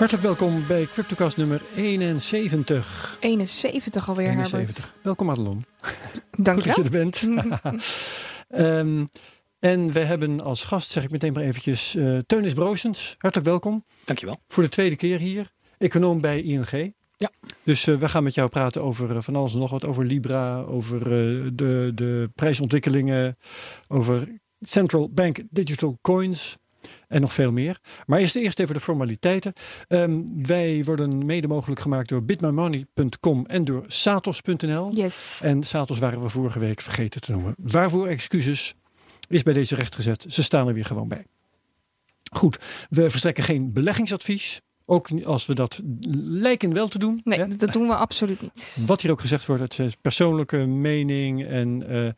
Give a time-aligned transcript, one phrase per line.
[0.00, 3.16] Hartelijk welkom bij CryptoCast nummer 71.
[3.20, 4.84] 71 alweer, 71.
[4.84, 5.04] Herbert.
[5.04, 5.64] Welkom Madelon.
[6.36, 7.22] Dank Goed dat je er bent.
[8.48, 9.08] um,
[9.70, 13.14] en we hebben als gast, zeg ik meteen maar eventjes, uh, Teunis Broosens.
[13.18, 13.84] Hartelijk welkom.
[14.04, 14.40] Dankjewel.
[14.48, 15.52] Voor de tweede keer hier.
[15.78, 16.94] Econoom bij ING.
[17.16, 17.30] Ja.
[17.62, 19.86] Dus uh, we gaan met jou praten over uh, van alles en nog wat.
[19.86, 21.04] Over Libra, over
[21.56, 23.36] de, de prijsontwikkelingen,
[23.88, 24.28] over
[24.60, 26.58] central bank digital coins.
[27.08, 27.78] En nog veel meer.
[28.06, 29.52] Maar eerst, eerst even de formaliteiten.
[29.88, 34.90] Um, wij worden mede mogelijk gemaakt door bitmymoney.com en door satos.nl.
[34.94, 35.40] Yes.
[35.42, 37.54] En Satos waren we vorige week vergeten te noemen.
[37.58, 38.74] Waarvoor excuses
[39.28, 40.24] is bij deze rechtgezet.
[40.28, 41.26] Ze staan er weer gewoon bij.
[42.32, 42.58] Goed,
[42.90, 44.60] we verstrekken geen beleggingsadvies.
[44.84, 45.80] Ook als we dat
[46.20, 47.20] lijken wel te doen.
[47.24, 47.46] Nee, hè?
[47.46, 48.76] dat doen we absoluut niet.
[48.86, 52.10] Wat hier ook gezegd wordt, het is persoonlijke mening en uh,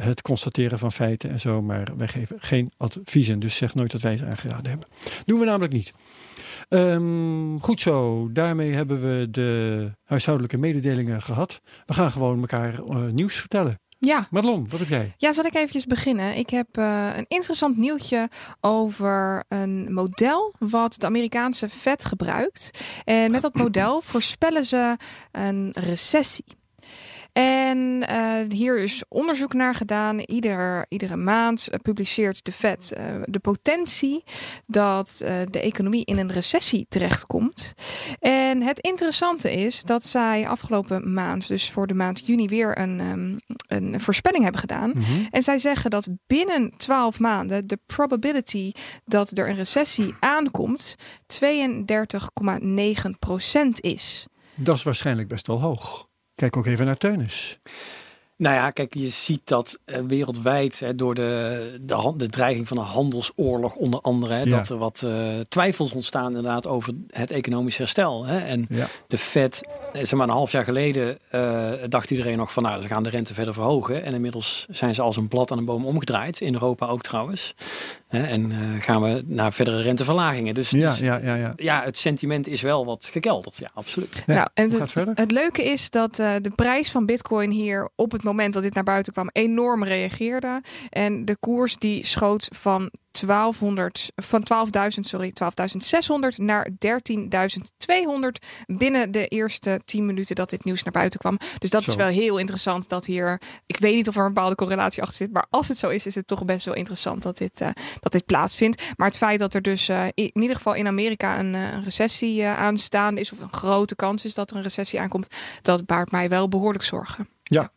[0.00, 1.62] het constateren van feiten en zo.
[1.62, 3.38] Maar wij geven geen adviezen.
[3.38, 4.88] Dus zeg nooit dat wij het aangeraden hebben.
[5.24, 5.92] Doen we namelijk niet.
[6.68, 11.60] Um, goed zo, daarmee hebben we de huishoudelijke mededelingen gehad.
[11.86, 13.80] We gaan gewoon elkaar uh, nieuws vertellen.
[13.98, 14.26] Ja.
[14.30, 15.14] Madelon, wat heb jij?
[15.16, 16.36] Ja, zal ik eventjes beginnen?
[16.36, 18.28] Ik heb uh, een interessant nieuwtje
[18.60, 22.70] over een model wat de Amerikaanse Fed gebruikt.
[23.04, 24.96] En met dat model voorspellen ze
[25.32, 26.44] een recessie.
[27.36, 30.18] En uh, hier is onderzoek naar gedaan.
[30.18, 34.24] Ieder, iedere maand publiceert de Fed uh, de potentie
[34.66, 37.74] dat uh, de economie in een recessie terechtkomt.
[38.18, 43.00] En het interessante is dat zij afgelopen maand, dus voor de maand juni, weer een,
[43.00, 44.90] um, een voorspelling hebben gedaan.
[44.94, 45.26] Mm -hmm.
[45.30, 48.72] En zij zeggen dat binnen 12 maanden de probability
[49.04, 50.96] dat er een recessie aankomt
[51.40, 51.40] 32,9%
[53.80, 54.26] is.
[54.54, 56.06] Dat is waarschijnlijk best wel hoog.
[56.36, 57.58] Kijk ook even naar Teunis.
[58.38, 62.78] Nou ja, kijk, je ziet dat uh, wereldwijd hè, door de, de, de, dreiging van
[62.78, 64.56] een handelsoorlog onder andere, hè, ja.
[64.56, 68.24] dat er wat uh, twijfels ontstaan inderdaad over het economisch herstel.
[68.24, 68.38] Hè.
[68.38, 68.86] En ja.
[69.08, 69.60] de Fed,
[69.92, 73.10] zeg maar een half jaar geleden, uh, dacht iedereen nog van nou, ze gaan de
[73.10, 74.04] rente verder verhogen.
[74.04, 77.54] En inmiddels zijn ze als een blad aan een boom omgedraaid, in Europa ook trouwens.
[78.08, 80.54] Hè, en gaan we naar verdere renteverlagingen.
[80.54, 81.52] Dus, ja, dus, ja, ja, ja.
[81.56, 83.56] ja, het sentiment is wel wat gekelderd.
[83.56, 84.22] Ja, absoluut.
[84.26, 88.22] Ja, nou, en het, het leuke is dat de prijs van bitcoin hier op het
[88.22, 90.60] moment dat dit naar buiten kwam enorm reageerde.
[90.90, 92.90] En de koers die schoot van
[93.20, 94.46] 1200, van
[94.94, 96.76] 12.000, sorry, 12.600 naar 13.200
[98.66, 101.38] binnen de eerste 10 minuten dat dit nieuws naar buiten kwam.
[101.58, 101.90] Dus dat zo.
[101.90, 105.16] is wel heel interessant dat hier, ik weet niet of er een bepaalde correlatie achter
[105.16, 107.68] zit, maar als het zo is, is het toch best wel interessant dat dit, uh,
[108.00, 108.82] dat dit plaatsvindt.
[108.96, 111.82] Maar het feit dat er dus uh, in ieder geval in Amerika een, uh, een
[111.82, 115.28] recessie aanstaande is, of een grote kans is dat er een recessie aankomt,
[115.62, 117.28] dat baart mij wel behoorlijk zorgen.
[117.42, 117.70] Ja, ja,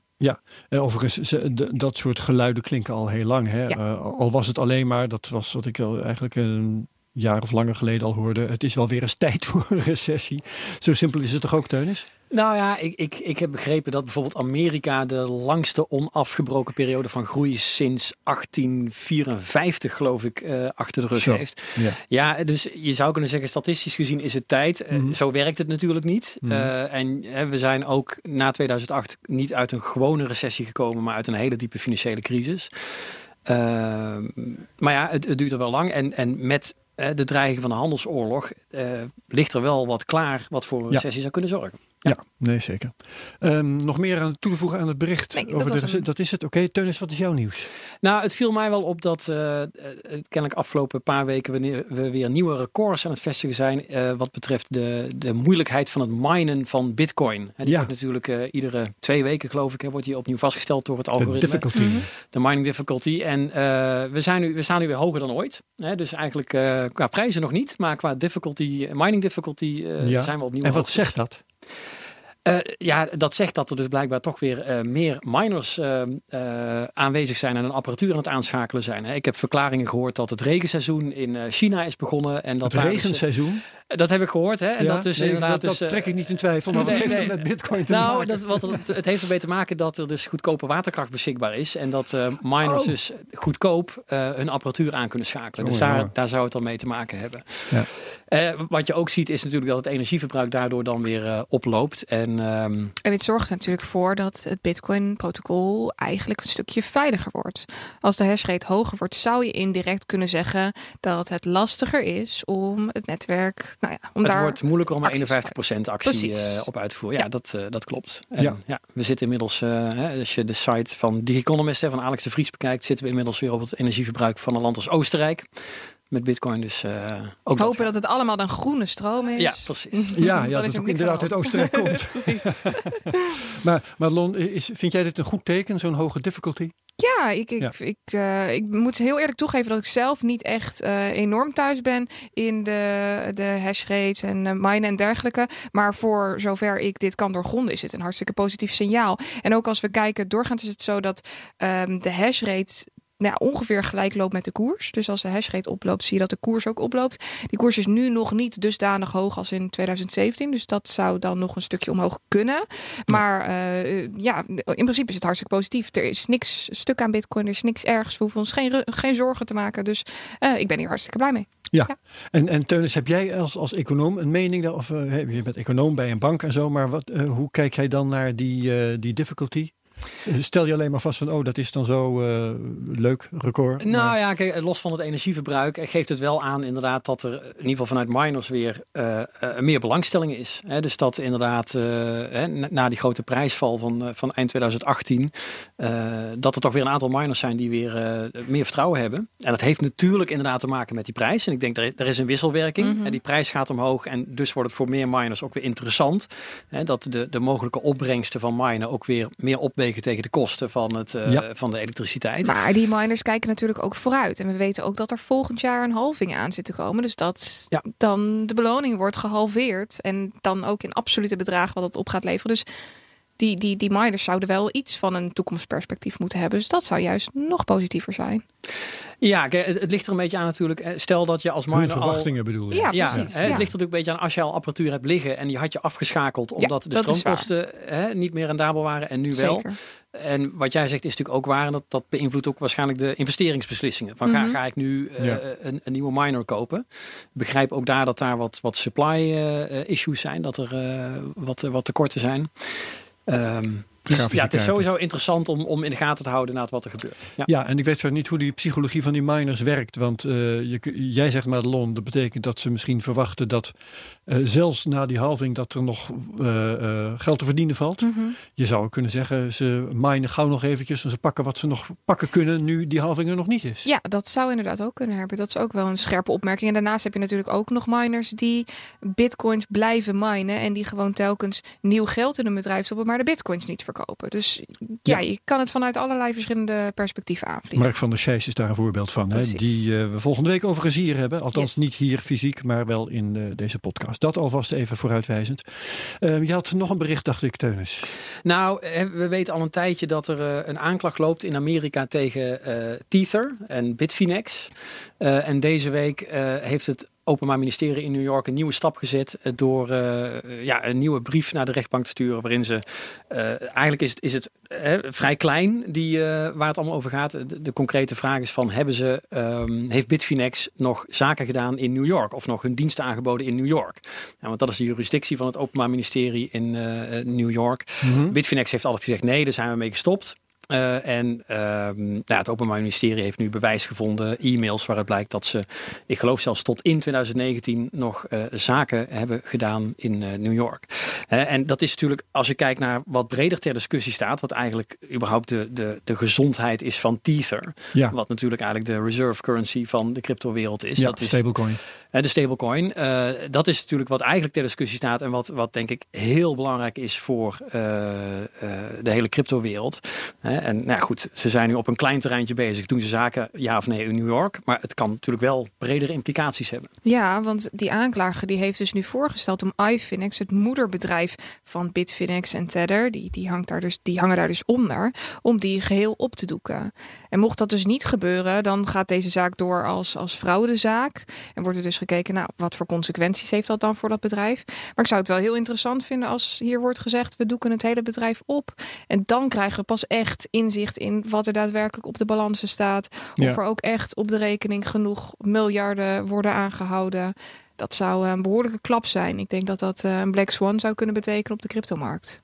[0.69, 1.35] en overigens,
[1.72, 3.50] dat soort geluiden klinken al heel lang.
[3.50, 3.66] Hè?
[3.66, 3.78] Ja.
[3.78, 7.52] Uh, al was het alleen maar, dat was wat ik al eigenlijk een jaar of
[7.52, 8.41] langer geleden al hoorde.
[8.41, 10.44] Het is wel weer eens tijd voor een recessie.
[10.80, 12.07] Zo simpel is het toch ook, Teunis?
[12.29, 17.25] Nou ja, ik, ik, ik heb begrepen dat bijvoorbeeld Amerika de langste onafgebroken periode van
[17.25, 21.62] groei sinds 1854, geloof ik, uh, achter de rug heeft.
[21.75, 21.91] Ja.
[22.07, 24.81] ja, dus je zou kunnen zeggen, statistisch gezien is het tijd.
[24.81, 25.13] Uh, Mhm.
[25.13, 26.38] Zo werkt het natuurlijk niet.
[26.39, 26.51] Mhm.
[26.51, 31.28] Uh, en we zijn ook na 2008 niet uit een gewone recessie gekomen, maar uit
[31.28, 32.72] een hele diepe financiële crisis.
[34.78, 35.91] maar ja, het, het duurt er wel lang.
[35.91, 38.51] En, en met de dreiging van een handelsoorlog
[39.28, 41.19] ligt er wel wat klaar wat voor een recessie ja.
[41.19, 41.88] zou kunnen zorgen.
[42.00, 42.92] Ja, ja nee, zeker.
[43.40, 45.34] Um, nog meer aan toe te voegen aan het bericht?
[45.34, 46.04] Nee, over dat, de, een...
[46.04, 46.44] dat is het.
[46.44, 47.68] Oké, okay, Teunis, wat is jouw nieuws?
[48.02, 49.62] Nou, het viel mij wel op dat uh,
[50.28, 54.32] kennelijk afgelopen paar weken wanneer we weer nieuwe records aan het vestigen zijn uh, wat
[54.32, 57.42] betreft de, de moeilijkheid van het minen van bitcoin.
[57.42, 57.76] En die ja.
[57.76, 61.10] wordt natuurlijk uh, iedere twee weken, geloof ik, hè, wordt die opnieuw vastgesteld door het
[61.10, 61.40] algoritme.
[61.40, 61.80] De difficulty.
[61.80, 62.02] Mm -hmm.
[62.30, 63.22] De mining difficulty.
[63.22, 63.50] En
[64.12, 65.64] we, zijn nu, we staan nu weer hoger dan ooit.
[65.76, 66.50] Hè, dus eigenlijk
[66.94, 70.22] qua prijzen nog niet, maar qua difficulty, mining difficulty ja.
[70.22, 70.94] zijn we opnieuw En wat hoger.
[70.94, 71.44] zegt dat?
[72.44, 76.03] Uh, ja, dat zegt dat er dus blijkbaar toch weer uh, meer miners uh,
[76.94, 79.06] aanwezig zijn en een apparatuur aan het aanschakelen zijn.
[79.06, 79.13] Hè.
[79.13, 82.44] Ik heb verklaringen gehoord dat het regenseizoen in China is begonnen.
[82.44, 83.54] En dat het regenseizoen?
[83.54, 83.63] Dus,
[83.97, 84.59] dat heb ik gehoord.
[84.59, 84.68] Hè.
[84.68, 86.71] En ja, dat, dus nee, inderdaad dat, dus, dat trek ik niet in twijfel.
[86.71, 87.27] Maar nee, wat heeft nee.
[87.27, 88.27] dat met bitcoin te nou, maken?
[88.27, 91.75] Dat, wat het, het heeft ermee te maken dat er dus goedkope waterkracht beschikbaar is.
[91.75, 92.86] En dat miners oh.
[92.86, 95.65] dus goedkoop hun apparatuur aan kunnen schakelen.
[95.65, 96.09] Dus daar, ja.
[96.13, 97.44] daar zou het dan mee te maken hebben.
[97.69, 97.86] Ja.
[98.30, 102.03] Uh, wat je ook ziet is natuurlijk dat het energieverbruik daardoor dan weer uh, oploopt.
[102.03, 102.92] En, um...
[103.01, 107.65] en dit zorgt er natuurlijk voor dat het Bitcoin-protocol eigenlijk een stukje veiliger wordt.
[108.00, 112.89] Als de hashrate hoger wordt, zou je indirect kunnen zeggen dat het lastiger is om
[112.92, 113.77] het netwerk.
[113.80, 115.44] Nou ja, om het daar wordt moeilijker om er
[115.78, 117.18] 51% actie uh, op uit te voeren.
[117.18, 117.30] Ja, ja.
[117.30, 118.20] Dat, uh, dat klopt.
[118.30, 118.56] En, ja.
[118.66, 118.80] ja.
[118.94, 122.30] we zitten inmiddels, hè, als je de site van The Economist hè, van Alex de
[122.30, 125.46] Vries bekijkt, zitten we inmiddels weer op het energieverbruik van een land als Oostenrijk.
[126.09, 126.61] Met Bitcoin.
[126.61, 129.41] Dus uh, ook hopen dat, het allemaal dan groene stroom is.
[129.41, 130.09] Ja, precies.
[130.29, 132.07] ja, ja dat, ook inderdaad uit Oostenrijk komt.
[132.11, 132.44] precies.
[133.65, 136.69] maar Madelon, is, vind jij dit een goed teken, zo'n hoge difficulty?
[136.95, 140.83] Ja, ik, ik, ik, uh, ik moet heel eerlijk toegeven dat ik zelf niet echt
[140.83, 145.47] uh, enorm thuis ben in de, de hash rates en uh, minen en dergelijke.
[145.71, 149.19] Maar voor zover ik dit kan doorgronden, is het een hartstikke positief signaal.
[149.41, 151.27] En ook als we kijken, doorgaans is het zo dat
[151.57, 152.85] um, de hash rate
[153.19, 154.92] nou, ongeveer gelijk loopt met de koers.
[154.92, 157.25] Dus als de hashrate oploopt, zie je dat de koers ook oploopt.
[157.48, 160.51] Die koers is nu nog niet dusdanig hoog als in 2017.
[160.51, 162.66] Dus dat zou dan nog een stukje omhoog kunnen.
[163.06, 165.95] Maar uh, ja, in principe is het hartstikke positief.
[165.95, 168.18] Er is niks stuk aan bitcoin, er is niks ergs.
[168.18, 169.83] We hoeven ons geen, geen zorgen te maken.
[169.83, 170.04] Dus
[170.39, 171.48] uh, ik ben hier hartstikke blij mee.
[171.62, 171.98] Ja, ja.
[172.31, 174.68] En, en Teunis, heb jij als, als econoom een mening?
[174.68, 177.88] Of uh, je bent econoom bij een bank en zo, maar wat, hoe kijk jij
[177.88, 179.69] dan naar die, die difficulty?
[180.40, 182.51] Stel je alleen maar vast van, oh, dat is dan zo uh,
[182.86, 183.84] leuk, record.
[183.84, 187.34] Nou ja, kijk, los van het energieverbruik eh, geeft het wel aan inderdaad dat er
[187.34, 190.62] in ieder geval vanuit miners weer uh, uh, meer belangstelling is.
[190.68, 190.81] Hè?
[190.81, 195.30] Dus dat inderdaad hè, na die grote prijsval van, van eind 2018,
[196.40, 197.94] dat er toch weer een aantal miners zijn die weer
[198.48, 199.30] meer vertrouwen hebben.
[199.40, 201.48] En dat heeft natuurlijk inderdaad te maken met die prijs.
[201.48, 202.88] En ik denk, er, er is een wisselwerking.
[202.88, 203.12] Mm -hmm.
[203.12, 206.28] Die prijs gaat omhoog en dus wordt het voor meer miners ook weer interessant.
[206.68, 210.69] Hè, dat de, de mogelijke opbrengsten van minen ook weer meer opwegen tegen de kosten
[210.69, 212.45] van, het, uh, van de elektriciteit.
[212.45, 214.39] Maar die miners kijken natuurlijk ook vooruit.
[214.39, 217.01] En we weten ook dat er volgend jaar een halving aan zit te komen.
[217.01, 217.83] Dus dat ja.
[217.97, 220.01] dan de beloning wordt gehalveerd.
[220.01, 222.56] En dan ook in absolute bedragen wat het op gaat leveren.
[222.56, 222.74] Dus
[223.39, 226.59] die, die, die miners zouden wel iets van een toekomstperspectief moeten hebben.
[226.59, 228.45] Dus dat zou juist nog positiever zijn.
[229.19, 230.83] Ja, het, het ligt er een beetje aan natuurlijk.
[230.95, 232.44] Stel dat je als miner verwachtingen al...
[232.45, 232.75] bedoel je?
[232.75, 234.91] Ja, ja, precies, hè, het ligt er natuurlijk een beetje aan als je al apparatuur
[234.91, 239.09] hebt liggen en je had je afgeschakeld omdat de stroomkosten hè, niet meer rendabel waren
[239.09, 239.62] en nu wel.
[240.12, 241.65] En wat jij zegt is natuurlijk ook waar.
[241.65, 244.18] En dat, dat beïnvloedt ook waarschijnlijk de investeringsbeslissingen.
[244.18, 244.51] Van ga, Mhm.
[244.51, 245.39] ga ik nu uh, Ja.
[245.62, 246.88] een, een nieuwe miner kopen?
[247.31, 250.42] Begrijp ook daar dat daar wat, wat supply uh, issues zijn.
[250.42, 252.50] Dat er uh, wat, wat tekorten zijn.
[253.30, 256.68] Um, dus ja, het is sowieso interessant om, om in de gaten te houden naar
[256.69, 257.16] wat er gebeurt.
[257.36, 257.44] Ja.
[257.46, 259.96] Ja, en ik weet zo niet hoe die psychologie van die miners werkt.
[259.96, 263.72] Want uh, je, jij zegt Madelon, dat betekent dat ze misschien verwachten dat
[264.25, 266.10] uh, zelfs na die halving dat er nog
[266.40, 268.01] uh, geld te verdienen valt.
[268.01, 268.19] Mhm.
[268.54, 271.88] Je zou kunnen zeggen, ze minen gauw nog eventjes en ze pakken wat ze nog
[272.06, 273.84] pakken kunnen nu die halving er nog niet is.
[273.84, 275.38] Ja, dat zou inderdaad ook kunnen hebben.
[275.38, 276.68] Dat is ook wel een scherpe opmerking.
[276.68, 278.66] En daarnaast heb je natuurlijk ook nog miners die
[279.00, 283.24] bitcoins blijven minen en die gewoon telkens nieuw geld in een bedrijf stoppen, maar de
[283.24, 284.30] bitcoins niet verkopen.
[284.30, 284.62] Dus
[285.01, 285.19] ja, Ja.
[285.19, 287.80] je kan het vanuit allerlei verschillende perspectieven aanvliegen.
[287.80, 289.31] Mark van der Scheijs is daar een voorbeeld van.
[289.31, 289.41] Hè?
[289.41, 291.41] Die uh, we volgende week overigens hier hebben.
[291.41, 291.83] Althans Yes.
[291.83, 294.21] niet hier fysiek, maar wel in uh, deze podcast.
[294.21, 295.62] Dat alvast even vooruitwijzend.
[296.19, 298.03] Uh, je had nog een bericht, dacht ik, Teunis.
[298.44, 298.80] Nou,
[299.13, 302.94] we weten al een tijdje dat er uh, een aanklacht loopt in Amerika tegen uh,
[303.07, 304.68] Tether en Bitfinex.
[305.19, 306.27] Uh, en deze week
[306.62, 310.98] heeft het Openbaar Ministerie in New York een nieuwe stap gezet door uh, ja, een
[310.98, 312.42] nieuwe brief naar de rechtbank te sturen.
[312.42, 312.81] Waarin ze
[313.31, 316.20] uh, eigenlijk is het, is het uh, vrij klein die,
[316.54, 317.31] waar het allemaal over gaat.
[317.31, 321.94] De, de, concrete vraag is van hebben ze, um, heeft Bitfinex nog zaken gedaan in
[321.94, 324.00] New York of nog hun diensten aangeboden in New York?
[324.42, 326.72] Ja, want dat is de jurisdictie van het Openbaar Ministerie in
[327.36, 327.84] New York.
[328.02, 328.31] Mm -hmm.
[328.31, 330.36] Bitfinex heeft altijd gezegd nee, daar zijn we mee gestopt.
[330.74, 331.57] Uh, en uh,
[331.95, 335.66] nou, het Openbaar Ministerie heeft nu bewijs gevonden, e-mails waaruit blijkt dat ze,
[336.06, 340.83] ik geloof zelfs tot in 2019 nog uh, zaken hebben gedaan in New York.
[341.28, 344.97] en dat is natuurlijk, als je kijkt naar wat breder ter discussie staat, wat eigenlijk
[345.14, 348.11] überhaupt de, de, de gezondheid is van Tether, ja.
[348.11, 350.97] wat natuurlijk eigenlijk de reserve currency van de cryptowereld is.
[350.97, 351.78] Ja, dat is stablecoin.
[352.11, 352.94] de stablecoin.
[353.52, 356.97] dat is natuurlijk wat eigenlijk ter discussie staat en wat, wat denk ik heel belangrijk
[356.97, 357.57] is voor
[359.01, 359.99] de hele cryptowereld.
[360.41, 362.85] En nou ja, goed, ze zijn nu op een klein terreintje bezig.
[362.85, 364.59] Doen ze zaken, ja of nee, in New York.
[364.63, 366.89] Maar het kan natuurlijk wel bredere implicaties hebben.
[367.01, 372.53] Ja, want die aanklager die heeft dus nu voorgesteld om iFinex, het moederbedrijf van Bitfinex
[372.53, 376.13] en Tether, die, die, hangt daar dus, die hangen daar dus onder, om die geheel
[376.18, 376.91] op te doeken.
[377.29, 381.23] En mocht dat dus niet gebeuren, dan gaat deze zaak door als, als fraudezaak.
[381.53, 384.63] En wordt er dus gekeken, nou, wat voor consequenties heeft dat dan voor dat bedrijf?
[384.65, 387.81] Maar ik zou het wel heel interessant vinden als hier wordt gezegd, we doeken het
[387.81, 388.73] hele bedrijf op.
[389.08, 393.08] En dan krijgen we pas echt inzicht in wat er daadwerkelijk op de balansen staat.
[393.36, 393.50] Ja.
[393.50, 397.34] Of er ook echt op de rekening genoeg miljarden worden aangehouden.
[397.76, 399.40] Dat zou een behoorlijke klap zijn.
[399.40, 402.42] Ik denk dat dat eh, een black swan zou kunnen betekenen op de cryptomarkt.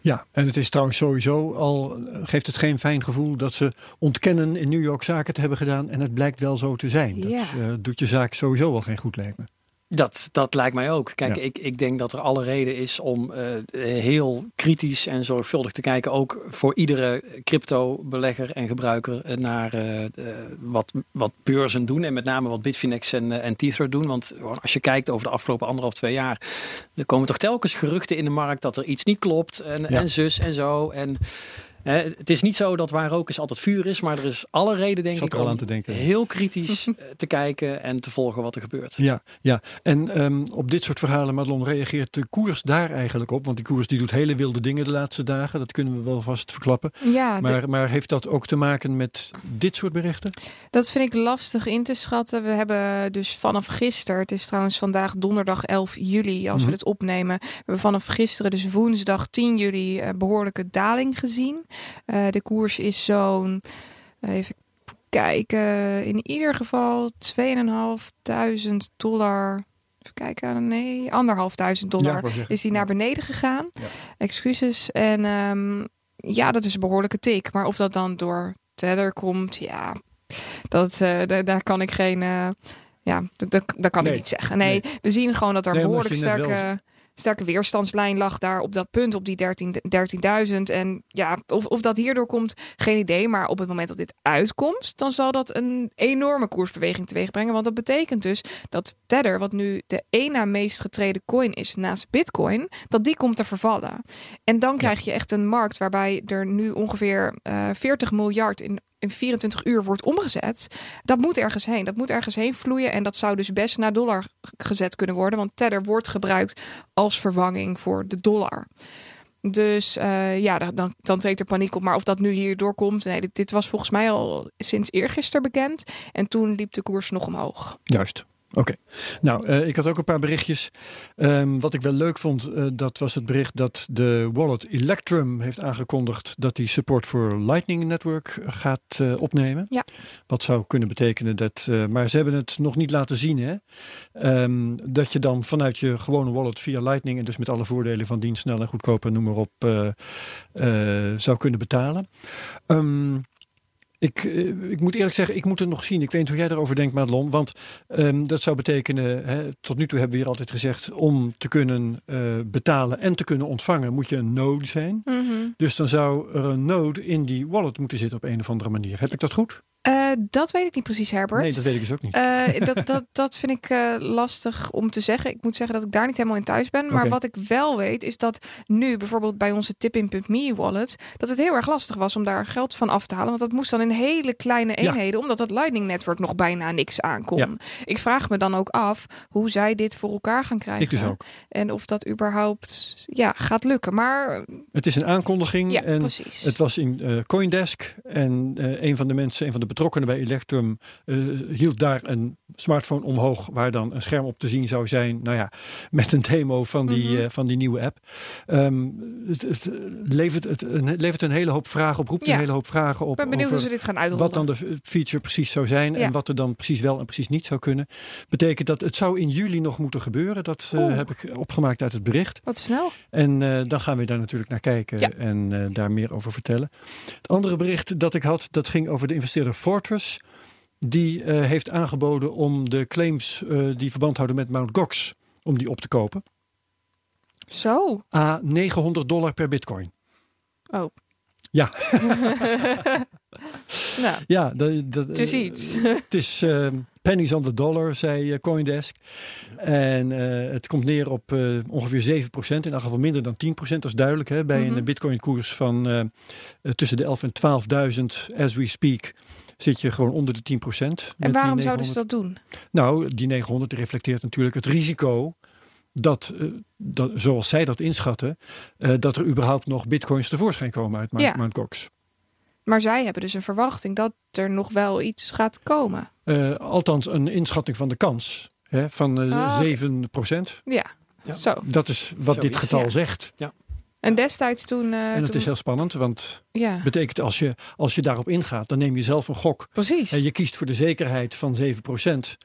[0.00, 4.56] Ja, en het is trouwens sowieso al, geeft het geen fijn gevoel dat ze ontkennen
[4.56, 5.90] in New York zaken te hebben gedaan.
[5.90, 7.16] En het blijkt wel zo te zijn.
[7.16, 7.36] Ja.
[7.36, 9.44] Dat uh, doet je zaak sowieso al geen goed lijkt me.
[9.94, 11.12] Dat, dat lijkt mij ook.
[11.14, 11.42] Kijk, Ja.
[11.42, 13.42] ik, ik denk dat er alle reden is om eh,
[13.82, 20.04] heel kritisch en zorgvuldig te kijken, ook voor iedere crypto-belegger en gebruiker, eh, naar eh,
[20.60, 24.06] wat, wat beurzen doen en met name wat Bitfinex en, en Tether doen.
[24.06, 26.40] Want als je kijkt over de afgelopen anderhalf, twee jaar,
[26.94, 30.00] er komen toch telkens geruchten in de markt dat er iets niet klopt en, Ja.
[30.00, 30.90] en zus en zo.
[30.90, 31.16] En
[31.92, 34.74] het is niet zo dat waar rook is altijd vuur is, maar er is alle
[34.74, 35.94] reden, denk Zat ik, er al om aan te denken.
[35.94, 38.94] heel kritisch eh, te kijken en te volgen wat er gebeurt.
[38.96, 39.62] Ja, ja.
[39.82, 43.44] en ehm, op dit soort verhalen, Madelon, reageert de koers daar eigenlijk op?
[43.44, 45.58] Want die koers die doet hele wilde dingen de laatste dagen.
[45.58, 46.90] Dat kunnen we wel vast verklappen.
[47.04, 50.32] Ja, de- Maar, maar heeft dat ook te maken met dit soort berichten?
[50.70, 52.42] dat vind ik lastig in te schatten.
[52.42, 56.66] We hebben dus vanaf gisteren, het is trouwens vandaag donderdag 11 juli als Mhm.
[56.66, 57.38] we het opnemen.
[57.40, 61.64] We hebben vanaf gisteren, dus woensdag 10 juli, eh, behoorlijke daling gezien.
[62.04, 63.62] Eh, de koers is zo'n,
[64.20, 64.54] even
[65.08, 69.64] kijken, in ieder geval 2.500 dollar.
[69.98, 72.54] Even kijken, nee, anderhalfduizend dollar ik wou zeggen.
[72.54, 73.68] is die naar beneden gegaan.
[73.72, 73.82] Ja.
[74.18, 74.90] Excuses.
[74.90, 75.84] En ehm,
[76.16, 77.52] ja, dat is een behoorlijke tik.
[77.52, 79.94] Maar of dat dan door Tether komt, ja,
[80.68, 82.22] dat, eh, da- daar kan ik geen.
[82.22, 82.48] eh,
[83.02, 84.12] ja, dat, dat, dat kan Nee.
[84.12, 84.58] ik niet zeggen.
[84.58, 86.82] Nee, we zien gewoon dat er Nee, behoorlijk sterke,
[87.14, 89.74] sterke weerstandslijn lag daar op dat punt, op die 13
[90.48, 90.56] 13.000.
[90.62, 93.28] En ja, of, of dat hierdoor komt, geen idee.
[93.28, 97.52] Maar op het moment dat dit uitkomt, dan zal dat een enorme koersbeweging teweeg brengen.
[97.52, 101.74] Want dat betekent dus dat Tether, wat nu de één na meest getreden coin is
[101.74, 104.02] naast Bitcoin, dat die komt te vervallen.
[104.44, 108.80] En dan krijg je echt een markt waarbij er nu ongeveer eh 40 miljard in,
[109.04, 110.66] in 24 uur wordt omgezet.
[111.02, 111.84] Dat moet ergens heen.
[111.84, 112.92] Dat moet ergens heen vloeien.
[112.92, 114.24] En dat zou dus best naar dollar
[114.56, 115.38] gezet kunnen worden.
[115.38, 116.60] Want Tether wordt gebruikt
[116.94, 118.66] als vervanging voor de dollar.
[119.40, 121.82] Dus eh, ja, dan- dan, er paniek op.
[121.82, 125.42] Maar of dat nu hierdoor komt, nee, dit, dit was volgens mij al sinds eergisteren
[125.42, 125.82] bekend.
[126.12, 127.78] En toen liep de koers nog omhoog.
[127.84, 128.24] Juist.
[128.54, 128.74] Oké.
[129.20, 130.70] Nou, eh, ik had ook een paar berichtjes.
[131.16, 135.40] Ehm, wat ik wel leuk vond, eh, dat was het bericht dat de wallet Electrum
[135.40, 139.66] heeft aangekondigd dat die support voor Lightning Network gaat eh, opnemen.
[139.68, 139.84] Ja.
[140.26, 143.54] Wat zou kunnen betekenen dat, maar ze hebben het nog niet laten zien, hè?
[144.12, 148.06] Ehm, dat je dan vanuit je gewone wallet via Lightning en dus met alle voordelen
[148.06, 149.52] van dienst snel en goedkoop en noem maar op
[151.16, 152.08] zou kunnen betalen.
[152.66, 153.16] Ehm,
[154.04, 156.02] ik, eh, ik moet eerlijk zeggen, ik moet het nog zien.
[156.02, 157.30] Ik weet niet hoe jij erover denkt, Madelon.
[157.30, 157.52] Want
[157.88, 161.48] Ehm, dat zou betekenen, hè, tot nu toe hebben we hier altijd gezegd, om te
[161.48, 165.02] kunnen eh, betalen en te kunnen ontvangen, moet je een node zijn.
[165.56, 168.70] Dus dan zou er een node in die wallet moeten zitten op een of andere
[168.70, 169.00] manier.
[169.00, 169.62] Heb ik dat goed?
[169.84, 171.42] Eh, dat weet ik niet precies, Herbert.
[171.42, 172.14] Nee, dat weet ik dus ook niet.
[172.14, 175.30] Eh, dat, dat, dat vind ik eh, lastig om te zeggen.
[175.30, 176.92] Ik moet zeggen dat ik daar niet helemaal in thuis ben.
[176.92, 180.96] Maar wat ik wel weet is dat nu bijvoorbeeld bij onze Tipin.me wallet...
[181.16, 183.28] dat het heel erg lastig was om daar geld van af te halen.
[183.28, 184.90] Want dat moest dan in hele kleine Ja.
[184.90, 185.20] eenheden...
[185.20, 187.38] omdat dat Lightning Network nog bijna niks aankon.
[187.38, 187.48] Ja.
[187.84, 190.84] Ik vraag me dan ook af hoe zij dit voor elkaar gaan krijgen.
[190.84, 191.24] ik dus ook.
[191.48, 193.94] En of dat überhaupt ja, gaat lukken.
[193.94, 196.42] Maar Het is een aankondiging ja, en precies.
[196.42, 197.94] het was in Coindesk.
[198.02, 198.52] En
[198.86, 201.16] een van de mensen, een van de betrokkenen bij Electrum, eh,
[201.50, 205.20] hield daar een smartphone omhoog waar dan een scherm op te zien zou zijn.
[205.22, 205.52] Nou ja,
[205.90, 207.22] met een demo van die, Mhm.
[207.22, 207.98] eh, van die nieuwe app.
[208.46, 208.88] Ehm,
[209.26, 209.70] het, het,
[210.04, 212.32] levert, het een, levert een hele hoop vragen op, roept Ja.
[212.32, 213.10] een hele hoop vragen op.
[213.10, 214.24] ik ben benieuwd hoe ze dit gaan uitrollen.
[214.24, 215.98] wat dan de feature precies zou zijn Ja.
[215.98, 217.86] en wat er dan precies wel en precies niet zou kunnen.
[218.28, 220.44] Betekent dat het zou in juli nog moeten gebeuren.
[220.44, 222.40] Dat eh, heb ik opgemaakt uit het bericht.
[222.44, 222.90] Wat snel.
[223.10, 223.38] En
[223.68, 225.10] dan gaan we daar natuurlijk naar kijken Ja.
[225.10, 226.70] en daar meer over vertellen.
[227.16, 230.20] Het andere bericht dat ik had, dat ging over de investeerder Fortress.
[230.78, 234.68] Die eh, heeft aangeboden om de claims eh, die verband houden met Mt.
[234.72, 236.22] Gox, om die op te kopen.
[237.46, 238.02] Zo.
[238.16, 239.92] A 900 dollar per bitcoin.
[240.70, 240.86] Oh.
[241.50, 241.72] Ja.
[244.02, 245.74] nou, Ja, dat, dat, het is eh, iets.
[245.82, 246.44] Het is
[247.02, 248.96] pennies on the dollar, zei Coindesk.
[249.56, 250.10] En
[250.50, 251.32] het komt neer op
[251.68, 253.68] ongeveer 7%, in elk geval minder dan 10%.
[253.68, 254.76] Dat is duidelijk hè, bij Mhm.
[254.76, 256.10] een bitcoin koers van
[256.74, 259.12] tussen de 11 en 12.000 as we speak.
[259.56, 260.58] Zit je gewoon onder de 10%.
[260.58, 261.86] met En die waarom zouden 900.
[261.86, 262.38] ze dat doen?
[262.70, 265.34] Nou, die 900 reflecteert natuurlijk het risico
[265.92, 266.46] dat, eh,
[266.76, 268.38] dat zoals zij dat inschatten,
[268.78, 271.20] eh, dat er überhaupt nog bitcoins tevoorschijn komen uit Mt.
[271.20, 271.34] Ja.
[271.36, 271.56] Mt.
[271.58, 271.88] Gox.
[272.64, 276.10] Maar zij hebben dus een verwachting dat er nog wel iets gaat komen.
[276.24, 279.64] Eh, althans, een inschatting van de kans hè, van eh, Ah, oké.
[279.64, 280.62] 7%.
[280.64, 280.84] Ja,
[281.24, 281.32] Ja.
[281.32, 281.54] zo.
[281.62, 282.88] Dat is wat dit getal ja.
[282.88, 283.32] zegt.
[284.04, 284.92] En destijds toen...
[284.92, 288.28] eh, En het toen- is heel spannend, want Ja, betekent als je, als je daarop
[288.28, 289.68] ingaat, dan neem je zelf een gok.
[289.72, 290.12] precies.
[290.12, 292.36] En je kiest voor de zekerheid van 7%.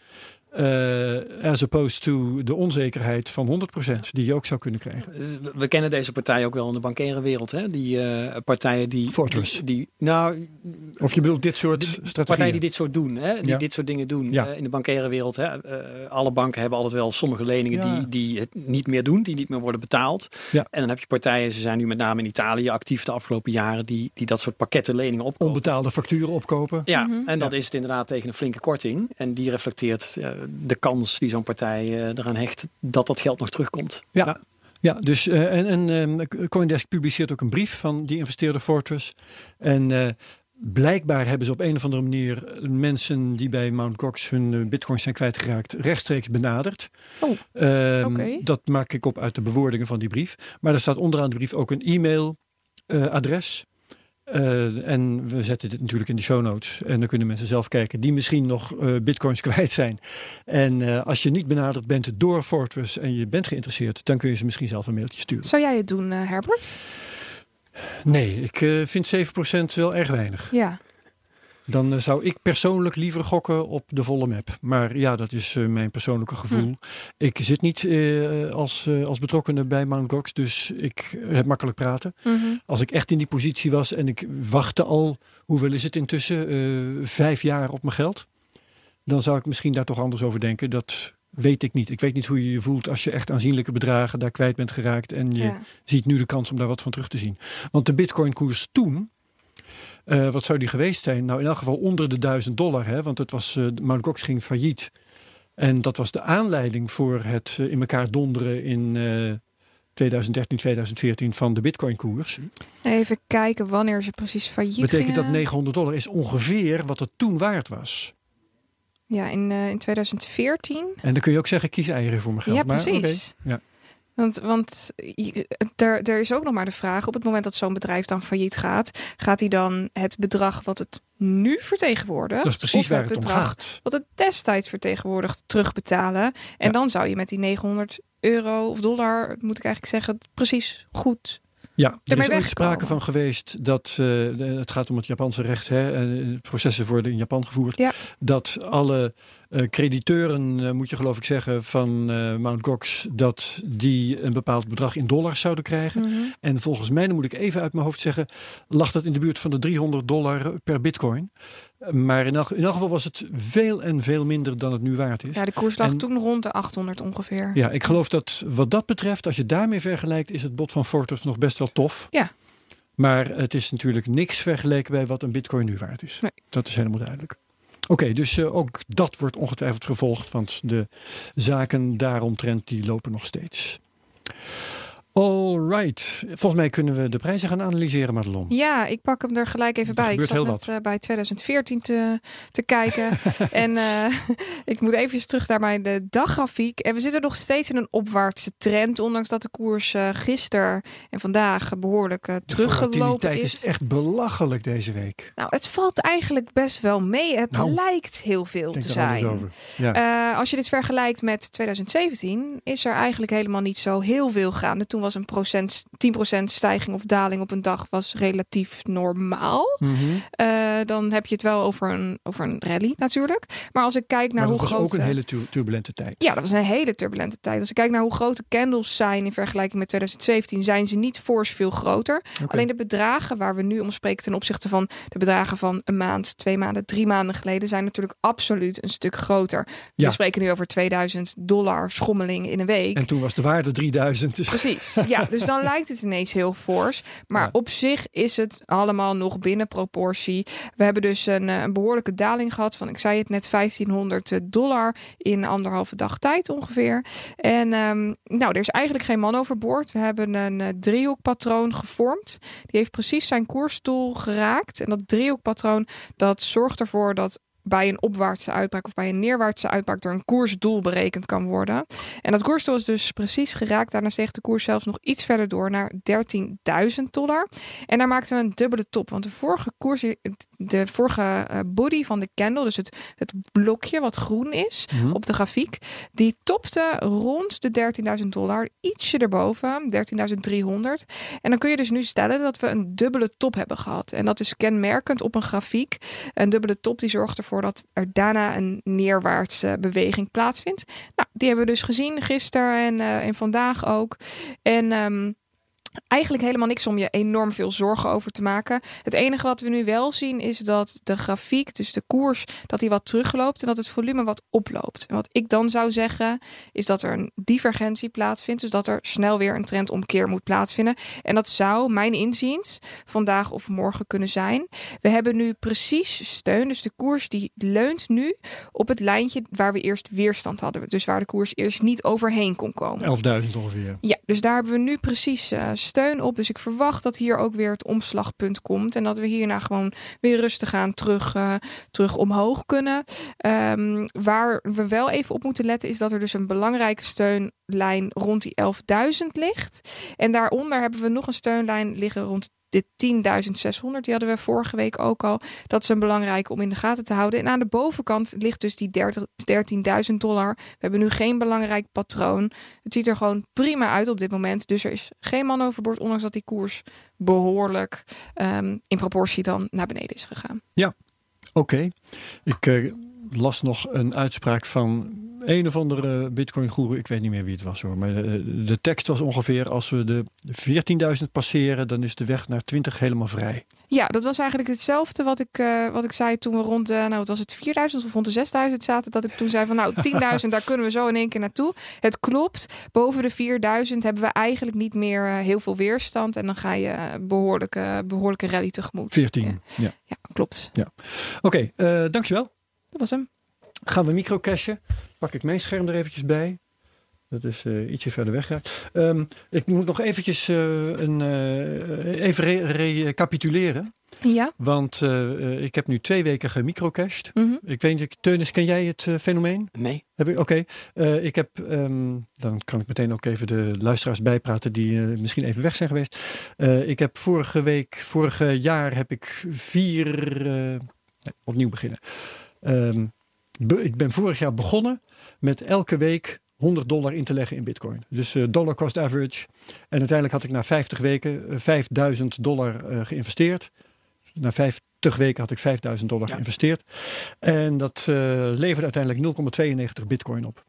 [0.57, 5.13] Uh, as opposed to de onzekerheid van 100% die je ook zou kunnen krijgen.
[5.55, 7.51] We kennen deze partij ook wel in de bankaire wereld.
[7.51, 7.69] Hè?
[7.69, 9.53] Die uh, partijen die, Fortress.
[9.53, 10.49] Die, die, nou,
[10.97, 12.25] of je bedoelt dit soort strategieën?
[12.25, 13.15] Partijen die dit soort doen.
[13.15, 13.39] Hè?
[13.39, 13.57] Die ja.
[13.57, 14.31] dit soort dingen doen.
[14.31, 14.49] Ja.
[14.49, 15.35] Uh, in de bankaire wereld.
[15.35, 15.47] Hè?
[16.09, 17.95] alle banken hebben altijd wel sommige leningen ja.
[17.95, 19.23] die, die het niet meer doen.
[19.23, 20.27] Die niet meer worden betaald.
[20.51, 20.67] Ja.
[20.71, 23.51] En dan heb je partijen, ze zijn nu met name in Italië actief de afgelopen
[23.51, 23.85] jaren.
[23.85, 25.47] Die, die dat soort pakketten leningen opkopen.
[25.47, 26.81] Onbetaalde facturen opkopen.
[26.85, 27.27] Ja, mm -hmm.
[27.27, 29.11] en dat is het inderdaad tegen een flinke korting.
[29.15, 30.17] En die reflecteert
[30.49, 34.03] de kans die zo'n partij uh, eraan hecht dat dat geld nog terugkomt.
[34.11, 34.25] Ja.
[34.25, 34.39] ja.
[34.81, 39.13] Ja, dus uh, en, en um, Coindesk publiceert ook een brief van die investeerde Fortress.
[39.57, 40.07] En uh,
[40.53, 44.01] blijkbaar hebben ze op een of andere manier mensen die bij Mt.
[44.01, 46.89] Gox hun bitcoins zijn kwijtgeraakt rechtstreeks benaderd.
[47.19, 48.41] Oh, um, okay.
[48.43, 50.57] Dat maak ik op uit de bewoordingen van die brief.
[50.61, 53.65] Maar er staat onderaan de brief ook een e-mailadres.
[54.33, 56.81] Uh, en we zetten dit natuurlijk in de show notes.
[56.83, 59.99] En dan kunnen mensen zelf kijken die misschien nog uh, bitcoins kwijt zijn.
[60.45, 64.29] En uh, als je niet benaderd bent door Fortress en je bent geïnteresseerd, dan kun
[64.29, 65.43] je ze misschien zelf een mailtje sturen.
[65.43, 66.71] Zou jij het doen, Herbert?
[68.03, 69.19] Nee, ik vind 7%
[69.75, 70.51] wel erg weinig.
[70.51, 70.79] Ja.
[71.69, 74.57] Dan uh, zou ik persoonlijk liever gokken op de volle map.
[74.61, 76.61] Maar ja, dat is uh, mijn persoonlijke gevoel.
[76.61, 76.73] Hm.
[77.17, 80.11] Ik zit niet uh, als, als betrokkenen bij Mt.
[80.11, 82.13] Gox, dus ik heb makkelijk praten.
[82.21, 82.61] -hmm.
[82.65, 87.07] Als ik echt in die positie was en ik wachtte al, hoeveel is het intussen,
[87.07, 88.27] vijf jaar op mijn geld.
[89.03, 90.69] Dan zou ik misschien daar toch anders over denken.
[90.69, 91.89] Dat weet ik niet.
[91.89, 94.71] Ik weet niet hoe je je voelt als je echt aanzienlijke bedragen daar kwijt bent
[94.71, 95.11] geraakt.
[95.11, 95.61] En je ja.
[95.83, 97.37] ziet nu de kans om daar wat van terug te zien.
[97.71, 99.09] Want de bitcoin koers toen
[100.09, 101.25] uh, wat zou die geweest zijn?
[101.25, 103.01] Nou, in elk geval onder de 1000 dollar, hè?
[103.01, 104.05] want het was, uh, Mt.
[104.05, 104.91] Gox ging failliet.
[105.55, 108.97] En dat was de aanleiding voor het uh, in elkaar donderen in
[109.93, 112.39] 2013, 2014 van de Bitcoin-koers.
[112.83, 115.23] Even kijken wanneer ze precies failliet Betekent gingen.
[115.23, 118.13] dat 900 dollar is ongeveer wat het toen waard was.
[119.05, 120.87] Ja, in, in 2014.
[121.01, 122.55] En dan kun je ook zeggen, kies eieren voor mijn geld.
[122.55, 123.33] Ja, maar, precies.
[123.39, 123.61] Okay, ja.
[124.19, 124.89] Want, want
[125.75, 128.23] er, er is ook nog maar de vraag: op het moment dat zo'n bedrijf dan
[128.23, 132.87] failliet gaat, gaat hij dan het bedrag wat het nu vertegenwoordigt, dat is precies of
[132.87, 133.79] waar het het om bedrag gaat.
[133.83, 136.23] wat het destijds vertegenwoordigt, terugbetalen?
[136.23, 136.69] En Ja.
[136.71, 141.41] dan zou je met die 900 euro of dollar, moet ik eigenlijk zeggen, precies goed.
[141.75, 142.47] Ja, er is wegkomen.
[142.47, 146.85] sprake van geweest dat, uh, de, het gaat om het Japanse recht, hè, en processen
[146.85, 147.91] worden in Japan gevoerd, Ja.
[148.19, 149.13] dat alle
[149.69, 152.65] crediteuren, uh, moet je geloof ik zeggen, van uh, Mt.
[152.65, 156.01] Gox, dat die een bepaald bedrag in dollars zouden krijgen.
[156.01, 156.11] Mhm.
[156.39, 158.25] En volgens mij, dan moet ik even uit mijn hoofd zeggen,
[158.67, 161.31] lag dat in de buurt van de 300 dollar per bitcoin.
[161.91, 164.95] Maar in elk, in elk geval was het veel en veel minder dan het nu
[164.95, 165.35] waard is.
[165.35, 167.51] Ja, de koers lag En- toen rond de 800 ongeveer.
[167.53, 170.85] Ja, ik geloof dat wat dat betreft, als je daarmee vergelijkt, is het bod van
[170.85, 172.07] Fortress nog best wel tof.
[172.09, 172.31] Ja.
[172.95, 176.19] Maar het is natuurlijk niks vergeleken bij wat een bitcoin nu waard is.
[176.21, 176.31] Nee.
[176.49, 177.35] Dat is helemaal duidelijk.
[177.91, 180.87] Oké, dus eh, ook dat wordt ongetwijfeld vervolgd, want de
[181.35, 183.79] zaken daaromtrent die lopen nog steeds.
[185.23, 186.23] All right.
[186.27, 188.45] Volgens mij kunnen we de prijzen gaan analyseren, Madelon.
[188.49, 190.13] Ja, ik pak hem er gelijk even Er bij.
[190.13, 190.75] Ik zat heel net wat.
[190.75, 192.19] eh, bij 2014 te,
[192.51, 193.09] te kijken.
[193.51, 194.05] en eh,
[194.65, 196.79] ik moet even terug naar mijn de daggrafiek.
[196.79, 198.99] En we zitten nog steeds in een opwaartse trend.
[198.99, 203.53] Ondanks dat de koers eh gisteren en vandaag behoorlijk eh, De teruggelopen volatiliteit is.
[203.53, 205.31] is echt belachelijk deze week.
[205.35, 207.37] Nou, het valt eigenlijk best wel mee.
[207.37, 209.25] Het Nou, lijkt heel veel te zijn.
[209.27, 209.49] over.
[209.77, 209.93] Ja.
[210.31, 214.51] Eh, als je dit vergelijkt met 2017, is er eigenlijk helemaal niet zo heel veel
[214.51, 214.85] gaande.
[214.85, 215.83] Toen was een procent,
[216.39, 219.77] 10% stijging of daling op een dag was relatief normaal.
[219.79, 219.93] Mhm.
[220.31, 220.47] Eh,
[220.85, 223.45] dan heb je het wel over een, over een rally natuurlijk.
[223.71, 224.91] Maar als ik kijk naar maar dat hoe was groot.
[224.93, 226.15] ook een hele tu- turbulente tijd.
[226.17, 227.59] Ja, dat was een hele turbulente tijd.
[227.59, 230.95] Als ik kijk naar hoe groot de candles zijn in vergelijking met 2017, zijn ze
[230.97, 232.21] niet fors veel groter.
[232.47, 235.97] Alleen de bedragen waar we nu om spreken ten opzichte van de bedragen van een
[235.97, 239.67] maand, twee maanden, drie maanden geleden, zijn natuurlijk absoluut een stuk groter.
[239.95, 240.05] Ja.
[240.07, 242.97] We spreken nu over 2000 dollar schommeling in een week.
[242.97, 244.35] En toen was de waarde 3000.
[244.35, 244.97] Dus Precies.
[245.07, 247.03] Ja, dus dan lijkt het ineens heel fors.
[247.27, 247.49] Maar Ja.
[247.51, 250.45] op zich is het allemaal nog binnen proportie.
[250.75, 254.39] We hebben dus een, eh, een behoorlijke daling gehad van, ik zei het net, 1500
[254.43, 257.05] dollar in anderhalve dag tijd ongeveer.
[257.35, 259.91] En ehm, nou, er is eigenlijk geen man overboord.
[259.91, 262.37] We hebben een eh, driehoekpatroon gevormd.
[262.41, 264.79] Die heeft precies zijn koersdoel geraakt.
[264.81, 269.69] En dat driehoekpatroon, dat zorgt ervoor dat bij een opwaartse uitbraak of bij een neerwaartse
[269.69, 271.85] uitbraak er een koersdoel berekend kan worden.
[272.21, 273.91] En dat koersdoel is dus precies geraakt.
[273.91, 277.47] Daarna steeg de koers zelfs nog iets verder door naar 13.000 dollar.
[277.85, 279.09] En daar maakten we een dubbele top.
[279.09, 280.05] Want de vorige koers,
[280.57, 285.11] de vorige eh, body van de candle, dus het, het blokje wat groen is Mhm.
[285.11, 285.77] op de grafiek,
[286.11, 287.71] die topte rond de
[288.21, 291.05] 13.000 dollar, ietsje erboven, 13.300.
[291.41, 294.11] En dan kun je dus nu stellen dat we een dubbele top hebben gehad.
[294.11, 295.97] En dat is kenmerkend op een grafiek.
[296.33, 300.83] Een dubbele top die zorgt ervoor voordat er daarna een neerwaartse beweging plaatsvindt.
[301.15, 304.15] Nou, die hebben we dus gezien gisteren en, uh, en vandaag ook.
[304.61, 305.35] En um,
[306.07, 308.79] eigenlijk helemaal niks om je enorm veel zorgen over te maken.
[309.03, 312.79] Het enige wat we nu wel zien is dat de grafiek, dus de koers, dat
[312.79, 315.05] die wat terugloopt en dat het volume wat oploopt.
[315.05, 316.39] En wat ik dan zou zeggen
[316.71, 320.95] is dat er een divergentie plaatsvindt, dus dat er snel weer een trendomkeer moet plaatsvinden.
[321.21, 324.67] En dat zou, mijn inziens, vandaag of morgen kunnen zijn.
[325.01, 328.35] We hebben nu precies steun, dus de koers die leunt nu
[328.71, 330.89] op het lijntje waar we eerst weerstand hadden.
[330.89, 333.17] Dus waar de koers eerst niet overheen kon komen.
[333.43, 333.97] 11.000 ongeveer.
[334.01, 336.35] Ja, dus daar hebben we nu precies uh, steun op.
[336.35, 338.95] Dus ik verwacht dat hier ook weer het omslagpunt komt.
[338.95, 341.55] En dat we hierna gewoon weer rustig aan terug, uh,
[341.91, 343.03] terug omhoog kunnen.
[343.45, 348.11] Um, waar we wel even op moeten letten is dat er dus een belangrijke steunlijn
[348.13, 348.53] rond die
[349.21, 349.89] 11.000 ligt.
[350.15, 354.75] En daaronder hebben we nog een steunlijn liggen rond de 10.600, die hadden we vorige
[354.75, 355.39] week ook al.
[355.67, 357.39] Dat is een belangrijke om in de gaten te houden.
[357.39, 358.89] En aan de bovenkant ligt dus die
[360.09, 360.55] 13.000 dollar.
[360.55, 362.51] We hebben nu geen belangrijk patroon.
[362.83, 364.67] Het ziet er gewoon prima uit op dit moment.
[364.67, 366.81] Dus er is geen man overboord, ondanks dat die koers
[367.17, 368.03] behoorlijk
[368.35, 370.61] um, in proportie dan naar beneden is gegaan.
[370.73, 370.95] Ja,
[371.53, 371.89] oké.
[372.43, 372.93] Ik uh,
[373.31, 375.13] las nog een uitspraak van
[375.45, 377.97] een of andere Bitcoin-goeroe, ik weet niet meer wie het was hoor.
[377.97, 380.25] Maar de, de tekst was ongeveer: als we de
[381.23, 383.65] 14.000 passeren, dan is de weg naar 20 helemaal vrij.
[383.87, 386.93] Ja, dat was eigenlijk hetzelfde wat ik, uh, wat ik zei toen we rond de,
[386.93, 389.11] nou wat was het, 4000 of rond de 6000 zaten.
[389.11, 389.93] Dat ik toen zei van nou
[390.41, 391.73] 10.000, daar kunnen we zo in één keer naartoe.
[391.99, 392.65] Het klopt.
[392.91, 396.35] Boven de 4000 hebben we eigenlijk niet meer uh, heel veel weerstand.
[396.35, 399.13] En dan ga je behoorlijke, behoorlijke rally tegemoet.
[399.13, 399.59] 14, ja.
[399.75, 400.69] Ja, ja klopt.
[400.73, 400.91] Ja.
[401.41, 402.51] Oké, okay, dankjewel.
[402.89, 403.29] Dat was hem.
[403.83, 404.79] Gaan we microcachen.
[405.17, 406.59] Pak ik mijn scherm er eventjes bij.
[407.29, 408.49] Dat is uh, ietsje verder weg.
[408.49, 408.61] Ja.
[408.93, 410.57] Um, ik moet nog eventjes uh,
[410.97, 413.93] een, uh, even re recapituleren.
[414.21, 414.51] Ja.
[414.57, 415.01] Want
[415.59, 417.31] ik heb nu twee weken gemicrocached.
[417.33, 417.59] Mm -hmm.
[417.71, 419.69] Ik weet niet, Teunis, ken jij het fenomeen?
[419.71, 420.05] Nee.
[420.17, 420.39] Oké.
[420.39, 420.65] Okay.
[421.21, 425.61] ik heb, um, dan kan ik meteen ook even de luisteraars bijpraten die misschien even
[425.61, 426.17] weg zijn geweest.
[426.89, 430.79] ik heb vorige week, vorig jaar heb ik vier,
[431.43, 431.99] opnieuw beginnen.
[432.61, 433.13] Um,
[433.67, 435.01] ik ben vorig jaar begonnen
[435.39, 438.03] met elke week 100 dollar in te leggen in bitcoin.
[438.09, 439.47] Dus uh, dollar cost average.
[439.89, 443.71] En uiteindelijk had ik na 50 weken uh, 5000 dollar uh, geïnvesteerd.
[444.33, 446.33] Na 50 weken had ik 5000 dollar ja.
[446.33, 446.83] geïnvesteerd.
[447.39, 449.37] En dat leverde uiteindelijk
[450.01, 450.65] 0,92 bitcoin op.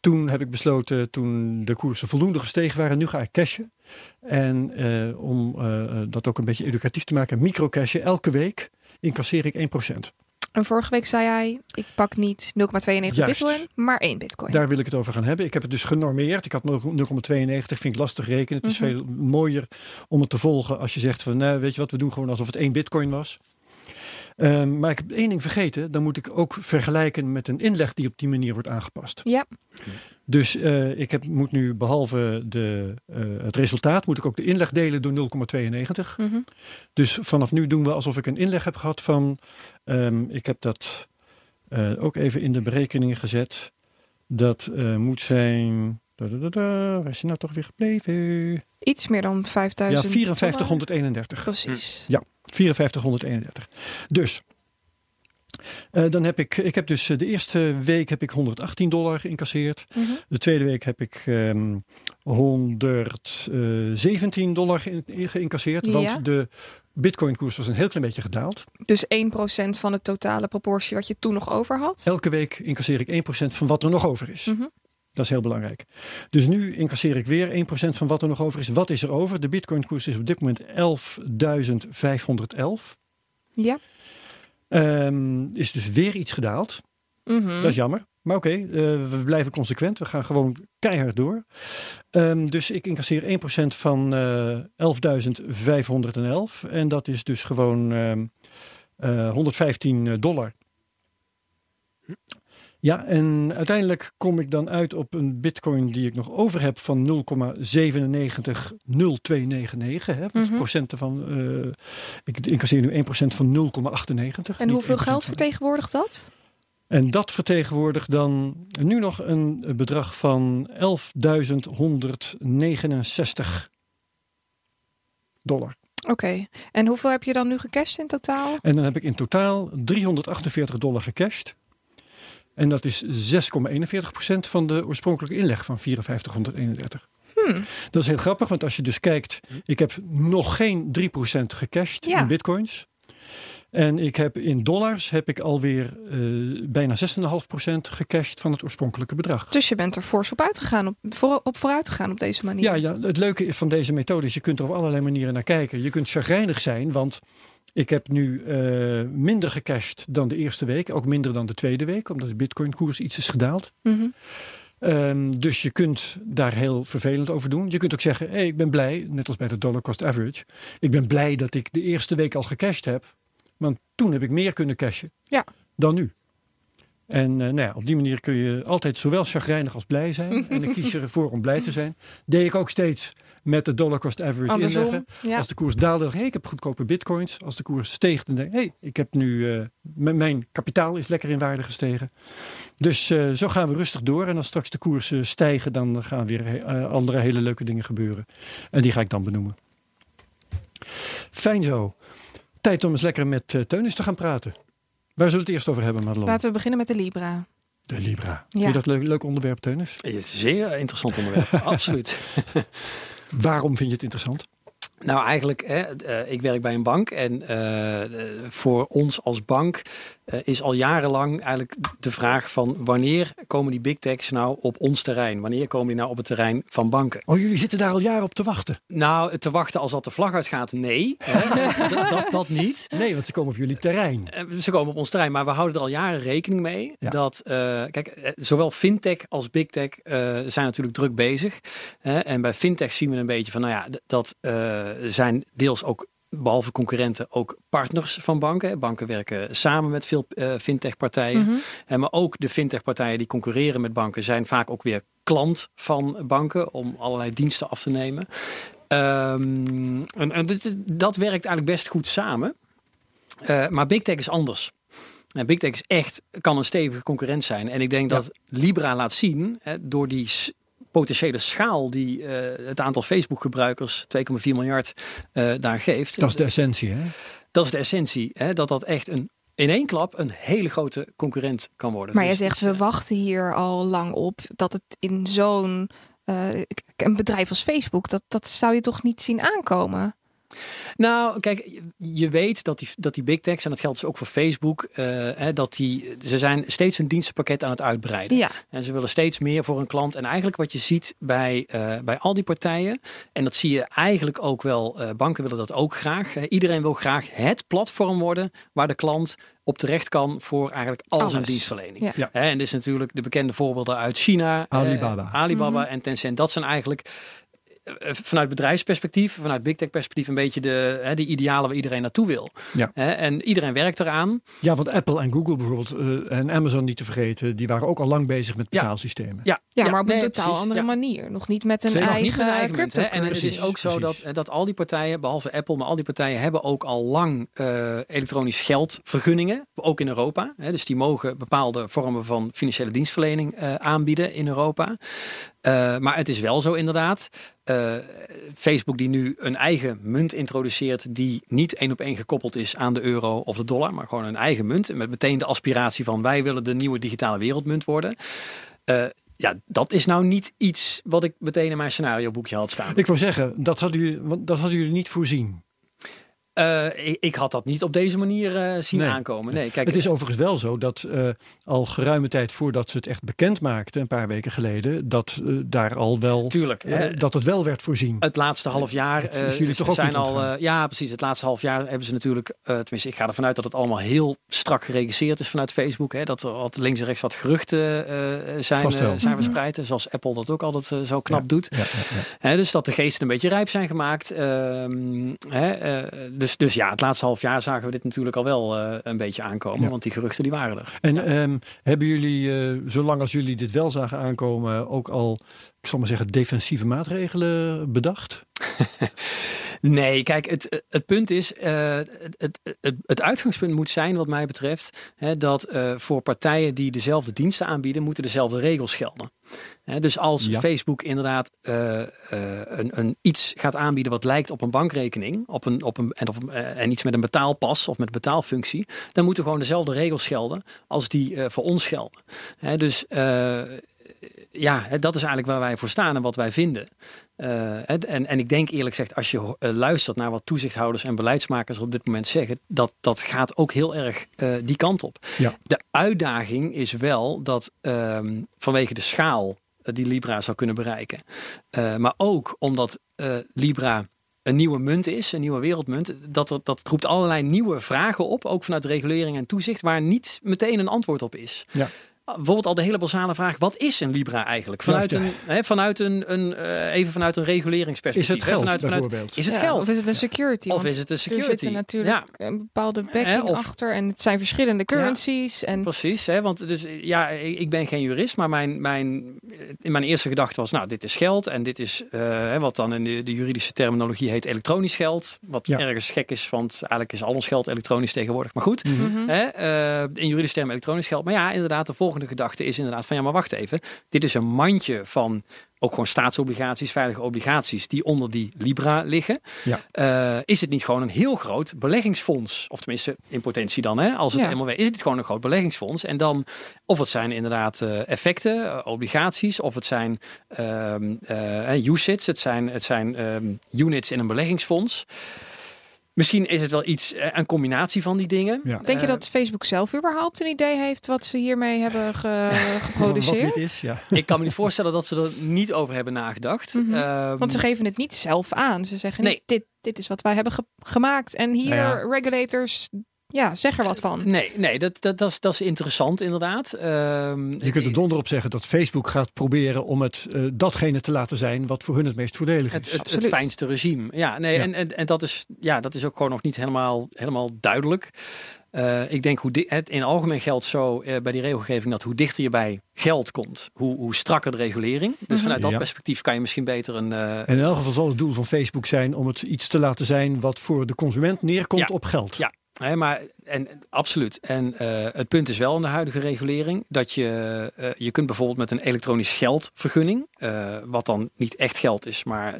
[0.00, 3.72] Toen heb ik besloten, toen de koersen voldoende gestegen waren, nu ga ik cashen.
[4.20, 4.76] En
[5.16, 5.56] om
[6.10, 10.21] dat ook een beetje educatief te maken, microcashen, elke week incasseer ik 1%.
[10.52, 14.52] En vorige week zei hij, ik pak niet 0,92 bitcoin, maar 1 bitcoin.
[14.52, 15.46] Daar wil ik het over gaan hebben.
[15.46, 16.44] Ik heb het dus genormeerd.
[16.44, 16.68] Ik had 0,92,
[17.78, 18.62] vind ik lastig rekenen.
[18.62, 18.96] Het is mm -hmm.
[18.96, 19.68] veel mooier
[20.08, 22.28] om het te volgen als je zegt van, nou weet je wat, we doen gewoon
[22.28, 23.38] alsof het 1 bitcoin was.
[24.36, 25.90] Um, maar ik heb één ding vergeten.
[25.90, 29.20] Dan moet ik ook vergelijken met een inleg die op die manier wordt aangepast.
[29.24, 29.46] Ja.
[30.24, 34.42] Dus uh, ik heb, moet nu behalve de, uh, het resultaat, moet ik ook de
[34.42, 36.16] inleg delen door 0,92.
[36.16, 36.44] Mm -hmm.
[36.92, 39.38] Dus vanaf nu doen we alsof ik een inleg heb gehad van,
[39.84, 41.08] um, ik heb dat
[41.68, 43.72] uh, ook even in de berekeningen gezet.
[44.26, 46.60] Dat moet zijn, da, da, da,
[47.02, 48.64] waar is hij nou toch weer gebleven?
[48.78, 50.02] Iets meer dan 5000.
[50.02, 51.42] Ja, 5431.
[51.42, 52.04] Precies.
[52.08, 53.68] Ja, 5431.
[54.08, 54.42] Dus
[55.92, 59.84] uh, dan heb ik, ik heb dus de eerste week heb ik 118 dollar geïncasseerd.
[59.94, 60.18] Mm -hmm.
[60.28, 61.84] De tweede week heb ik um,
[62.22, 65.86] 117 dollar ge geïncasseerd.
[65.86, 65.92] Ja.
[65.92, 66.48] Want de
[66.94, 68.64] bitcoin koers was een heel klein beetje gedaald.
[68.72, 69.08] Dus 1%
[69.78, 72.02] van het totale proportie wat je toen nog over had?
[72.04, 74.44] Elke week incasseer ik 1% van wat er nog over is.
[74.44, 74.70] Mm -hmm.
[75.12, 75.84] Dat is heel belangrijk.
[76.30, 78.68] Dus nu incasseer ik weer 1% van wat er nog over is.
[78.68, 79.40] Wat is er over?
[79.40, 80.66] De bitcoin koers is op dit moment 11.511.
[83.50, 83.78] Ja.
[84.68, 86.80] Um, is dus weer iets gedaald.
[87.24, 87.60] Mm -hmm.
[87.60, 88.04] Dat is jammer.
[88.22, 88.70] Maar oké, okay, uh,
[89.10, 89.98] we blijven consequent.
[89.98, 91.44] We gaan gewoon keihard door.
[92.10, 93.26] Um, dus ik incasseer 1%
[93.66, 94.64] van uh, 11.511.
[96.70, 98.12] En dat is dus gewoon uh,
[99.30, 100.52] 115 dollar.
[102.78, 106.78] Ja, en uiteindelijk kom ik dan uit op een bitcoin die ik nog over heb
[106.78, 107.12] van 0,970299.
[110.04, 110.54] Hè, mm -hmm.
[110.54, 111.66] procenten van, uh,
[112.24, 113.62] ik incasseer nu 1% van 0,98.
[114.58, 116.30] En hoeveel geld vertegenwoordigt dat?
[116.92, 120.78] En dat vertegenwoordigt dan nu nog een bedrag van 11.169
[125.42, 125.76] dollar.
[126.02, 126.48] Oké, okay.
[126.72, 128.58] en hoeveel heb je dan nu gecashed in totaal?
[128.62, 131.56] En dan heb ik in totaal 348 dollar gecashed.
[132.54, 133.38] En dat is 6,41%
[134.40, 137.08] van de oorspronkelijke inleg van 5431.
[137.34, 137.54] Hmm.
[137.90, 141.00] Dat is heel grappig, want als je dus kijkt, ik heb nog geen 3%
[141.46, 142.20] gecashed ja.
[142.20, 142.90] in bitcoins.
[143.72, 149.14] En ik heb in dollars heb ik alweer uh, bijna 6,5% gecashed van het oorspronkelijke
[149.14, 149.48] bedrag.
[149.48, 152.64] Dus je bent er fors op uitgegaan, op, voor, op vooruit gegaan op deze manier.
[152.64, 155.42] Ja, ja, het leuke van deze methode is, je kunt er op allerlei manieren naar
[155.42, 155.82] kijken.
[155.82, 157.18] Je kunt chagrijnig zijn, want
[157.72, 160.94] ik heb nu uh, minder gecashed dan de eerste week.
[160.94, 163.72] Ook minder dan de tweede week, omdat de bitcoin koers iets is gedaald.
[163.82, 164.12] Mm
[164.84, 167.70] Um, dus je kunt daar heel vervelend over doen.
[167.70, 170.44] Je kunt ook zeggen, hey, ik ben blij, net als bij de dollar cost average.
[170.78, 173.04] Ik ben blij dat ik de eerste week al gecashed heb.
[173.62, 175.44] Want toen heb ik meer kunnen cashen ja.
[175.76, 176.12] dan nu.
[177.06, 180.46] En uh, nou ja, op die manier kun je altijd zowel chagrijnig als blij zijn.
[180.48, 181.96] en ik kies ervoor om blij te zijn.
[182.26, 185.06] Deed ik ook steeds met de dollar cost average Andersom, inleggen.
[185.22, 185.36] Ja.
[185.36, 187.38] Als de koers daalde, dacht ik, hey, ik heb goedkope bitcoins.
[187.44, 189.64] Als de koers steeg, dan denk ik, hey, ik heb nu, uh,
[190.14, 192.10] mijn kapitaal is lekker in waarde gestegen.
[192.76, 194.26] Dus uh, zo gaan we rustig door.
[194.26, 198.26] En als straks de koersen stijgen, dan gaan weer andere hele leuke dingen gebeuren.
[198.70, 199.56] En die ga ik dan benoemen.
[201.30, 201.94] Fijn zo.
[202.62, 204.52] Tijd om eens lekker met uh, Teunis te gaan praten.
[205.14, 206.28] Waar zullen we het eerst over hebben, Madelon?
[206.28, 207.46] Laten we beginnen met de Libra.
[207.82, 208.30] De Libra.
[208.30, 208.46] Ja.
[208.48, 209.94] Vind je dat leuk, leuk onderwerp, Teunis?
[209.96, 212.18] Het is een zeer interessant onderwerp, absoluut.
[213.48, 214.48] Waarom vind je het interessant?
[215.00, 219.82] Nou, eigenlijk, hè, uh, ik werk bij een bank en uh, voor ons als bank
[220.26, 224.80] uh, is al jarenlang eigenlijk de vraag van wanneer komen die big techs nou op
[224.80, 225.40] ons terrein?
[225.40, 227.20] Wanneer komen die nou op het terrein van banken?
[227.24, 228.76] Oh, jullie zitten daar al jaren op te wachten?
[228.86, 231.16] Nou, te wachten als dat de vlag uitgaat, nee.
[231.90, 232.86] dat, dat, dat, niet.
[232.96, 234.28] Nee, want ze komen op jullie terrein.
[234.60, 237.08] ze komen op ons terrein, maar we houden er al jaren rekening mee ja.
[237.08, 237.40] dat,
[237.90, 239.88] kijk, zowel fintech als big tech
[240.46, 241.60] zijn natuurlijk druk bezig.
[242.02, 244.34] en bij fintech zien we een beetje van, nou ja, dat
[245.08, 248.78] zijn deels ook behalve concurrenten ook partners van banken.
[248.78, 251.40] Banken werken samen met veel uh, fintech-partijen.
[251.40, 252.00] Mm -hmm.
[252.00, 256.74] maar ook de fintech-partijen die concurreren met banken zijn vaak ook weer klant van banken
[256.74, 258.26] om allerlei diensten af te nemen.
[258.88, 260.46] Um, en, en
[260.86, 262.54] dat werkt eigenlijk best goed samen.
[263.48, 264.72] Uh, maar Big Tech is anders.
[265.32, 267.68] En Big Tech is echt, kan een stevige concurrent zijn.
[267.68, 268.16] En ik denk ja.
[268.16, 270.30] dat Libra laat zien, hè, door die
[270.92, 272.28] potentiële schaal die uh,
[272.66, 274.92] het aantal Facebook-gebruikers, 2,4 miljard,
[275.32, 276.20] uh, daar geeft.
[276.20, 277.10] Dat is de essentie, hè?
[277.50, 278.52] Dat is de essentie, hè?
[278.52, 282.14] dat dat echt een in één klap een hele grote concurrent kan worden.
[282.14, 285.90] Maar dus, jij zegt, we wachten hier al lang op dat het in zo'n
[286.24, 286.48] uh,
[286.96, 290.16] een bedrijf als Facebook, dat, dat zou je toch niet zien aankomen?
[290.96, 294.18] Nou, kijk, je weet dat die, dat die big techs, en dat geldt dus ook
[294.18, 294.96] voor Facebook, uh,
[295.34, 298.36] hè, dat die, ze zijn steeds hun dienstenpakket aan het uitbreiden.
[298.36, 298.50] Ja.
[298.70, 300.14] En ze willen steeds meer voor een klant.
[300.14, 303.00] En eigenlijk wat je ziet bij, uh, bij al die partijen,
[303.32, 306.48] en dat zie je eigenlijk ook wel, uh, banken willen dat ook graag.
[306.48, 311.28] iedereen wil graag het platform worden waar de klant op terecht kan voor eigenlijk al
[311.28, 312.04] zijn dienstverlening.
[312.04, 312.12] Ja.
[312.16, 312.30] Ja.
[312.32, 314.66] En dit is natuurlijk de bekende voorbeelden uit China.
[314.68, 315.28] Alibaba.
[315.32, 315.92] Alibaba mm -hmm.
[315.92, 316.36] en Tencent.
[316.36, 317.12] Dat zijn eigenlijk eh,
[318.02, 322.26] vanuit bedrijfsperspectief, vanuit big tech perspectief, een beetje de, hè, die idealen waar iedereen naartoe
[322.26, 322.50] wil.
[322.72, 322.90] Ja.
[322.94, 324.40] Hè, en iedereen werkt eraan.
[324.60, 328.00] Ja, want Apple en Google bijvoorbeeld uh, en Amazon niet te vergeten, die waren ook
[328.00, 329.40] al lang bezig met betaalsystemen.
[329.44, 330.86] Ja, ja, ja maar op een totaal precies, andere ja.
[330.86, 331.30] manier.
[331.30, 334.64] Nog niet met een eigen, eigen munt, En het is ook zo dat, dat al
[334.64, 339.66] die partijen, behalve Apple, maar al die partijen hebben ook al lang uh, elektronisch geldvergunningen,
[339.74, 340.54] ook in Europa.
[340.56, 344.96] Hè, dus die mogen bepaalde vormen van financiële dienstverlening uh, aanbieden in Europa.
[345.66, 347.28] Uh, maar het is wel zo inderdaad.
[347.64, 347.94] Uh,
[348.54, 352.94] Facebook die nu een eigen munt introduceert die niet één op één gekoppeld is aan
[352.94, 354.94] de euro of de dollar, maar gewoon een eigen munt.
[354.94, 358.16] Met meteen de aspiratie van wij willen de nieuwe digitale wereldmunt worden.
[358.84, 359.04] Uh,
[359.36, 362.96] ja, dat is nou niet iets wat ik meteen in mijn scenario boekje had staan.
[362.96, 365.62] Ik wil zeggen, dat hadden jullie, dat hadden jullie niet voorzien.
[366.54, 369.08] Uh, ik, ik, had dat niet op deze manier uh, zien nee.
[369.08, 369.54] aankomen.
[369.54, 371.28] Nee, kijk, het is overigens wel zo dat uh,
[371.64, 375.96] al geruime tijd voordat ze het echt bekend maakten, een paar weken geleden, dat daar
[375.96, 376.48] al wel.
[376.48, 377.20] Tuurlijk.
[377.20, 378.16] dat het wel werd voorzien.
[378.18, 379.22] Het laatste half jaar.
[379.22, 380.58] Het jullie toch ook zijn al.
[380.58, 381.10] ja, precies.
[381.10, 382.54] Het laatste half jaar hebben ze natuurlijk.
[382.62, 386.12] tenminste, ik ga ervan uit dat het allemaal heel strak geregisseerd is vanuit Facebook.
[386.12, 388.04] Hè, dat er wat links en rechts wat geruchten
[388.64, 389.70] zijn, zijn verspreid.
[389.70, 389.84] Mm -hmm.
[389.84, 391.46] Zoals Apple dat ook altijd zo knap ja.
[391.46, 391.68] doet.
[391.70, 391.84] Ja, ja,
[392.48, 394.32] hè, dus dat de geesten een beetje rijp zijn gemaakt.
[396.42, 398.98] Ehm, dus, dus ja, het laatste half jaar zagen we dit natuurlijk al wel uh,
[399.02, 399.82] een beetje aankomen.
[399.82, 399.88] Ja.
[399.88, 400.98] Want die geruchten die waren er.
[401.00, 401.42] En ja.
[401.42, 405.38] um, hebben jullie, uh, zolang als jullie dit wel zagen aankomen, ook al,
[405.80, 408.44] ik zal maar zeggen, defensieve maatregelen bedacht?
[409.82, 414.46] Nee, kijk, het, het punt is, uh, het, het, het, uitgangspunt moet zijn, wat mij
[414.46, 419.30] betreft, hè, dat uh, voor partijen die dezelfde diensten aanbieden, moeten dezelfde regels gelden.
[419.84, 420.60] Hè, dus als ja.
[420.60, 422.02] Facebook inderdaad uh,
[422.64, 426.28] een, een, iets gaat aanbieden wat lijkt op een bankrekening, op een, op een, en,
[426.28, 430.26] of, en iets met een betaalpas of met een betaalfunctie, dan moeten gewoon dezelfde regels
[430.26, 432.20] gelden als die voor ons gelden.
[432.58, 433.04] Hè, dus
[434.50, 436.88] ja, dat is eigenlijk waar wij voor staan en wat wij vinden.
[437.36, 441.14] Uh, en, en ik denk eerlijk gezegd, als je uh, luistert naar wat toezichthouders en
[441.14, 445.18] beleidsmakers op dit moment zeggen, dat, dat gaat ook heel erg uh, die kant op.
[445.38, 445.54] Ja.
[445.62, 451.20] De uitdaging is wel dat ehm, vanwege de schaal die Libra zou kunnen bereiken,
[451.98, 452.98] maar ook omdat
[453.52, 454.06] Libra
[454.42, 458.44] een nieuwe munt is, een nieuwe wereldmunt, dat, er, dat roept allerlei nieuwe vragen op,
[458.44, 461.66] ook vanuit regulering en toezicht, waar niet meteen een antwoord op is.
[461.72, 461.88] Ja
[462.24, 464.82] bijvoorbeeld al de hele basale vraag: wat is een Libra eigenlijk?
[464.82, 468.36] Vanuit een, hè, vanuit een, een uh, even vanuit een reguleringsperspectief.
[468.36, 469.36] Is het geld vanuit, bijvoorbeeld?
[469.36, 469.80] is het Ja, geld?
[469.80, 470.68] Of is het een security?
[470.68, 471.56] Of is het een Er security?
[471.64, 473.92] zit natuurlijk een bepaalde backing of- achter.
[473.94, 475.64] En het zijn verschillende currencies.
[475.64, 476.42] En Precies, hè?
[476.42, 479.34] want dus, ja, ik ik ben geen jurist, maar mijn, mijn,
[479.80, 482.76] in mijn eerste gedachte was, nou, dit is geld en dit is eh, hè, wat
[482.76, 485.38] dan in de, de juridische terminologie heet elektronisch geld.
[485.46, 485.78] Wat Ja.
[485.78, 488.54] ergens gek is, want eigenlijk is al ons geld elektronisch tegenwoordig.
[488.54, 489.28] Maar goed, Mhm.
[489.28, 491.24] hè, eh, in juridische termen elektronisch geld.
[491.24, 493.80] Maar ja, inderdaad, de volgende gedachte is inderdaad van, ja, maar wacht even.
[494.08, 495.42] Dit is een mandje van
[495.78, 499.40] ook gewoon staatsobligaties, veilige obligaties, die onder die Libra liggen.
[499.64, 499.80] Ja.
[499.90, 502.66] Eh, is het niet gewoon een heel groot beleggingsfonds?
[502.68, 504.12] Of tenminste, in potentie dan, hè?
[504.12, 504.48] als het Ja.
[504.48, 506.04] helemaal is, het gewoon een groot beleggingsfonds.
[506.04, 506.44] En dan,
[506.86, 512.38] of het zijn inderdaad eh, effecten, eh, obligaties, of het zijn ehm eh, UCITS, het
[512.38, 515.04] zijn, het zijn ehm, units in een beleggingsfonds.
[516.14, 518.60] Misschien is het wel iets, eh, een combinatie van die dingen.
[518.64, 518.76] Ja.
[518.78, 522.48] denk je Eh, dat Facebook zelf überhaupt een idee heeft wat ze hiermee hebben ge-
[522.92, 523.56] geproduceerd?
[523.56, 524.00] is, ja.
[524.10, 526.74] Ik kan me niet voorstellen dat ze er niet over hebben nagedacht.
[526.74, 526.94] Mhm.
[526.94, 528.84] Ehm, Want ze geven het niet zelf aan.
[528.84, 529.32] Ze zeggen Nee.
[529.32, 531.36] niet, dit, dit is wat wij hebben ge- gemaakt.
[531.36, 532.14] En hier, Nou ja.
[532.14, 532.88] regulators,
[533.32, 534.20] ja, zeg er wat van.
[534.24, 536.72] Nee, nee dat, dat, dat, is, dat is interessant inderdaad.
[536.72, 541.00] Ehm, Je kunt er donder op zeggen dat Facebook gaat proberen om het eh, datgene
[541.00, 542.92] te laten zijn wat voor hun het meest voordelig is.
[542.92, 544.08] het, fijnste regime.
[544.12, 544.62] Ja, nee, Ja.
[544.62, 548.10] En, en, en dat, is, ja, dat is ook gewoon nog niet helemaal, helemaal duidelijk.
[548.70, 552.02] Eh, ik denk hoe di- het in algemeen geldt zo eh, bij die regelgeving dat
[552.02, 555.14] hoe dichter je bij geld komt, hoe, hoe strakker de regulering.
[555.18, 555.42] Dus Mhm.
[555.42, 555.76] vanuit dat Ja.
[555.76, 557.12] perspectief kan je misschien beter een.
[557.12, 559.78] eh, En in elk geval zal het doel van Facebook zijn om het iets te
[559.78, 561.94] laten zijn wat voor de consument neerkomt Ja.
[561.94, 562.36] op geld.
[562.36, 562.52] Ja.
[562.94, 564.40] Maar en absoluut.
[564.40, 568.26] En eh, het punt is wel in de huidige regulering dat je eh, je kunt
[568.26, 572.56] bijvoorbeeld met een elektronisch geldvergunning, eh, wat dan niet echt geld is, maar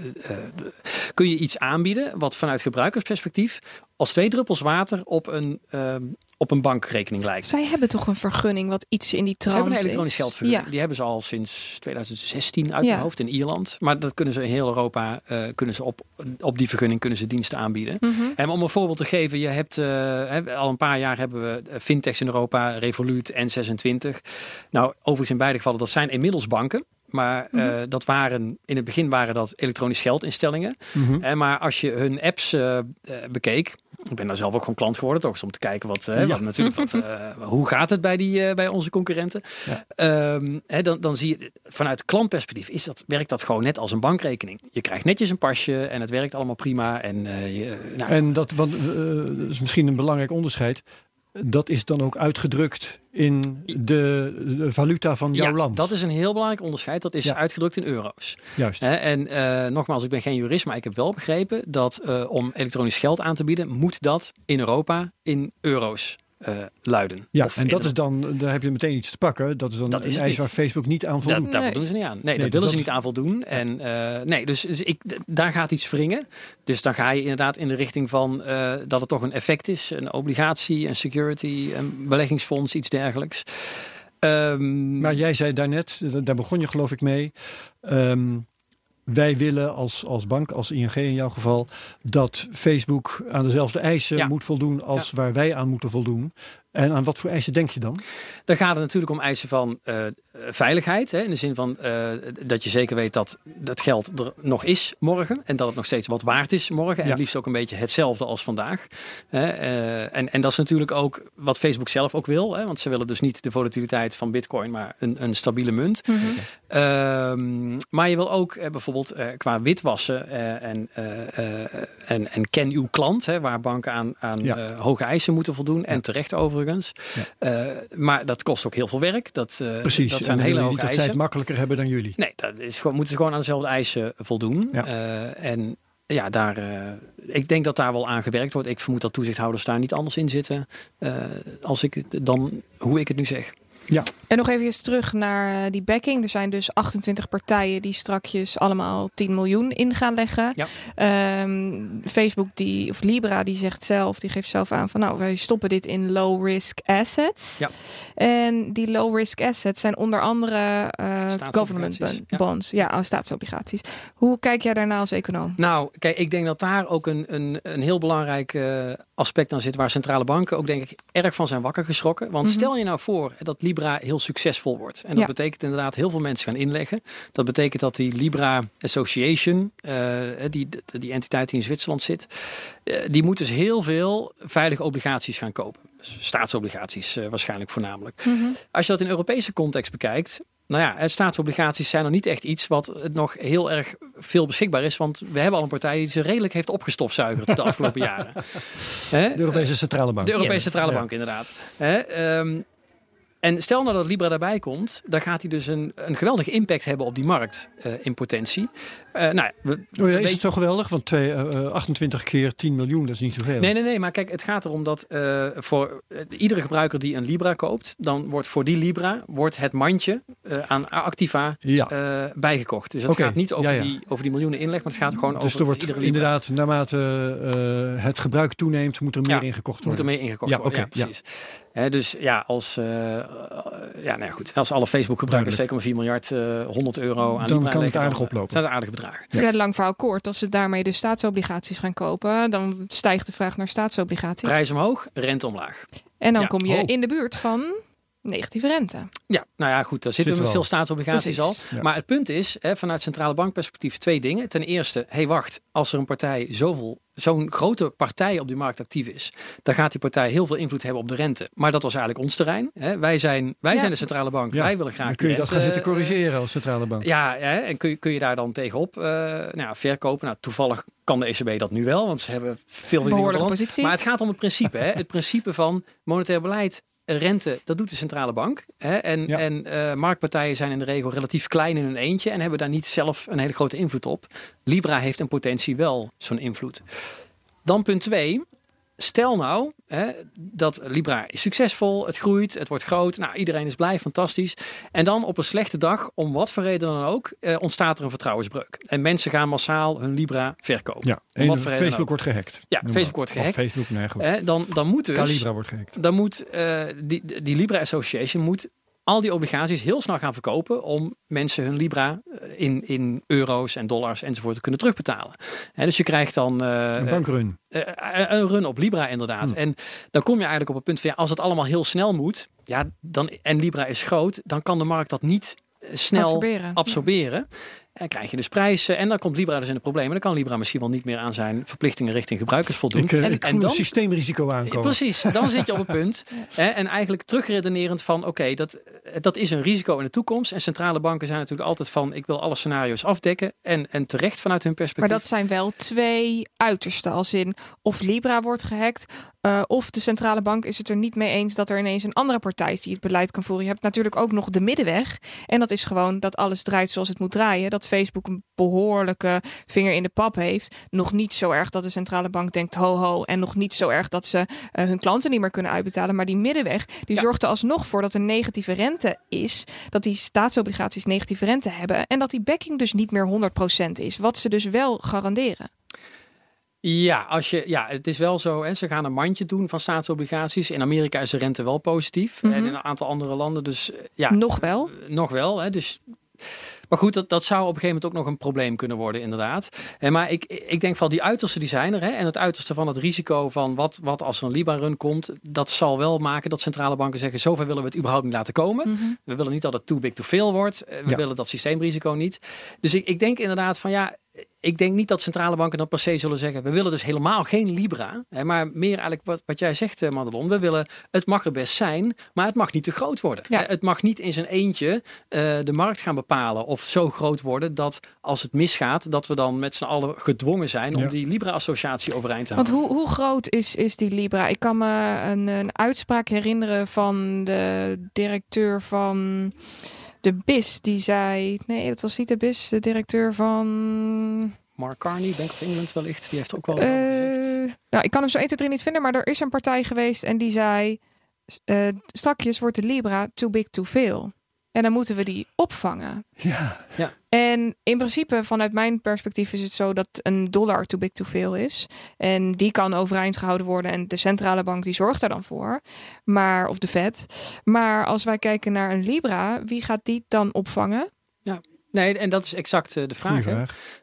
[1.15, 3.61] kun je iets aanbieden wat vanuit gebruikersperspectief
[4.03, 5.97] als twee druppels water op een eh,
[6.43, 7.47] op een bankrekening lijkt.
[7.47, 10.19] Zij hebben toch een vergunning wat iets in die Ze trant hebben een elektronisch is?
[10.19, 10.65] geldvergunning.
[10.65, 10.71] Ja.
[10.71, 12.91] Die hebben ze al sinds 2016 uit Ja.
[12.91, 13.77] mijn hoofd in Ierland.
[13.81, 16.01] Maar dat kunnen ze in heel Europa eh, kunnen ze op,
[16.41, 17.97] op die vergunning kunnen ze diensten aanbieden.
[18.01, 18.13] Mhm.
[18.37, 21.63] En om een voorbeeld te geven, je hebt eh, al een paar jaar hebben we
[21.71, 24.09] eh, fintechs in Europa, Revolut, N26.
[24.71, 26.85] Nou, overigens in beide gevallen, dat zijn inmiddels banken.
[27.13, 27.89] Maar eh, Mhm.
[27.89, 30.77] dat waren in het begin waren dat elektronisch geldinstellingen.
[31.21, 32.79] En maar als je hun apps eh,
[33.31, 33.75] bekeek,
[34.11, 36.27] ik ben daar zelf ook gewoon klant geworden, toch eens om te kijken wat, Ja.
[36.27, 36.97] wat natuurlijk wat,
[37.49, 39.41] hoe gaat het bij die bij onze concurrenten.
[39.67, 39.85] Ja.
[39.89, 43.93] Ehm, hè, dan, dan zie je vanuit klantperspectief is dat werkt dat gewoon net als
[43.93, 44.61] een bankrekening.
[44.71, 47.17] Je krijgt netjes een pasje en het werkt allemaal prima en
[47.53, 48.73] je, nou, En dat, want,
[49.39, 50.83] dat is misschien een belangrijk onderscheid.
[51.33, 55.77] Dat is dan ook uitgedrukt in de, de valuta van jouw ja, land.
[55.77, 57.03] dat is een heel belangrijk onderscheid.
[57.03, 57.35] Dat is Ja.
[57.35, 58.37] uitgedrukt in euro's.
[58.57, 58.83] Juist.
[58.83, 62.51] En eh, nogmaals, ik ben geen jurist, maar ik heb wel begrepen dat eh, om
[62.55, 67.27] elektronisch geld aan te bieden, moet dat in Europa in euro's eh, luiden.
[67.31, 69.59] Ja, Of en dat is dan, daar heb je meteen iets te pakken.
[69.59, 71.43] Dat is dan Dat is een eis waar Facebook niet aan voldoet.
[71.43, 71.71] Dat, daar Nee.
[71.73, 72.19] voldoen ze niet aan.
[72.23, 73.43] Nee, Nee, daar dus willen ze niet aan voldoen.
[73.45, 76.27] En eh, nee, dus, dus ik, daar gaat iets wringen.
[76.65, 79.69] Dus dan ga je inderdaad in de richting van eh, dat het toch een effect
[79.69, 79.91] is.
[79.91, 83.43] Een obligatie, een security, een beleggingsfonds, iets dergelijks.
[84.19, 87.33] Ehm, Maar jij zei daarnet, da- daar begon je geloof ik mee.
[87.81, 88.39] ehm,
[89.05, 91.67] wij willen als, als bank, als ING in jouw geval,
[92.03, 94.27] dat Facebook aan dezelfde eisen Ja.
[94.27, 96.33] moet voldoen als waar wij aan moeten voldoen.
[96.73, 97.99] En aan wat voor eisen denk je dan?
[98.45, 99.97] Dan gaat het natuurlijk om eisen van eh,
[100.51, 101.11] veiligheid.
[101.11, 102.11] Hè, in de zin van eh,
[102.43, 105.43] dat je zeker weet dat dat geld er nog is morgen.
[105.45, 106.97] En dat het nog steeds wat waard is morgen.
[106.97, 107.09] En Ja.
[107.11, 108.87] het liefst ook een beetje hetzelfde als vandaag.
[109.29, 112.57] Hè, eh, en, en dat is natuurlijk ook wat Facebook zelf ook wil.
[112.57, 116.07] Hè, want ze willen dus niet de volatiliteit van bitcoin, maar een, een stabiele munt.
[116.07, 116.17] Mhm.
[116.67, 120.89] Ehm, maar je wil ook bijvoorbeeld eh, qua witwassen eh, en,
[122.07, 124.57] en, en ken uw klant, hè, waar banken aan, aan Ja.
[124.57, 125.85] eh, hoge eisen moeten voldoen.
[125.85, 126.93] En terecht overigens.
[127.39, 129.35] Eh, maar dat kost ook heel veel werk.
[129.35, 130.11] Dat, eh, Precies.
[130.11, 132.13] dat En zijn dan hele hoge dat zij het makkelijker hebben dan jullie.
[132.17, 134.69] Nee, dat is gewoon, moeten ze gewoon aan dezelfde eisen voldoen.
[134.73, 134.87] Ja.
[134.87, 136.59] Eh, en ja, daar,
[137.27, 138.69] ik denk dat daar wel aan gewerkt wordt.
[138.69, 140.67] Ik vermoed dat toezichthouders daar niet anders in zitten
[141.63, 143.55] als ik dan hoe ik het nu zeg.
[143.87, 144.03] Ja.
[144.27, 146.23] En nog even terug naar die backing.
[146.23, 150.53] Er zijn dus 28 partijen die strakjes allemaal 10 miljoen in gaan leggen.
[150.55, 150.67] Ja.
[150.95, 155.35] Ehm, Facebook die, of Libra die zegt zelf, die geeft zelf aan van nou, wij
[155.35, 157.59] stoppen dit in low risk assets.
[157.59, 157.71] Ja.
[158.15, 161.99] En die low risk assets zijn onder andere uh, government
[162.37, 162.71] bonds.
[162.71, 163.81] Ja, oh, staatsobligaties.
[164.15, 165.55] Hoe kijk jij daarna als econoom?
[165.57, 169.61] Nou, kijk, ik denk dat daar ook een, een, een heel belangrijk uh, aspect aan
[169.61, 172.31] zit waar centrale banken ook denk ik erg van zijn wakker geschrokken.
[172.31, 172.55] Want Mhm.
[172.55, 175.03] stel je nou voor dat Libra heel succesvol wordt.
[175.03, 175.27] En dat Ja.
[175.27, 177.03] betekent inderdaad heel veel mensen gaan inleggen.
[177.33, 180.21] Dat betekent dat die Libra Association, eh,
[180.51, 180.69] die,
[180.99, 182.27] die entiteit die in Zwitserland zit,
[182.85, 185.81] eh, die moet dus heel veel veilige obligaties gaan kopen.
[185.99, 188.25] Dus staatsobligaties eh, waarschijnlijk voornamelijk.
[188.25, 188.45] Mhm.
[188.71, 192.67] Als je dat in Europese context bekijkt, nou ja, staatsobligaties zijn nog niet echt iets
[192.67, 194.97] wat het nog heel erg veel beschikbaar is.
[194.97, 198.33] Want we hebben al een partij die ze redelijk heeft opgestofzuigerd de afgelopen jaren.
[199.11, 199.29] Hè?
[199.35, 200.27] De Europese Centrale Bank.
[200.27, 200.63] De Europese Yes.
[200.63, 200.93] Centrale.
[200.93, 201.53] Bank, inderdaad.
[201.77, 202.61] Hè, ehm,
[203.43, 206.85] en stel nou dat Libra daarbij komt, dan gaat hij dus een, een geweldige impact
[206.85, 208.69] hebben op die markt eh, in potentie.
[209.13, 210.89] Eh, nou, ja, we, Oh ja, is het zo geweldig?
[210.89, 213.61] Want twee, eh, 28 keer 10 miljoen, dat is niet zoveel.
[213.61, 217.17] Nee, nee, nee, maar kijk, het gaat erom dat eh, voor eh, iedere gebruiker die
[217.17, 221.89] een Libra koopt, dan wordt voor die Libra wordt het mandje eh, aan Activa Ja.
[221.91, 222.91] eh, bijgekocht.
[222.91, 223.83] Dus het gaat niet over, ja.
[223.83, 226.15] Die, over die miljoenen inleg, maar het gaat gewoon dus over er wordt iedere Libra.
[226.19, 226.97] inderdaad, naarmate
[227.97, 230.19] eh, het gebruik toeneemt, moet er meer Ja, ingekocht Moet er worden.
[230.21, 230.79] meer ingekocht worden.
[230.81, 231.23] ja, precies.
[231.91, 234.53] Dus ja, als, eh, ja, nou ja, goed.
[234.55, 238.51] als alle Facebook-gebruikers 2,4 miljard, eh 100 euro aan Dan Libra kan het aardig oplopen.
[238.53, 239.27] zijn het aardige bedragen.
[239.31, 239.41] Ja.
[239.41, 239.53] Ja.
[239.53, 240.27] lang verhaal kort.
[240.27, 244.49] Als ze daarmee de staatsobligaties gaan kopen, dan stijgt de vraag naar staatsobligaties.
[244.49, 245.85] Prijs omhoog, rente omlaag.
[246.19, 246.49] En dan Ja.
[246.49, 246.83] kom je Oh.
[246.87, 247.65] in de buurt van
[248.23, 249.09] negatieve rente.
[249.27, 250.53] Ja, nou ja, goed, daar zitten Zit we wel.
[250.53, 251.55] veel staatsobligaties al.
[251.71, 251.83] Ja.
[251.83, 254.49] Maar het punt is, hè, vanuit centrale bankperspectief, twee dingen.
[254.49, 258.57] Ten eerste, hé hey, wacht, als er een partij zoveel, zo'n grote partij op die
[258.57, 261.51] markt actief is, dan gaat die partij heel veel invloed hebben op de rente.
[261.55, 262.71] Maar dat was eigenlijk ons terrein.
[262.75, 262.99] Hè.
[262.99, 263.79] Wij, zijn, wij Ja.
[263.79, 265.87] zijn de centrale bank, Ja, wij willen graag Dan kun je dat gaan zitten eh,
[265.87, 267.05] corrigeren als Centrale Bank.
[267.05, 270.27] Ja, hè, en kun je, kun je daar dan tegenop eh, nou ja, verkopen?
[270.27, 273.83] Nou, toevallig kan de ECB dat nu wel, want ze hebben veel meer Behoorlijke positie.
[273.83, 274.79] Maar het gaat om het principe.
[274.79, 274.91] Hè?
[274.93, 276.83] Het principe van monetair beleid,
[277.19, 278.65] rente, dat doet de centrale bank.
[278.79, 278.95] Hè?
[278.97, 279.39] En, Ja.
[279.39, 282.69] en eh, marktpartijen zijn in de regel relatief klein in hun eentje en hebben daar
[282.69, 284.27] niet zelf een hele grote invloed op.
[284.65, 286.83] Libra heeft in potentie wel zo'n invloed.
[287.65, 288.43] Dan punt 2.
[289.03, 293.17] Stel nou hè, dat Libra is succesvol, het groeit, het wordt groot.
[293.17, 294.55] Nou, iedereen is blij, fantastisch.
[294.93, 298.05] En dan op een slechte dag, om wat voor reden dan ook, eh, ontstaat er
[298.05, 298.77] een vertrouwensbreuk.
[298.81, 301.09] En mensen gaan massaal hun Libra verkopen.
[301.09, 302.09] Ja, Om en wat voor Facebook ook.
[302.09, 302.61] wordt gehackt.
[302.69, 303.13] Ja, Facebook maar.
[303.15, 303.57] wordt Of gehackt.
[303.57, 304.47] Facebook, nee goed.
[304.47, 305.17] Dan, dan moet dus...
[305.17, 306.03] Calibra wordt gehackt.
[306.03, 308.69] Dan moet eh, die, die Libra Association moet
[309.05, 313.77] al die obligaties heel snel gaan verkopen om mensen hun Libra eh, in, in euro's
[313.77, 315.35] en dollars enzovoort te kunnen terugbetalen.
[315.73, 317.59] Hè, dus je krijgt dan eh, Een bankrun.
[317.69, 317.81] eh,
[318.29, 319.49] een run op Libra inderdaad.
[319.49, 319.59] Hmm.
[319.59, 319.75] En
[320.11, 322.49] dan kom je eigenlijk op het punt van ja, als het allemaal heel snel moet,
[322.65, 325.55] ja, dan, en Libra is groot, dan kan de markt dat niet
[325.93, 326.75] snel Absorberen.
[326.75, 327.49] absorberen.
[327.93, 330.11] En krijg je dus prijzen en dan komt Libra dus in de problemen.
[330.11, 333.03] Dan kan Libra misschien wel niet meer aan zijn verplichtingen richting gebruikers voldoen.
[333.03, 334.81] Ik, eh, En- ik en voel dan- een systeemrisico aankomen.
[334.81, 336.25] Precies, dan zit je op een punt.
[336.55, 338.77] Hè, en eigenlijk terugredenerend van oké, dat,
[339.21, 340.53] dat is een risico in de toekomst.
[340.53, 343.53] En centrale banken zijn natuurlijk altijd van ik wil alle scenario's afdekken.
[343.63, 345.13] En, en terecht vanuit hun Maar perspectief.
[345.13, 347.13] dat zijn wel twee uitersten.
[347.13, 349.05] Als in of Libra wordt gehackt.
[349.43, 352.13] Eh, of de centrale bank is het er niet mee eens dat er ineens een
[352.13, 353.65] andere partij is die het beleid kan voeren.
[353.65, 355.19] Je hebt natuurlijk ook nog de middenweg.
[355.47, 357.71] En dat is gewoon dat alles draait zoals het moet draaien.
[357.71, 360.77] Dat Facebook een behoorlijke vinger in de pap heeft.
[360.91, 363.23] Nog niet zo erg dat de centrale bank denkt ho ho.
[363.23, 366.15] En nog niet zo erg dat ze eh, hun klanten niet meer kunnen uitbetalen.
[366.15, 367.23] Maar die middenweg die Ja.
[367.23, 369.65] zorgt er alsnog voor dat er negatieve rente is.
[369.89, 372.07] Dat die staatsobligaties negatieve rente hebben.
[372.07, 374.17] En dat die backing dus niet meer 100% is.
[374.17, 375.71] Wat ze dus wel garanderen.
[376.85, 378.65] Ja, als je, ja, het is wel zo.
[378.65, 380.71] Hè, ze gaan een mandje doen van staatsobligaties.
[380.71, 382.43] In Amerika is de rente wel positief.
[382.43, 382.53] Mhm.
[382.53, 384.91] En in een aantal andere landen dus eh, ja, Nog wel.
[385.09, 385.59] nog wel.
[385.59, 386.01] Hè, dus,
[386.93, 389.21] maar goed, dat, dat zou op een gegeven moment ook nog een probleem kunnen worden,
[389.21, 389.69] inderdaad.
[389.99, 392.01] En maar ik, ik denk van die uitersten die zijn er.
[392.01, 395.31] Hè, en het uiterste van het risico van wat, wat als er een Libra-run komt.
[395.43, 398.53] Dat zal wel maken dat centrale banken zeggen, zover willen we het überhaupt niet laten
[398.53, 398.89] komen.
[398.89, 399.03] Mhm.
[399.25, 400.81] We willen niet dat het too big to fail wordt.
[400.83, 401.17] Eh, We Ja.
[401.17, 402.39] willen dat systeemrisico niet.
[402.81, 404.17] Dus ik, ik denk inderdaad van ja,
[404.61, 407.43] ik denk niet dat centrale banken dan per se zullen zeggen, we willen dus helemaal
[407.45, 408.25] geen Libra.
[408.29, 410.49] Hè, maar meer eigenlijk wat, wat jij zegt, eh, Madelon.
[410.49, 413.45] We willen, het mag er best zijn, maar het mag niet te groot worden.
[413.49, 413.65] Ja.
[413.67, 417.75] Het mag niet in zijn eentje eh, de markt gaan bepalen of zo groot worden
[417.75, 421.09] dat als het misgaat, dat we dan met z'n allen gedwongen zijn om Ja.
[421.09, 422.89] die Libra-associatie overeind te Want houden.
[422.91, 424.47] hoe, hoe groot is, is die Libra?
[424.49, 429.53] Ik kan me een, een uitspraak herinneren van de directeur van
[430.21, 430.81] de BIS.
[430.81, 433.67] Die zei, nee dat was niet de BIS, de directeur van...
[434.75, 436.79] Mark Carney, Bank of England wellicht, die heeft er ook wel.
[436.79, 436.87] Eh,
[437.91, 439.85] nou, ik kan hem zo 1, 2, 3 niet vinden, maar er is een partij
[439.85, 440.99] geweest en die zei...
[441.65, 444.33] uh, strakjes wordt de Libra too big to fail.
[444.73, 446.25] En dan moeten we die opvangen.
[446.35, 446.87] Ja.
[446.97, 447.13] ja.
[447.29, 451.25] En in principe, vanuit mijn perspectief, is het zo dat een dollar too big to
[451.25, 451.87] fail is.
[452.17, 453.91] En die kan overeind gehouden worden.
[453.91, 455.81] En de centrale bank die zorgt daar dan voor.
[456.25, 457.27] Maar, of de Fed.
[457.65, 461.11] Maar als wij kijken naar een Libra, wie gaat die dan opvangen?
[461.43, 461.61] Ja.
[461.93, 463.45] Nee, en dat is exact uh, de vraag.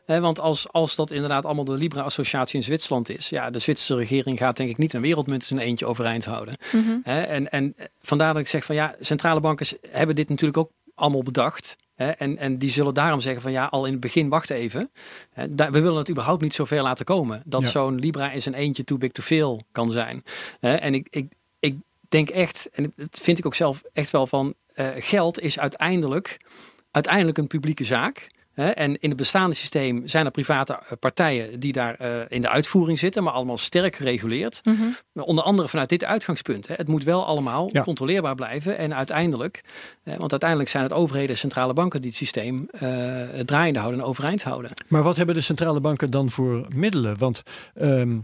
[0.06, 0.20] Hè?
[0.20, 4.38] want als, als dat inderdaad allemaal de Libra-associatie in Zwitserland is, ja, de Zwitserse regering
[4.38, 6.58] gaat denk ik niet een wereldmunt zijn eentje overeind houden.
[6.72, 10.72] Mm en, en vandaar dat ik zeg van ja, centrale banken hebben dit natuurlijk ook
[10.96, 11.76] allemaal bedacht.
[11.96, 14.92] En, en die zullen daarom zeggen van ja, al in het begin wacht even.
[15.56, 17.42] We willen het überhaupt niet zo ver laten komen.
[17.46, 20.24] Dat zo'n Libra in zijn eentje too big to fail kan zijn.
[20.60, 21.76] En ik, ik, ik
[22.10, 26.38] denk echt, en dat vind ik ook zelf echt wel van, uh, geld is uiteindelijk
[26.92, 28.28] uiteindelijk een publieke zaak.
[28.60, 32.50] En in het bestaande systeem zijn er private eh, partijen die daar eh, in de
[32.50, 34.62] uitvoering zitten, maar allemaal sterk gereguleerd.
[34.64, 34.84] Mhm.
[35.14, 36.68] Onder andere vanuit dit uitgangspunt.
[36.68, 38.78] Het moet wel allemaal controleerbaar blijven.
[38.78, 39.62] En uiteindelijk,
[40.04, 42.82] want uiteindelijk zijn het overheden en centrale banken die het systeem uh,
[43.46, 44.72] draaiende houden en overeind houden.
[44.88, 47.18] Maar wat hebben de centrale banken dan voor middelen?
[47.18, 48.18] Want ehm,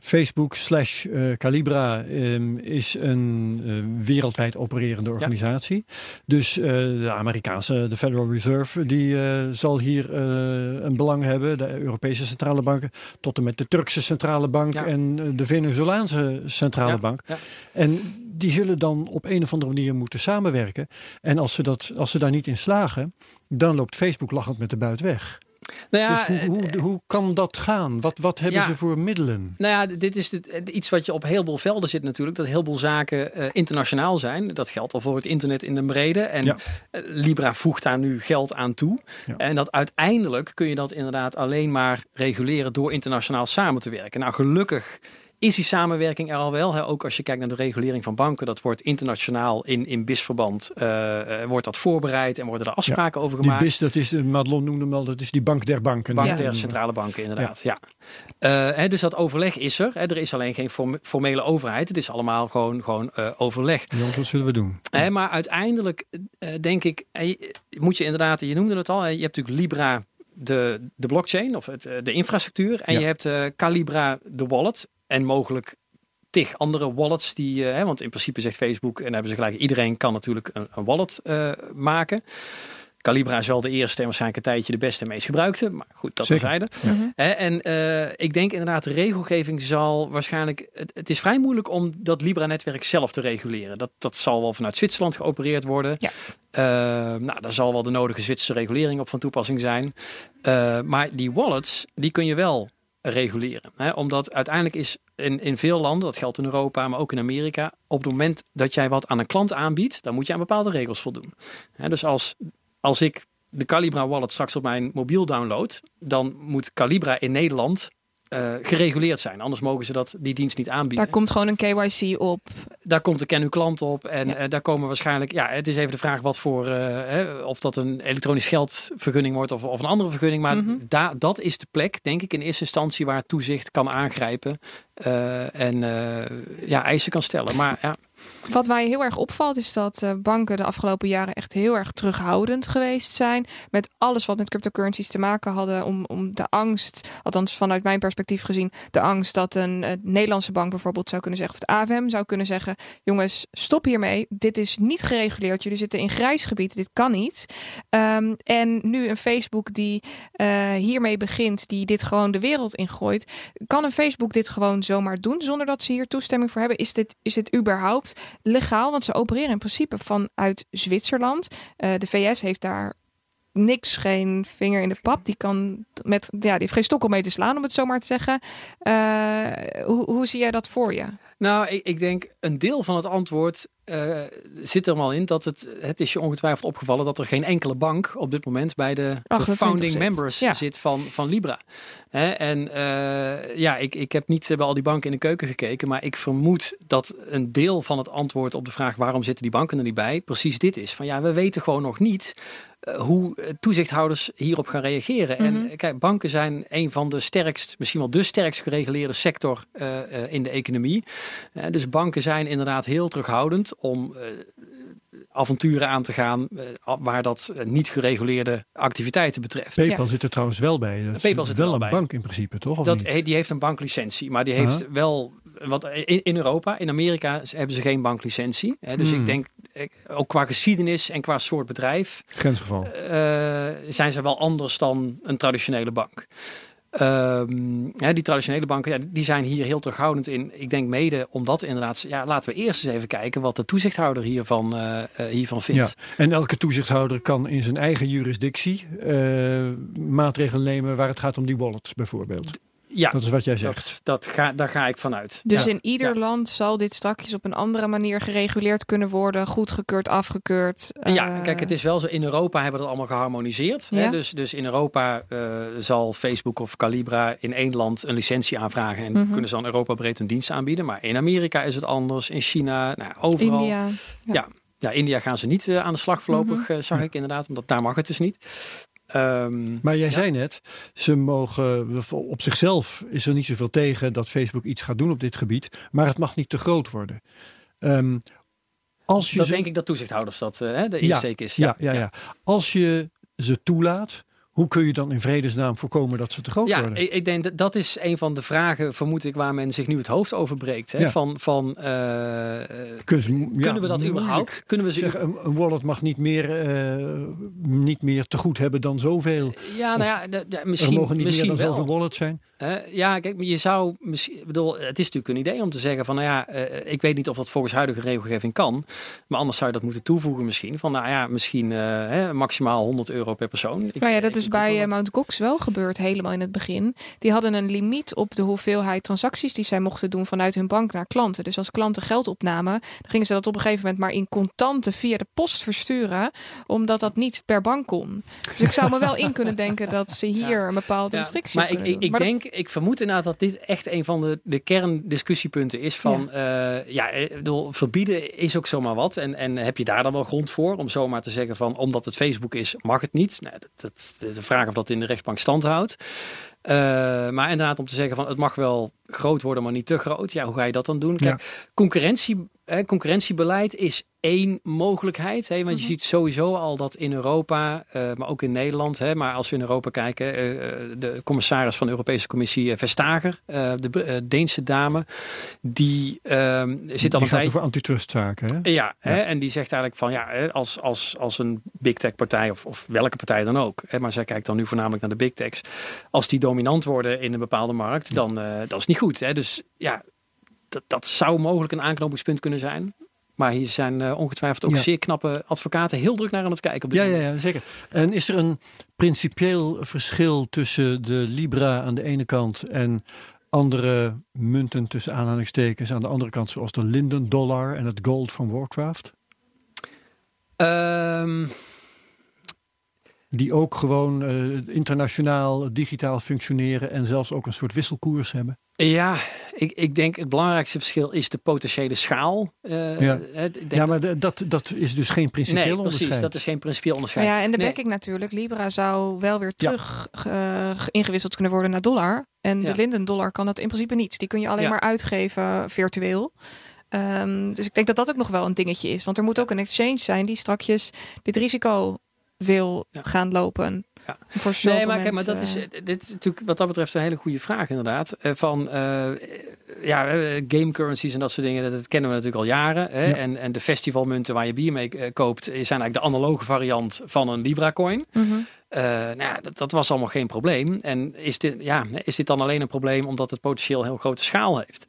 [0.00, 5.84] Facebook slash uh, Calibra um, is een uh, wereldwijd opererende organisatie.
[5.86, 5.94] Ja.
[6.24, 9.16] Dus uh, de Amerikaanse, de Federal Reserve, die
[9.54, 11.58] zal hier een belang hebben.
[11.58, 12.90] De Europese centrale banken,
[13.20, 14.86] tot en met de Turkse centrale bank ja.
[14.86, 16.98] en de Venezolaanse centrale ja.
[16.98, 17.22] bank.
[17.72, 20.86] En die zullen dan op een of andere manier moeten samenwerken.
[21.20, 23.14] En als ze, dat, als ze daar niet in slagen,
[23.48, 25.38] dan loopt Facebook lachend met de buit weg.
[25.90, 28.00] Nou ja, dus hoe, hoe, hoe, kan dat gaan?
[28.00, 29.54] Wat, wat hebben ja, ze voor middelen?
[29.56, 30.32] Nou ja, dit is
[30.64, 32.36] iets wat je op heel veel velden zit natuurlijk.
[32.36, 34.48] Dat heel veel zaken uh, internationaal zijn.
[34.48, 36.20] Dat geldt al voor het internet in de brede.
[36.20, 36.56] En ja.
[36.92, 38.98] uh, Libra voegt daar nu geld aan toe.
[39.26, 39.36] Ja.
[39.36, 44.20] En dat uiteindelijk kun je dat inderdaad alleen maar reguleren door internationaal samen te werken.
[44.20, 44.98] Nou, gelukkig
[45.38, 46.74] is die samenwerking er al wel.
[46.74, 46.86] Hè?
[46.86, 50.70] Ook als je kijkt naar de regulering van banken, dat wordt internationaal in, in BIS-verband
[50.74, 53.58] uh, wordt dat voorbereid en worden er afspraken ja, over gemaakt.
[53.60, 56.14] Die BIS, dat is, Madelon noemde hem al, dat is die bank der banken.
[56.14, 56.36] Bank ja.
[56.36, 57.60] der centrale banken, inderdaad.
[57.62, 57.78] Ja.
[58.38, 58.68] ja.
[58.70, 59.90] Uh, hè, dus dat overleg is er.
[59.94, 60.00] Hè?
[60.00, 61.88] Er is alleen geen formele overheid.
[61.88, 63.84] Het is allemaal gewoon, gewoon uh, overleg.
[63.88, 64.80] Jongens, wat zullen we doen?
[64.90, 66.04] Hè, maar uiteindelijk
[66.60, 67.04] denk ik,
[67.78, 70.04] moet je inderdaad, je noemde het al, je hebt natuurlijk Libra
[70.38, 72.80] de, de blockchain of het, de infrastructuur.
[72.80, 72.98] En Ja.
[72.98, 74.88] je hebt uh, Calibra de wallet.
[75.06, 75.74] En mogelijk
[76.30, 77.34] tig andere wallets.
[77.34, 80.12] Die, uh, hè, want in principe zegt Facebook, en dan hebben ze gelijk, iedereen kan
[80.12, 82.22] natuurlijk een, een wallet uh, maken.
[83.06, 85.70] Calibra is wel de eerste en waarschijnlijk een tijdje de beste en meest gebruikte.
[85.70, 86.48] Maar goed, dat Zeker.
[86.48, 86.68] terzijde.
[86.82, 87.08] Mhm.
[87.14, 90.68] Hè, En uh, ik denk inderdaad, de regelgeving zal waarschijnlijk...
[90.72, 93.78] Het, het is vrij moeilijk om dat Libra-netwerk zelf te reguleren.
[93.78, 95.96] Dat, dat zal wel vanuit Zwitserland geopereerd worden.
[95.98, 96.10] Ja.
[96.58, 99.94] Uh, nou, daar zal wel de nodige Zwitserse regulering op van toepassing zijn.
[100.42, 102.70] Uh, maar die wallets, die kun je wel
[103.10, 103.72] reguleren.
[103.76, 103.90] Hè?
[103.90, 107.72] Omdat uiteindelijk is in, in veel landen, dat geldt in Europa, maar ook in Amerika,
[107.86, 110.70] op het moment dat jij wat aan een klant aanbiedt, dan moet je aan bepaalde
[110.70, 111.32] regels voldoen.
[111.72, 111.88] Hè?
[111.88, 112.34] Dus als,
[112.80, 117.88] als ik de Calibra wallet straks op mijn mobiel download, dan moet Calibra in Nederland
[118.34, 119.40] uh, gereguleerd zijn.
[119.40, 120.98] Anders mogen ze dat, die dienst niet aanbieden.
[120.98, 122.40] Daar komt gewoon een KYC op.
[122.82, 124.04] Daar komt de ken uw klant op.
[124.04, 124.42] En Ja.
[124.42, 125.32] uh, daar komen waarschijnlijk...
[125.32, 126.68] Ja, het is even de vraag wat voor...
[126.68, 130.42] Uh, hè, of dat een elektronisch geldvergunning wordt of, of een andere vergunning.
[130.42, 130.56] Maar
[130.88, 133.06] da, dat is de plek, denk ik, in eerste instantie...
[133.06, 134.58] waar toezicht kan aangrijpen.
[135.04, 137.56] Uh, en uh, ja, eisen kan stellen.
[137.56, 137.96] Maar ja...
[138.50, 141.90] Wat mij heel erg opvalt is dat uh, banken de afgelopen jaren echt heel erg
[141.90, 143.46] terughoudend geweest zijn.
[143.70, 145.84] Met alles wat met cryptocurrencies te maken hadden.
[145.84, 150.70] Om, om de angst, althans vanuit mijn perspectief gezien, de angst dat een Nederlandse bank
[150.70, 154.26] bijvoorbeeld zou kunnen zeggen, of het AFM zou kunnen zeggen: jongens, stop hiermee.
[154.28, 155.62] Dit is niet gereguleerd.
[155.62, 156.74] Jullie zitten in grijs gebied.
[156.74, 157.46] Dit kan niet.
[157.90, 160.02] Um, en nu een Facebook die
[160.76, 163.32] hiermee begint, die dit gewoon de wereld ingooit.
[163.66, 166.78] Kan een Facebook dit gewoon zomaar doen zonder dat ze hier toestemming voor hebben?
[166.78, 168.12] Is dit, is dit überhaupt
[168.42, 168.90] legaal?
[168.90, 171.48] Want ze opereren in principe vanuit Zwitserland.
[171.78, 172.94] Uh, de VS heeft daar
[173.52, 175.24] niks, geen vinger in de pap.
[175.24, 177.84] Die kan met, ja, die heeft geen stok om mee te slaan, om het zo
[177.84, 178.40] maar te zeggen.
[178.82, 181.04] Uh, hoe, hoe zie jij dat voor je?
[181.38, 184.16] Nou, ik, ik denk een deel van het antwoord uh,
[184.62, 187.74] zit er al in dat het, het is je ongetwijfeld opgevallen dat er geen enkele
[187.74, 189.98] bank op dit moment bij de, de founding zit.
[189.98, 190.54] members Ja.
[190.54, 191.60] zit van, van Libra.
[192.10, 192.30] Hè?
[192.30, 195.88] En uh, ja, ik, ik heb niet bij al die banken in de keuken gekeken,
[195.88, 199.52] maar ik vermoed dat een deel van het antwoord op de vraag waarom zitten die
[199.52, 200.92] banken er niet bij, precies dit is.
[200.92, 202.34] Van ja, we weten gewoon nog niet
[202.96, 205.36] hoe toezichthouders hierop gaan reageren.
[205.42, 205.50] Mhm.
[205.50, 205.70] Mm -hmm.
[205.70, 210.32] En kijk, banken zijn een van de sterkst, misschien wel de sterkst gereguleerde sector uh,
[210.32, 211.04] in de economie.
[211.70, 214.22] dus banken zijn inderdaad heel terughoudend om uh,
[215.32, 216.62] avonturen aan te gaan uh,
[216.98, 219.74] waar dat uh, niet gereguleerde activiteiten betreft.
[219.74, 220.10] PayPal ja.
[220.10, 221.04] zit er trouwens wel bij.
[221.12, 221.90] Dat PayPal is zit wel een bij.
[221.90, 222.78] bank in principe, toch?
[222.78, 223.24] Of dat, niet?
[223.24, 224.88] die heeft een banklicentie, maar die heeft -huh.
[224.92, 225.32] wel
[225.64, 228.76] wat in, Europa, in Amerika hebben ze geen banklicentie.
[228.80, 229.20] Hè, dus Hmm.
[229.20, 232.84] ik denk, ik- ook qua geschiedenis en qua soort bedrijf, Grensgeval.
[232.84, 236.26] eh, zijn ze wel anders dan een traditionele bank.
[236.90, 240.50] Ehm, hè, die traditionele banken, ja, die zijn hier heel terughoudend in.
[240.54, 244.22] Ik denk mede omdat inderdaad, ja, laten we eerst eens even kijken wat de toezichthouder
[244.22, 245.96] hiervan, eh, hiervan vindt.
[245.96, 249.66] Ja, en elke toezichthouder kan in zijn eigen jurisdictie eh,
[250.00, 252.50] maatregelen nemen waar het gaat om die wallets bijvoorbeeld.
[252.96, 254.00] Ja, Dat is wat jij zegt.
[254.02, 255.40] dat, dat ga, daar ga ik vanuit.
[255.44, 255.70] Dus ja.
[255.70, 256.20] in ieder Ja.
[256.20, 260.90] land zal dit strakjes op een andere manier gereguleerd kunnen worden, goedgekeurd, afgekeurd.
[261.02, 262.06] Ja, Eh, kijk, het is wel zo.
[262.06, 263.88] In Europa hebben we dat allemaal geharmoniseerd.
[263.90, 264.02] Hè?
[264.04, 264.10] Ja.
[264.10, 265.38] Dus, dus in Europa eh,
[265.78, 269.04] zal Facebook of Calibra in één land een licentie aanvragen.
[269.04, 269.30] En Mhm.
[269.30, 270.84] kunnen ze dan Europa breed een dienst aanbieden.
[270.84, 272.30] Maar in Amerika is het anders.
[272.30, 273.58] In China, nou, overal.
[273.60, 273.86] India.
[274.78, 276.80] Ja, India gaan ze niet eh, aan de slag voorlopig, Mhm.
[276.80, 277.48] zag ik inderdaad.
[277.48, 278.38] Omdat daar mag het dus niet.
[279.06, 280.12] Ehm, Maar jij ja.
[280.12, 280.60] zei net,
[280.94, 285.20] ze mogen op zichzelf is er niet zoveel tegen dat Facebook iets gaat doen op
[285.20, 287.20] dit gebied, maar het mag niet te groot worden.
[287.78, 288.18] Ehm,
[289.04, 291.56] als je dat ze- denk ik dat toezichthouders dat eh, de Ja, insteek is.
[291.56, 292.12] ja, ja, ja.
[292.44, 294.24] Als je ze toelaat,
[294.56, 297.02] hoe kun je dan in vredesnaam voorkomen dat ze te groot Ja, worden?
[297.02, 299.86] ik, ik denk dat dat is een van de vragen, vermoed ik, waar men zich
[299.86, 300.92] nu het hoofd over breekt.
[300.92, 300.98] Hè?
[300.98, 301.10] Ja.
[301.10, 301.84] Van, van eh,
[303.04, 304.10] Kunnen, ja, kunnen we dat moeilijk.
[304.10, 304.62] überhaupt?
[304.66, 307.04] Kunnen we ze Zeg, een, een wallet mag niet meer, eh,
[307.62, 309.52] niet meer te goed hebben dan zoveel.
[309.76, 311.68] Ja, nou ja, de- de- er misschien, mogen niet meer misschien dan wel.
[311.74, 312.40] zoveel wallets zijn.
[312.56, 312.76] Hè?
[312.90, 316.04] ja, kijk, maar je zou misschien, bedoel, het is natuurlijk een idee om te zeggen
[316.04, 318.84] van, nou ja, eh, ik weet niet of dat volgens huidige regelgeving kan,
[319.26, 320.78] maar anders zou je dat moeten toevoegen misschien.
[320.78, 321.78] Van, nou ja, misschien eh,
[322.08, 323.82] hè, maximaal 100 euro per persoon.
[323.92, 326.52] Ik- Nou ja, dat ik- is bij eh, Mount Gox wel gebeurd helemaal in het
[326.52, 326.94] begin.
[327.18, 330.92] Die hadden een limiet op de hoeveelheid transacties die zij mochten doen vanuit hun bank
[330.92, 331.44] naar klanten.
[331.44, 334.28] Dus als klanten geld opnamen, dan gingen ze dat op een gegeven moment maar in
[334.28, 336.30] contanten via de post versturen,
[336.66, 338.22] omdat dat niet per bank kon.
[338.50, 341.60] Dus ik zou me wel in kunnen denken dat ze hier een bepaalde Ja, restrictie
[341.60, 344.20] maar op ik, ik, Maar dat- denk, ik vermoed inderdaad dat dit echt een van
[344.20, 349.16] de, de kerndiscussiepunten is van, ja, ja ik bedoel, verbieden is ook zomaar wat.
[349.16, 352.04] En, en heb je daar dan wel grond voor om zomaar te zeggen van, omdat
[352.04, 353.36] het Facebook is, mag het niet.
[353.40, 353.70] Nou, dat,
[354.18, 355.96] dat, de vraag of dat in de rechtbank stand houdt.
[356.60, 356.74] Eh,
[357.30, 360.32] maar inderdaad om te zeggen van, het mag wel groot worden, maar niet te groot.
[360.32, 361.16] Ja, hoe ga je dat dan doen?
[361.16, 362.48] Kijk, concurrentie,
[362.86, 365.48] concurrentiebeleid is één mogelijkheid.
[365.48, 365.86] Hè, want je Mhm.
[365.86, 369.56] ziet sowieso al dat in Europa, eh, maar ook in Nederland, hè, maar als we
[369.56, 375.06] in Europa kijken, eh, eh, de commissaris van de Europese Commissie Vestager, de Deense dame,
[375.60, 377.46] die ehm, zit al Die een gaat tijd.
[377.46, 378.60] over antitrustzaken.
[378.62, 378.70] Hè?
[378.70, 382.50] Ja, Hè, en die zegt eigenlijk van ja, als, als, als een big tech partij
[382.50, 385.16] of, of welke partij dan ook, hè, maar zij kijkt dan nu voornamelijk naar de
[385.16, 385.60] big techs,
[386.10, 389.20] als die dominant worden in een bepaalde markt, dan uh, dat is niet goed.
[389.20, 389.32] Hè.
[389.34, 390.02] Dus ja,
[390.76, 392.94] dat, dat zou mogelijk een aanknopingspunt kunnen zijn.
[393.34, 394.82] Maar hier zijn uh, ongetwijfeld ook Ja.
[394.82, 396.88] zeer knappe advocaten heel druk naar aan het kijken.
[396.92, 397.62] Ja, ja, ja, zeker.
[397.90, 398.60] En is er een
[398.96, 403.04] principieel verschil tussen de Libra aan de ene kant en
[403.50, 408.32] andere munten tussen aanhalingstekens aan de andere kant, zoals de Linden Dollar en het Gold
[408.32, 409.12] van Warcraft?
[410.56, 411.46] Ehm,
[413.28, 418.58] Die ook gewoon eh, internationaal, digitaal functioneren en zelfs ook een soort wisselkoers hebben.
[418.76, 419.16] Ja,
[419.54, 422.52] ik, ik denk het belangrijkste verschil is de potentiële schaal.
[422.60, 423.18] Eh, Ja.
[423.32, 425.92] hè, ik denk Ja, maar dat, dat is dus geen principieel nee, precies.
[425.92, 426.20] onderscheid.
[426.22, 427.38] Dat is geen principieel Nou onderscheid.
[427.38, 427.66] ja, en de Nee.
[427.66, 428.32] backing natuurlijk.
[428.32, 430.22] Libra zou wel weer terug eh,
[430.76, 432.26] ge- ingewisseld kunnen worden naar dollar.
[432.40, 432.70] En Ja.
[432.70, 434.18] de Linden dollar kan dat in principe niet.
[434.18, 434.68] Die kun je alleen Ja.
[434.68, 436.32] maar uitgeven virtueel.
[436.88, 439.04] Ehm, dus ik denk dat dat ook nog wel een dingetje is.
[439.04, 440.90] Want er moet ook een exchange zijn die strakjes
[441.22, 441.96] dit risico
[442.36, 443.00] wil Ja.
[443.04, 443.86] gaan lopen.
[444.06, 444.16] Ja.
[444.28, 447.00] Voor Nee, maar kijk, maar dat is, eh, dit is natuurlijk wat dat betreft een
[447.02, 448.12] hele goede vraag inderdaad.
[448.12, 449.08] Eh, Van eh,
[449.82, 452.88] ja, eh, game currencies en dat soort dingen, dat, kennen we natuurlijk al jaren.
[452.90, 453.06] Hè?
[453.06, 453.14] Ja.
[453.14, 457.00] En, en de festivalmunten waar je bier mee eh, koopt, zijn eigenlijk de analoge variant
[457.04, 458.06] van een Libra coin.
[458.68, 460.78] Eh, nou ja, dat, dat was allemaal geen probleem.
[460.80, 464.22] En is dit, ja, is dit dan alleen een probleem omdat het potentieel heel grote
[464.22, 464.86] schaal heeft?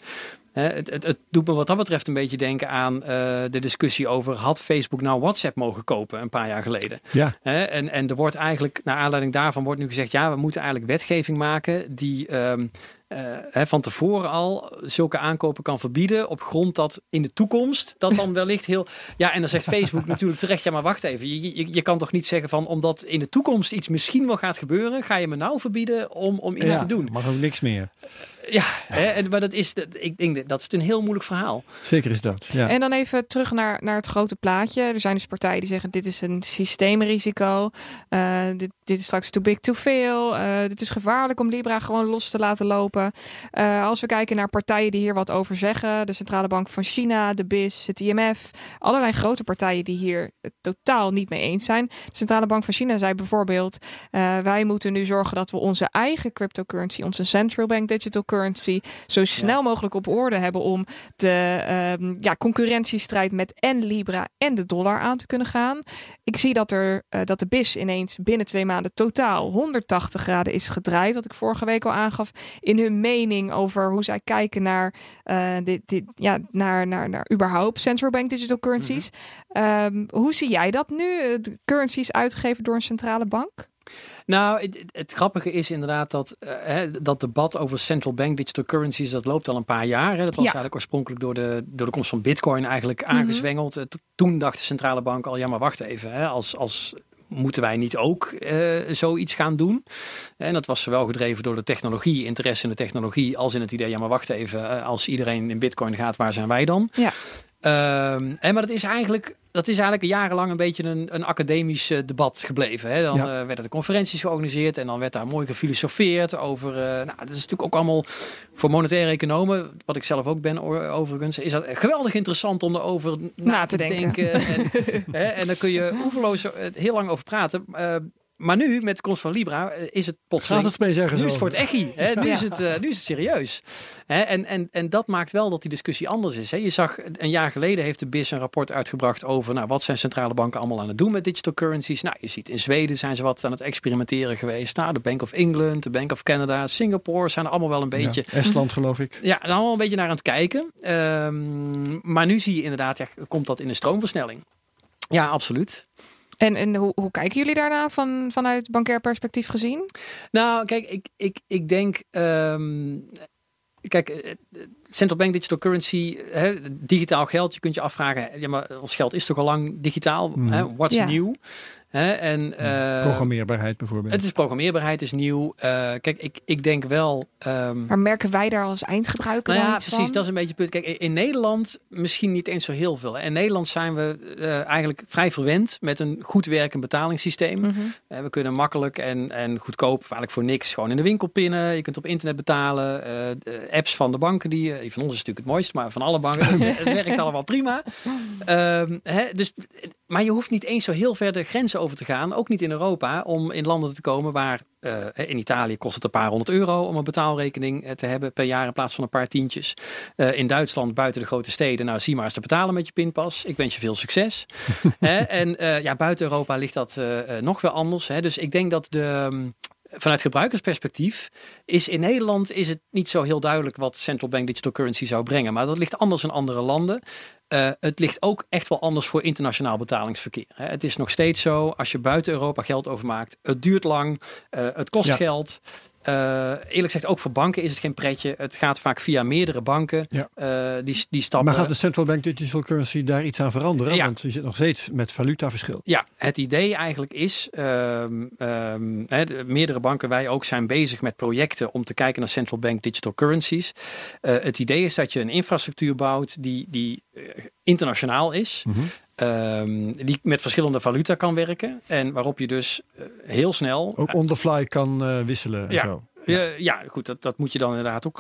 [0.62, 3.10] Het, het, het doet me wat dat betreft een beetje denken aan eh,
[3.49, 6.99] de discussie over had Facebook nou WhatsApp mogen kopen een paar jaar geleden.
[7.12, 10.62] Ja, en, en er wordt eigenlijk, naar aanleiding daarvan wordt nu gezegd, ja, we moeten
[10.62, 12.68] eigenlijk wetgeving maken die ehm,
[13.08, 13.20] eh,
[13.51, 18.16] hè, van tevoren al zulke aankopen kan verbieden op grond dat in de toekomst dat
[18.16, 18.88] dan wellicht heel...
[19.18, 21.97] Ja, en dan zegt Facebook natuurlijk terecht, ja, maar wacht even, je, je, je kan
[21.97, 25.28] toch niet zeggen van omdat in de toekomst iets misschien wel gaat gebeuren, ga je
[25.28, 27.10] me nou verbieden om, om iets ja, te doen.
[27.12, 27.89] mag ook niks meer.
[28.49, 31.64] Ja, hè, en, maar dat is, dat- ik denk dat is een heel moeilijk verhaal.
[31.84, 32.49] Zeker is dat.
[32.51, 32.70] Ja.
[32.70, 34.82] En dan even terug naar, naar het grote plaatje.
[34.82, 37.70] Er zijn dus partijen die zeggen: dit is een systeemrisico.
[38.10, 40.38] Eh, dit, dit is straks too big to fail.
[40.38, 42.96] Eh, dit is gevaarlijk om Libra gewoon los te laten lopen.
[42.97, 43.11] Lopen.
[43.59, 46.83] Uh, als we kijken naar partijen die hier wat over zeggen, de Centrale Bank van
[46.83, 50.31] China, de BIS, het IMF, allerlei grote partijen die hier
[50.61, 51.87] totaal niet mee eens zijn.
[51.87, 53.77] De Centrale Bank van China zei bijvoorbeeld:
[54.11, 58.79] uh, wij moeten nu zorgen dat we onze eigen cryptocurrency, onze central bank digital currency,
[59.07, 60.85] zo snel mogelijk op orde hebben om
[61.15, 61.63] de
[61.99, 65.79] uh, ja, concurrentiestrijd met en Libra en de dollar aan te kunnen gaan.
[66.23, 70.53] Ik zie dat, er, uh, dat de BIS ineens binnen twee maanden totaal 180 graden
[70.53, 71.15] is gedraaid.
[71.15, 74.93] Wat ik vorige week al aangaf in hun mening over hoe zij kijken naar,
[75.25, 79.09] uh, dit, dit, ja, naar, naar, naar überhaupt central bank digital currencies.
[79.09, 79.95] Mm -hmm.
[79.95, 81.41] um, hoe zie jij dat nu?
[81.41, 83.67] De currencies uitgegeven door een centrale bank?
[84.25, 88.63] Nou, het, het, grappige is inderdaad dat uh, hè, dat debat over central bank digital
[88.63, 90.11] currencies, dat loopt al een paar jaar.
[90.11, 90.17] Hè.
[90.17, 90.41] Dat was ja.
[90.43, 93.17] eigenlijk oorspronkelijk door de, door de komst van bitcoin eigenlijk mm -hmm.
[93.17, 93.79] aangezwengeld.
[94.15, 96.93] Toen dacht de centrale bank al, ja maar wacht even, hè, als, als
[97.28, 98.61] moeten wij niet ook uh,
[98.91, 99.84] zoiets gaan doen?
[100.38, 103.71] En dat was zowel gedreven door de technologie, interesse in de technologie, als in het
[103.71, 106.89] idee, ja maar wacht even, als iedereen in bitcoin gaat, waar zijn wij dan?
[106.93, 107.11] Ja.
[107.61, 111.91] Uh, en maar dat is eigenlijk dat is eigenlijk jarenlang een beetje een, een academisch
[111.91, 112.91] uh, debat gebleven.
[112.91, 113.01] Hè?
[113.01, 113.24] Dan ja.
[113.24, 116.70] uh, werden er conferenties georganiseerd en dan werd daar mooi gefilosofeerd over.
[116.72, 118.03] Uh, nou, dat is natuurlijk ook allemaal
[118.53, 123.18] voor monetaire economen, wat ik zelf ook ben overigens, is dat geweldig interessant om erover
[123.36, 124.14] na, na te, te denken.
[124.14, 124.34] denken.
[124.34, 127.66] en, hè, en dan kun je oeverloos heel lang over praten.
[128.38, 130.63] Maar nu, met de komst van Libra, is het plotseling...
[130.63, 131.91] Gaat het mee zeggen Nu is het voor het echi.
[131.95, 132.13] Hè?
[132.13, 133.61] Nu, is het, uh, nu is het serieus.
[134.05, 134.21] Hè?
[134.21, 136.51] En, en, en dat maakt wel dat die discussie anders is.
[136.51, 136.57] Hè?
[136.57, 139.53] Je zag, een jaar geleden heeft de BIS een rapport uitgebracht over...
[139.53, 142.01] Nou, wat zijn centrale banken allemaal aan het doen met digital currencies.
[142.01, 144.75] Nou, je ziet in Zweden zijn ze wat aan het experimenteren geweest.
[144.75, 147.29] Nou, de Bank of England, de Bank of Canada, Singapore...
[147.29, 148.23] zijn er allemaal wel een beetje...
[148.31, 149.19] Ja, Estland geloof ik.
[149.21, 150.71] Ja, allemaal een beetje naar aan het kijken.
[150.88, 154.45] Um, maar nu zie je inderdaad, ja, komt dat in een stroomversnelling.
[155.09, 155.88] Ja, absoluut.
[156.38, 159.89] En, en hoe, hoe kijken jullie daarna van, vanuit bankair perspectief gezien?
[160.31, 162.01] Nou, kijk, ik, ik, ik denk.
[162.11, 163.09] Um,
[163.81, 164.35] kijk,
[164.89, 167.53] central bank digital currency, hè, digitaal geld.
[167.53, 170.29] Je kunt je afvragen, ja, maar ons geld is toch al lang digitaal?
[170.29, 170.51] Mm.
[170.51, 171.05] Hè, what's ja.
[171.05, 171.33] new?
[171.88, 174.13] Hè, en, uh, programmeerbaarheid bijvoorbeeld.
[174.13, 175.43] Het is programmeerbaarheid is nieuw.
[175.43, 175.61] Uh,
[176.01, 177.29] kijk, ik, ik denk wel.
[177.47, 180.03] Um, maar merken wij daar als eindgebruiker nou dan ja, precies.
[180.03, 180.11] Van?
[180.11, 180.69] Dat is een beetje het punt.
[180.69, 183.17] Kijk, in Nederland misschien niet eens zo heel veel.
[183.17, 187.59] In Nederland zijn we uh, eigenlijk vrij verwend met een goed werkend betalingssysteem.
[187.59, 188.23] Mm -hmm.
[188.23, 191.75] we kunnen makkelijk en, en goedkoop, eigenlijk voor niks, gewoon in de winkel pinnen.
[191.75, 193.03] Je kunt op internet betalen.
[193.71, 196.19] apps van de banken die, die van ons is natuurlijk het mooiste, maar van alle
[196.19, 197.83] banken het werkt allemaal prima.
[198.49, 199.53] Um, hè, dus,
[200.05, 201.43] maar je hoeft niet eens zo heel ver de
[201.78, 205.38] over te gaan, ook niet in Europa, om in landen te komen waar uh, in
[205.38, 208.65] Italië kost het een paar honderd euro om een betaalrekening uh, te hebben per jaar
[208.67, 209.73] in plaats van een paar tientjes.
[210.15, 212.91] Uh, in Duitsland, buiten de grote steden, nou zie maar eens te betalen met je
[212.91, 213.45] pinpas.
[213.45, 214.45] Ik wens je veel succes.
[214.99, 216.99] en ja, buiten Europa ligt dat
[217.41, 218.07] nog wel anders.
[218.07, 218.21] Hè.
[218.21, 219.28] Dus ik denk dat de.
[219.32, 219.55] Um,
[219.91, 221.29] vanuit gebruikersperspectief
[221.65, 225.23] is in Nederland is het niet zo heel duidelijk wat central bank digital currency zou
[225.23, 225.53] brengen.
[225.53, 227.01] Maar dat ligt anders in andere landen.
[227.53, 230.45] Uh, het ligt ook echt wel anders voor internationaal betalingsverkeer.
[230.53, 234.21] Het is nog steeds zo, als je buiten Europa geld overmaakt, het duurt lang,
[234.51, 235.15] uh, het kost ja.
[235.15, 235.59] geld.
[236.10, 236.14] Uh,
[236.49, 238.34] eerlijk gezegd, ook voor banken is het geen pretje.
[238.38, 240.05] Het gaat vaak via meerdere banken.
[240.10, 240.30] Ja.
[240.36, 241.49] Uh, die, die stappen.
[241.49, 243.95] Maar gaat de central bank digital currency daar iets aan veranderen?
[243.95, 244.05] Ja.
[244.05, 245.82] Want je zit nog steeds met valutaverschil.
[245.84, 251.16] Ja, het idee eigenlijk is, um, um, he, meerdere banken, wij ook, zijn bezig met
[251.16, 253.72] projecten om te kijken naar central bank digital currencies.
[254.22, 257.03] Uh, het idee is dat je een infrastructuur bouwt die, die
[257.64, 258.64] internationaal is.
[258.66, 258.89] Mm -hmm.
[259.24, 261.82] Um, die met verschillende valuta kan werken.
[261.88, 263.93] En waarop je dus uh, heel snel.
[263.95, 265.68] Ook on the fly kan uh, wisselen.
[265.68, 266.03] En ja, zo.
[266.26, 266.49] Ja.
[266.57, 267.05] ja, goed.
[267.05, 268.20] Dat, dat moet je dan inderdaad ook.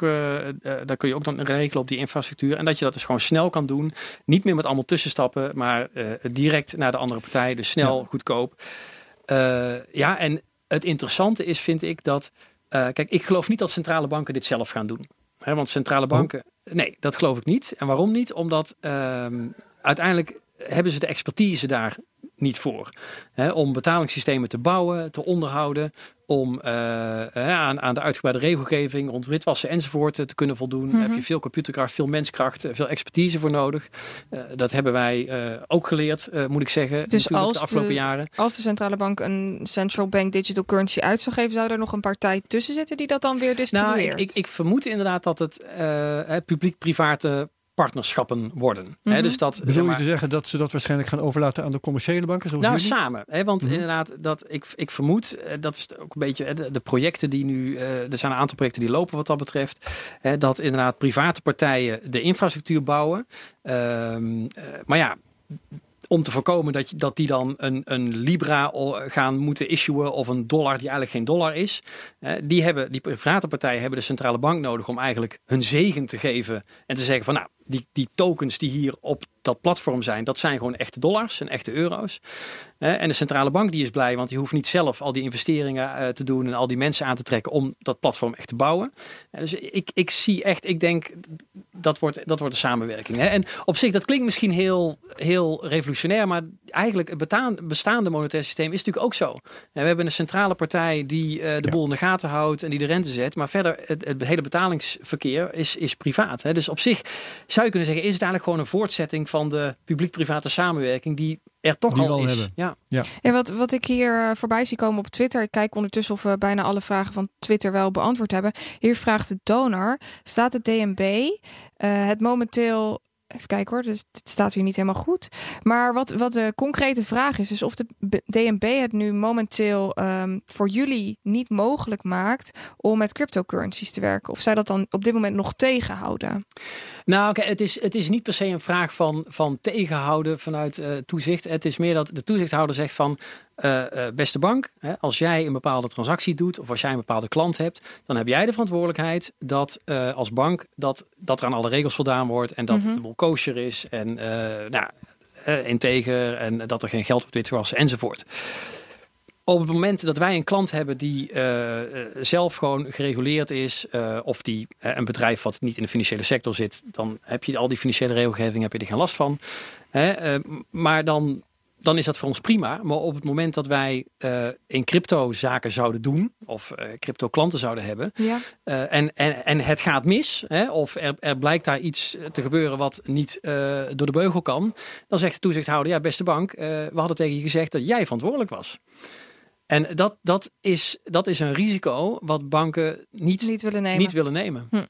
[0.61, 2.57] Daar kun je ook dan regelen op die infrastructuur.
[2.57, 3.93] En dat je dat dus gewoon snel kan doen.
[4.25, 5.51] Niet meer met allemaal tussenstappen.
[5.55, 5.89] Maar
[6.21, 7.55] direct naar de andere partij.
[7.55, 8.05] Dus snel, ja.
[8.05, 8.61] goedkoop.
[9.91, 12.31] ja, en het interessante is, vind ik, dat.
[12.69, 15.07] kijk, ik geloof niet dat centrale banken dit zelf gaan doen.
[15.37, 16.39] Want centrale banken.
[16.39, 16.73] Oh.
[16.73, 17.73] Nee, dat geloof ik niet.
[17.77, 18.33] En waarom niet?
[18.33, 19.47] Omdat ehm,
[19.81, 21.97] uiteindelijk hebben ze de expertise daar
[22.35, 22.89] niet voor.
[23.31, 25.91] Hè, om betalingssystemen te bouwen, te onderhouden,
[26.25, 30.85] om uh, aan, aan de uitgebreide regelgeving rond witwassen enzovoort te kunnen voldoen.
[30.85, 31.01] Mm -hmm.
[31.01, 33.89] Heb je veel computerkracht, veel menskracht, veel expertise voor nodig.
[34.29, 37.95] Uh, dat hebben wij uh, ook geleerd, moet ik zeggen, dus als de afgelopen de,
[37.95, 38.29] jaren.
[38.35, 41.91] Als de centrale bank een central bank digital currency uit zou geven, zou er nog
[41.91, 44.07] een partij tussen zitten die dat dan weer distribueert?
[44.07, 45.65] Nou, ik, ik, ik vermoed inderdaad dat het
[46.45, 48.85] publiek-private partnerschappen worden.
[48.85, 49.13] Mm -hmm.
[49.13, 51.63] He, dus dat, Bedoel zeg maar, je te zeggen dat ze dat waarschijnlijk gaan overlaten
[51.63, 52.49] aan de commerciële banken?
[52.49, 52.93] Zoals nou, jullie?
[52.93, 53.23] samen.
[53.27, 53.75] He, want mm -hmm.
[53.75, 57.71] inderdaad, dat, ik, ik vermoed, dat is ook een beetje de, de projecten die nu,
[57.71, 59.89] uh, er zijn een aantal projecten die lopen wat dat betreft,
[60.21, 63.27] he, dat inderdaad private partijen de infrastructuur bouwen.
[63.63, 64.47] Um, uh,
[64.85, 65.15] maar ja,
[66.07, 68.71] om te voorkomen dat, dat die dan een, een Libra
[69.07, 71.81] gaan moeten issuen of een dollar die eigenlijk geen dollar is.
[72.43, 76.17] die, hebben, die private partijen hebben de centrale bank nodig om eigenlijk hun zegen te
[76.17, 80.23] geven en te zeggen van nou, die, die tokens die hier op dat platform zijn,
[80.23, 82.19] dat zijn gewoon echte dollars en echte euro's.
[82.77, 85.95] En de centrale bank die is blij, want die hoeft niet zelf al die investeringen
[85.95, 88.55] eh, te doen en al die mensen aan te trekken om dat platform echt te
[88.55, 88.93] bouwen.
[89.31, 91.09] Dus ik, ik zie echt, ik denk
[91.75, 93.19] dat wordt, dat wordt een samenwerking.
[93.19, 98.71] En op zich, dat klinkt misschien heel, heel revolutionair, maar eigenlijk het bestaande monetair systeem
[98.71, 99.35] is natuurlijk ook zo.
[99.71, 102.79] We hebben een centrale partij die eh, de boel in de gaten houdt en die
[102.79, 106.53] de rente zet, maar verder het, het hele betalingsverkeer is, is privaat.
[106.53, 107.01] Dus op zich
[107.47, 111.39] zou je kunnen zeggen, is het eigenlijk gewoon een voortzetting van de publiek-private samenwerking die
[111.59, 112.27] er toch al is.
[112.27, 112.51] Hebben.
[112.55, 112.75] Ja.
[112.87, 113.03] Ja.
[113.21, 116.23] En wat, wat ik hier uh, voorbij zie komen op Twitter, ik kijk ondertussen of
[116.23, 118.51] we bijna alle vragen van Twitter wel beantwoord hebben.
[118.79, 124.29] Hier vraagt de donor, staat het DNB uh, het momenteel Even kijken hoor, dus het
[124.29, 125.27] staat hier niet helemaal goed.
[125.63, 127.85] Maar wat, wat de concrete vraag is, is of de
[128.25, 134.33] DNB het nu momenteel um, voor jullie niet mogelijk maakt om met cryptocurrencies te werken.
[134.33, 136.45] Of zij dat dan op dit moment nog tegenhouden?
[137.05, 140.97] Nou, het, is, het is niet per se een vraag van, van tegenhouden vanuit uh,
[141.05, 141.43] toezicht.
[141.43, 143.17] Het is meer dat de toezichthouder zegt van
[143.63, 143.83] uh,
[144.15, 147.57] beste bank, hè, als jij een bepaalde transactie doet of als jij een bepaalde klant
[147.57, 151.69] hebt, dan heb jij de verantwoordelijkheid dat uh, als bank dat, dat er aan alle
[151.69, 152.95] regels voldaan wordt en dat mm -hmm.
[152.95, 154.13] de boel kosher is en
[154.69, 154.85] nou,
[155.63, 158.25] integer en dat er geen geld wordt witgewassen enzovoort.
[159.43, 161.31] Op het moment dat wij een klant hebben die
[162.19, 163.85] zelf gewoon gereguleerd is,
[164.23, 167.67] of die een bedrijf wat niet in de financiële sector zit, dan heb je al
[167.67, 169.39] die financiële regelgeving heb je er geen last van.
[169.89, 170.37] Hè?
[170.69, 171.43] maar dan
[171.87, 172.79] dan is dat voor ons prima.
[172.83, 177.27] Maar op het moment dat wij uh, in crypto zaken zouden doen, of uh, crypto
[177.27, 178.39] klanten zouden hebben, ja.
[178.65, 182.41] uh, en, en, en het gaat mis, hè, of er, er blijkt daar iets te
[182.41, 183.39] gebeuren wat niet
[183.95, 184.73] door de beugel kan,
[185.07, 188.49] dan zegt de toezichthouder, ja beste bank, we hadden tegen je gezegd dat jij verantwoordelijk
[188.49, 188.77] was.
[189.65, 193.99] En dat, dat, is, dat is een risico wat banken niet, niet willen nemen.
[193.99, 194.67] Niet willen nemen.
[194.69, 194.83] Hm.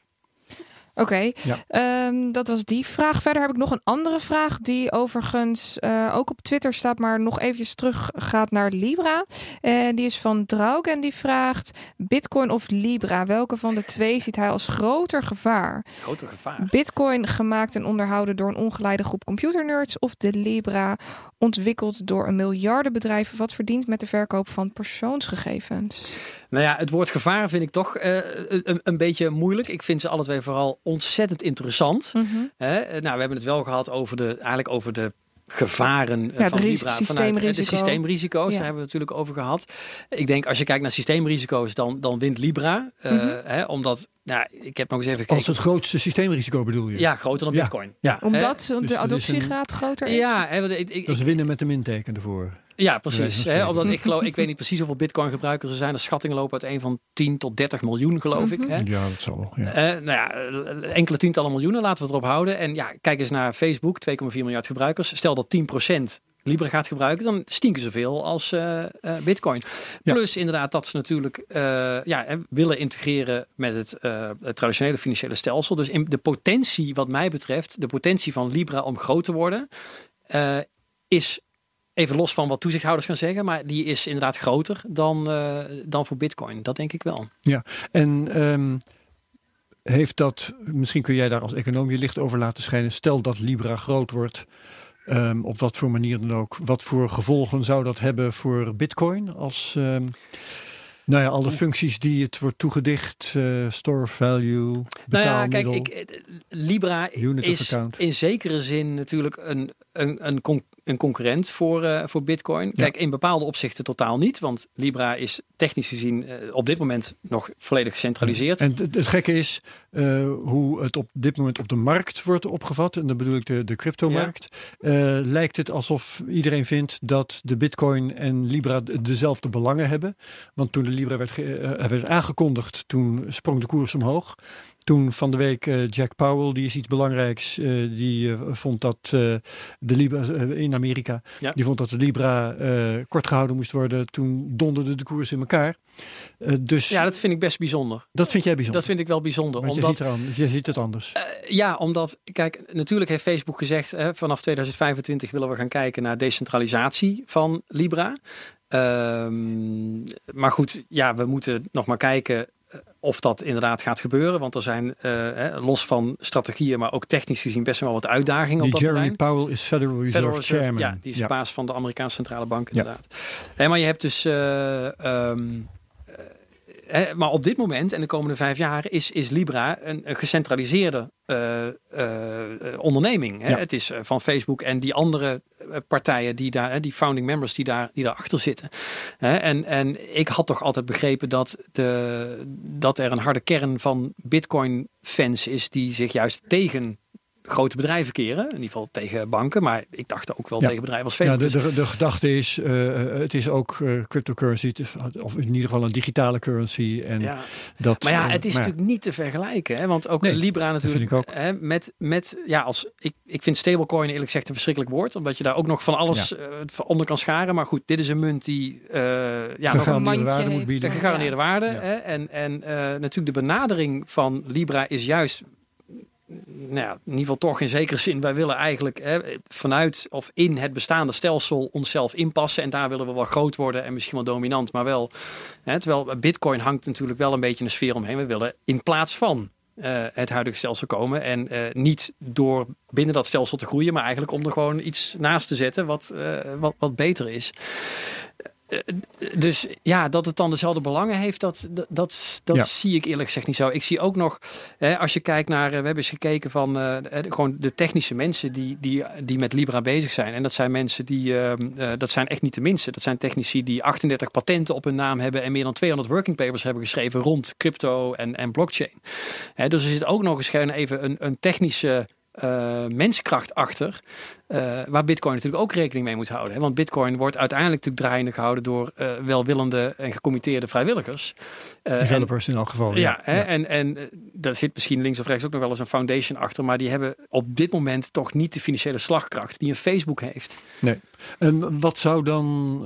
[0.98, 1.32] Oké,
[1.68, 3.22] ehm, dat was die vraag.
[3.22, 7.20] Verder heb ik nog een andere vraag die overigens uh, ook op Twitter staat, maar
[7.20, 9.26] nog eventjes terug gaat naar Libra.
[9.62, 14.20] En die is van Draug en die vraagt Bitcoin of Libra, welke van de twee
[14.20, 15.86] ziet hij als groter gevaar?
[16.02, 16.68] Groter gevaar.
[16.70, 20.96] Bitcoin gemaakt en onderhouden door een ongeleide groep computernerds of de Libra
[21.38, 26.18] ontwikkeld door een miljardenbedrijf wat verdient met de verkoop van persoonsgegevens?
[26.50, 28.16] Nou ja, het woord gevaar vind ik toch uh,
[28.48, 29.68] een, een, beetje moeilijk.
[29.68, 32.10] Ik vind ze alle twee vooral ontzettend interessant.
[32.14, 32.52] Mm -hmm.
[32.58, 35.14] uh, nou, we hebben het wel gehad over de, eigenlijk over de
[35.48, 38.52] gevaren ja, van Libra vanuit de systeemrisico's.
[38.52, 38.58] Ja.
[38.58, 39.74] Daar hebben we het natuurlijk over gehad.
[40.10, 42.92] Ik denk als je kijkt naar systeemrisico's, dan, dan wint Libra.
[43.06, 43.40] Uh, mm -hmm.
[43.44, 45.36] hè, omdat, nou, ik heb nog eens even gekeken.
[45.36, 47.00] Als het grootste systeemrisico bedoel je?
[47.00, 47.94] Ja, groter dan Bitcoin.
[48.00, 48.20] Ja.
[48.24, 49.78] Omdat de dus adoptiegraad een...
[49.78, 50.16] groter is?
[50.16, 50.46] Ja.
[50.50, 52.54] Hè, ik, ik, dat is winnen met de minteken ervoor.
[52.80, 53.44] Ja, precies.
[53.44, 55.94] Hè, omdat ik geloof, ik weet niet precies hoeveel bitcoin gebruikers er zijn.
[55.94, 58.64] De schattingen lopen uit een van 10 tot 30 miljoen, geloof ik.
[58.68, 58.76] Hè?
[58.84, 59.52] Ja, dat zal wel.
[59.56, 59.96] Ja.
[59.96, 60.32] Uh, nou ja,
[60.82, 62.58] enkele tientallen miljoenen, laten we het erop houden.
[62.58, 65.18] En ja, kijk eens naar Facebook, 2,4 miljard gebruikers.
[65.18, 66.04] Stel dat 10%
[66.44, 69.62] Libra gaat gebruiken, dan stinken ze veel als uh, uh, Bitcoin.
[70.04, 70.40] Plus ja.
[70.40, 73.96] inderdaad dat ze natuurlijk uh, ja, willen integreren met het,
[74.42, 75.76] het, traditionele financiële stelsel.
[75.76, 79.68] Dus in de potentie, wat mij betreft, de potentie van Libra om groot te worden,
[81.08, 81.40] is
[81.98, 86.06] Even los van wat toezichthouders gaan zeggen, maar die is inderdaad groter dan, uh, dan
[86.06, 86.64] voor Bitcoin.
[86.64, 87.28] Dat denk ik wel.
[87.42, 88.78] Ja, en um,
[89.84, 92.92] heeft dat, misschien kun jij daar als econoom je licht over laten schijnen.
[92.92, 94.46] Stel dat Libra groot wordt,
[95.06, 96.58] um, op wat voor manier dan ook.
[96.66, 99.76] Wat voor gevolgen zou dat hebben voor Bitcoin als.
[99.78, 100.10] Um,
[101.06, 105.62] nou ja, alle functies die het wordt toegedicht, uh, store value, betaalmiddel.
[105.62, 110.42] Nou ja, kijk, ik, Libra is in zekere zin natuurlijk een, een, een
[110.88, 112.74] een concurrent voor, uh, voor Bitcoin.
[112.74, 117.16] Kijk, in bepaalde opzichten totaal niet, want Libra is technisch gezien uh, op dit moment
[117.22, 118.62] nog volledig gecentraliseerd.
[118.62, 119.62] En het, het gekke is
[119.92, 123.46] uh, hoe het op dit moment op de markt wordt opgevat, en dan bedoel ik
[123.46, 124.48] de, de cryptomarkt.
[124.80, 125.22] Ja.
[125.22, 130.18] lijkt het alsof iedereen vindt dat de Bitcoin en Libra dezelfde belangen hebben.
[130.54, 131.36] Want toen de Libra werd,
[131.90, 134.36] werd aangekondigd, toen sprong de koers omhoog.
[134.88, 138.82] Toen van de week uh, Jack Powell, die is iets belangrijks, uh, die uh, vond
[138.82, 139.42] dat de
[139.80, 140.22] Libra
[140.54, 141.52] in Amerika, ja.
[141.52, 142.56] die vond dat de Libra
[143.08, 144.06] kort gehouden moest worden.
[144.06, 145.76] Toen donderde de koers in elkaar.
[146.62, 148.08] dus, ja, dat vind ik best bijzonder.
[148.12, 148.80] Dat vind jij bijzonder?
[148.80, 149.62] Dat vind ik wel bijzonder.
[149.62, 151.14] Omdat, je, ziet eraan, je ziet het anders.
[151.48, 157.24] ja, omdat, kijk, natuurlijk heeft Facebook gezegd, vanaf 2025 willen we gaan kijken naar decentralisatie
[157.26, 158.18] van Libra.
[158.70, 162.48] Um, maar goed, ja, we moeten nog maar kijken
[163.00, 164.40] of dat inderdaad gaat gebeuren.
[164.40, 164.96] Want er zijn
[165.60, 169.10] los van strategieën, maar ook technisch gezien best wel wat uitdagingen die op dat Jeremy
[169.10, 169.36] terrein.
[169.36, 170.82] Powell is Federal Reserve, Federal Reserve, Chairman.
[170.82, 173.08] Ja, die is de baas van de Amerikaanse centrale bank inderdaad.
[173.58, 173.68] Ja.
[173.68, 174.28] maar je hebt dus...
[177.16, 181.12] Maar op dit moment en de komende vijf jaar is, is Libra een, een gecentraliseerde
[181.26, 181.66] uh,
[181.98, 182.10] uh,
[182.78, 183.48] onderneming.
[183.48, 183.58] Ja.
[183.58, 185.42] Het is van Facebook en die andere
[185.88, 188.70] partijen die daar, die founding members die daar, die daarachter zitten.
[189.20, 194.14] En, en ik had toch altijd begrepen dat, de, dat er een harde kern van
[194.16, 197.00] Bitcoin fans is die zich juist tegen
[197.48, 198.46] grote bedrijven keren.
[198.46, 199.64] In ieder geval tegen banken.
[199.64, 201.42] Maar ik dacht ook wel tegen bedrijven als Facebook.
[201.42, 204.74] Ja, de, de, de gedachte is, uh, het is ook uh, cryptocurrency.
[205.22, 207.04] Of in ieder geval een digitale currency.
[207.08, 207.40] En ja.
[207.78, 209.78] dat, maar ja, het is natuurlijk niet te vergelijken.
[209.78, 209.88] Hè?
[209.88, 211.14] Want ook nee, Libra natuurlijk.
[211.14, 211.32] Ook.
[211.34, 215.16] Hè, met, met, ja, als, ik, ik vind stablecoin eerlijk gezegd een verschrikkelijk woord.
[215.16, 216.36] Omdat je daar ook nog van alles ja.
[216.38, 217.56] uh, onder kan scharen.
[217.56, 218.82] Maar goed, dit is een munt die
[219.58, 220.92] ja, nog een waarde moet bieden.
[220.92, 221.66] Gegarandeerde waarde.
[221.66, 221.94] Hè?
[221.94, 222.60] En, en
[223.00, 225.44] natuurlijk de benadering van Libra is juist
[226.46, 230.32] nou ja, in ieder geval toch in zekere zin, wij willen eigenlijk hè, vanuit of
[230.34, 232.64] in het bestaande stelsel onszelf inpassen.
[232.64, 235.12] En daar willen we wel groot worden en misschien wel dominant, maar wel.
[235.64, 238.18] Hè, terwijl Bitcoin hangt natuurlijk wel een beetje een sfeer omheen.
[238.18, 241.22] We willen in plaats van uh, het huidige stelsel komen.
[241.22, 245.16] En uh, niet door binnen dat stelsel te groeien, maar eigenlijk om er gewoon iets
[245.20, 247.54] naast te zetten wat, uh, wat, wat beter is
[249.38, 252.66] dus ja, dat het dan dezelfde belangen heeft, dat, dat, dat, ja.
[252.66, 253.68] zie ik eerlijk gezegd niet zo.
[253.68, 254.40] Ik zie ook nog,
[254.78, 258.54] hè, als je kijkt naar, we hebben eens gekeken van uh, gewoon de technische mensen
[258.54, 260.34] die, die, die met Libra bezig zijn.
[260.34, 262.92] En dat zijn mensen die, uh, uh, dat zijn echt niet de minste.
[262.92, 266.36] Dat zijn technici die 38 patenten op hun naam hebben en meer dan 200 working
[266.36, 269.02] papers hebben geschreven rond crypto en, en blockchain.
[269.54, 272.08] Hè, dus er zit ook nog eens even een, een technische
[272.44, 274.00] uh, menskracht achter.
[274.48, 276.54] Uh, waar Bitcoin natuurlijk ook rekening mee moet houden.
[276.54, 276.60] Hè?
[276.60, 281.34] Want Bitcoin wordt uiteindelijk natuurlijk draaiende gehouden door uh, welwillende en gecommitteerde vrijwilligers.
[281.84, 282.96] Developers en, in elk geval.
[282.96, 283.20] Ja, ja.
[283.22, 283.42] Hè?
[283.42, 283.98] en, en
[284.34, 286.66] daar zit misschien links of rechts ook nog wel eens een foundation achter.
[286.66, 290.58] Maar die hebben op dit moment toch niet de financiële slagkracht die een Facebook heeft.
[290.80, 291.00] Nee.
[291.40, 292.84] En wat zou dan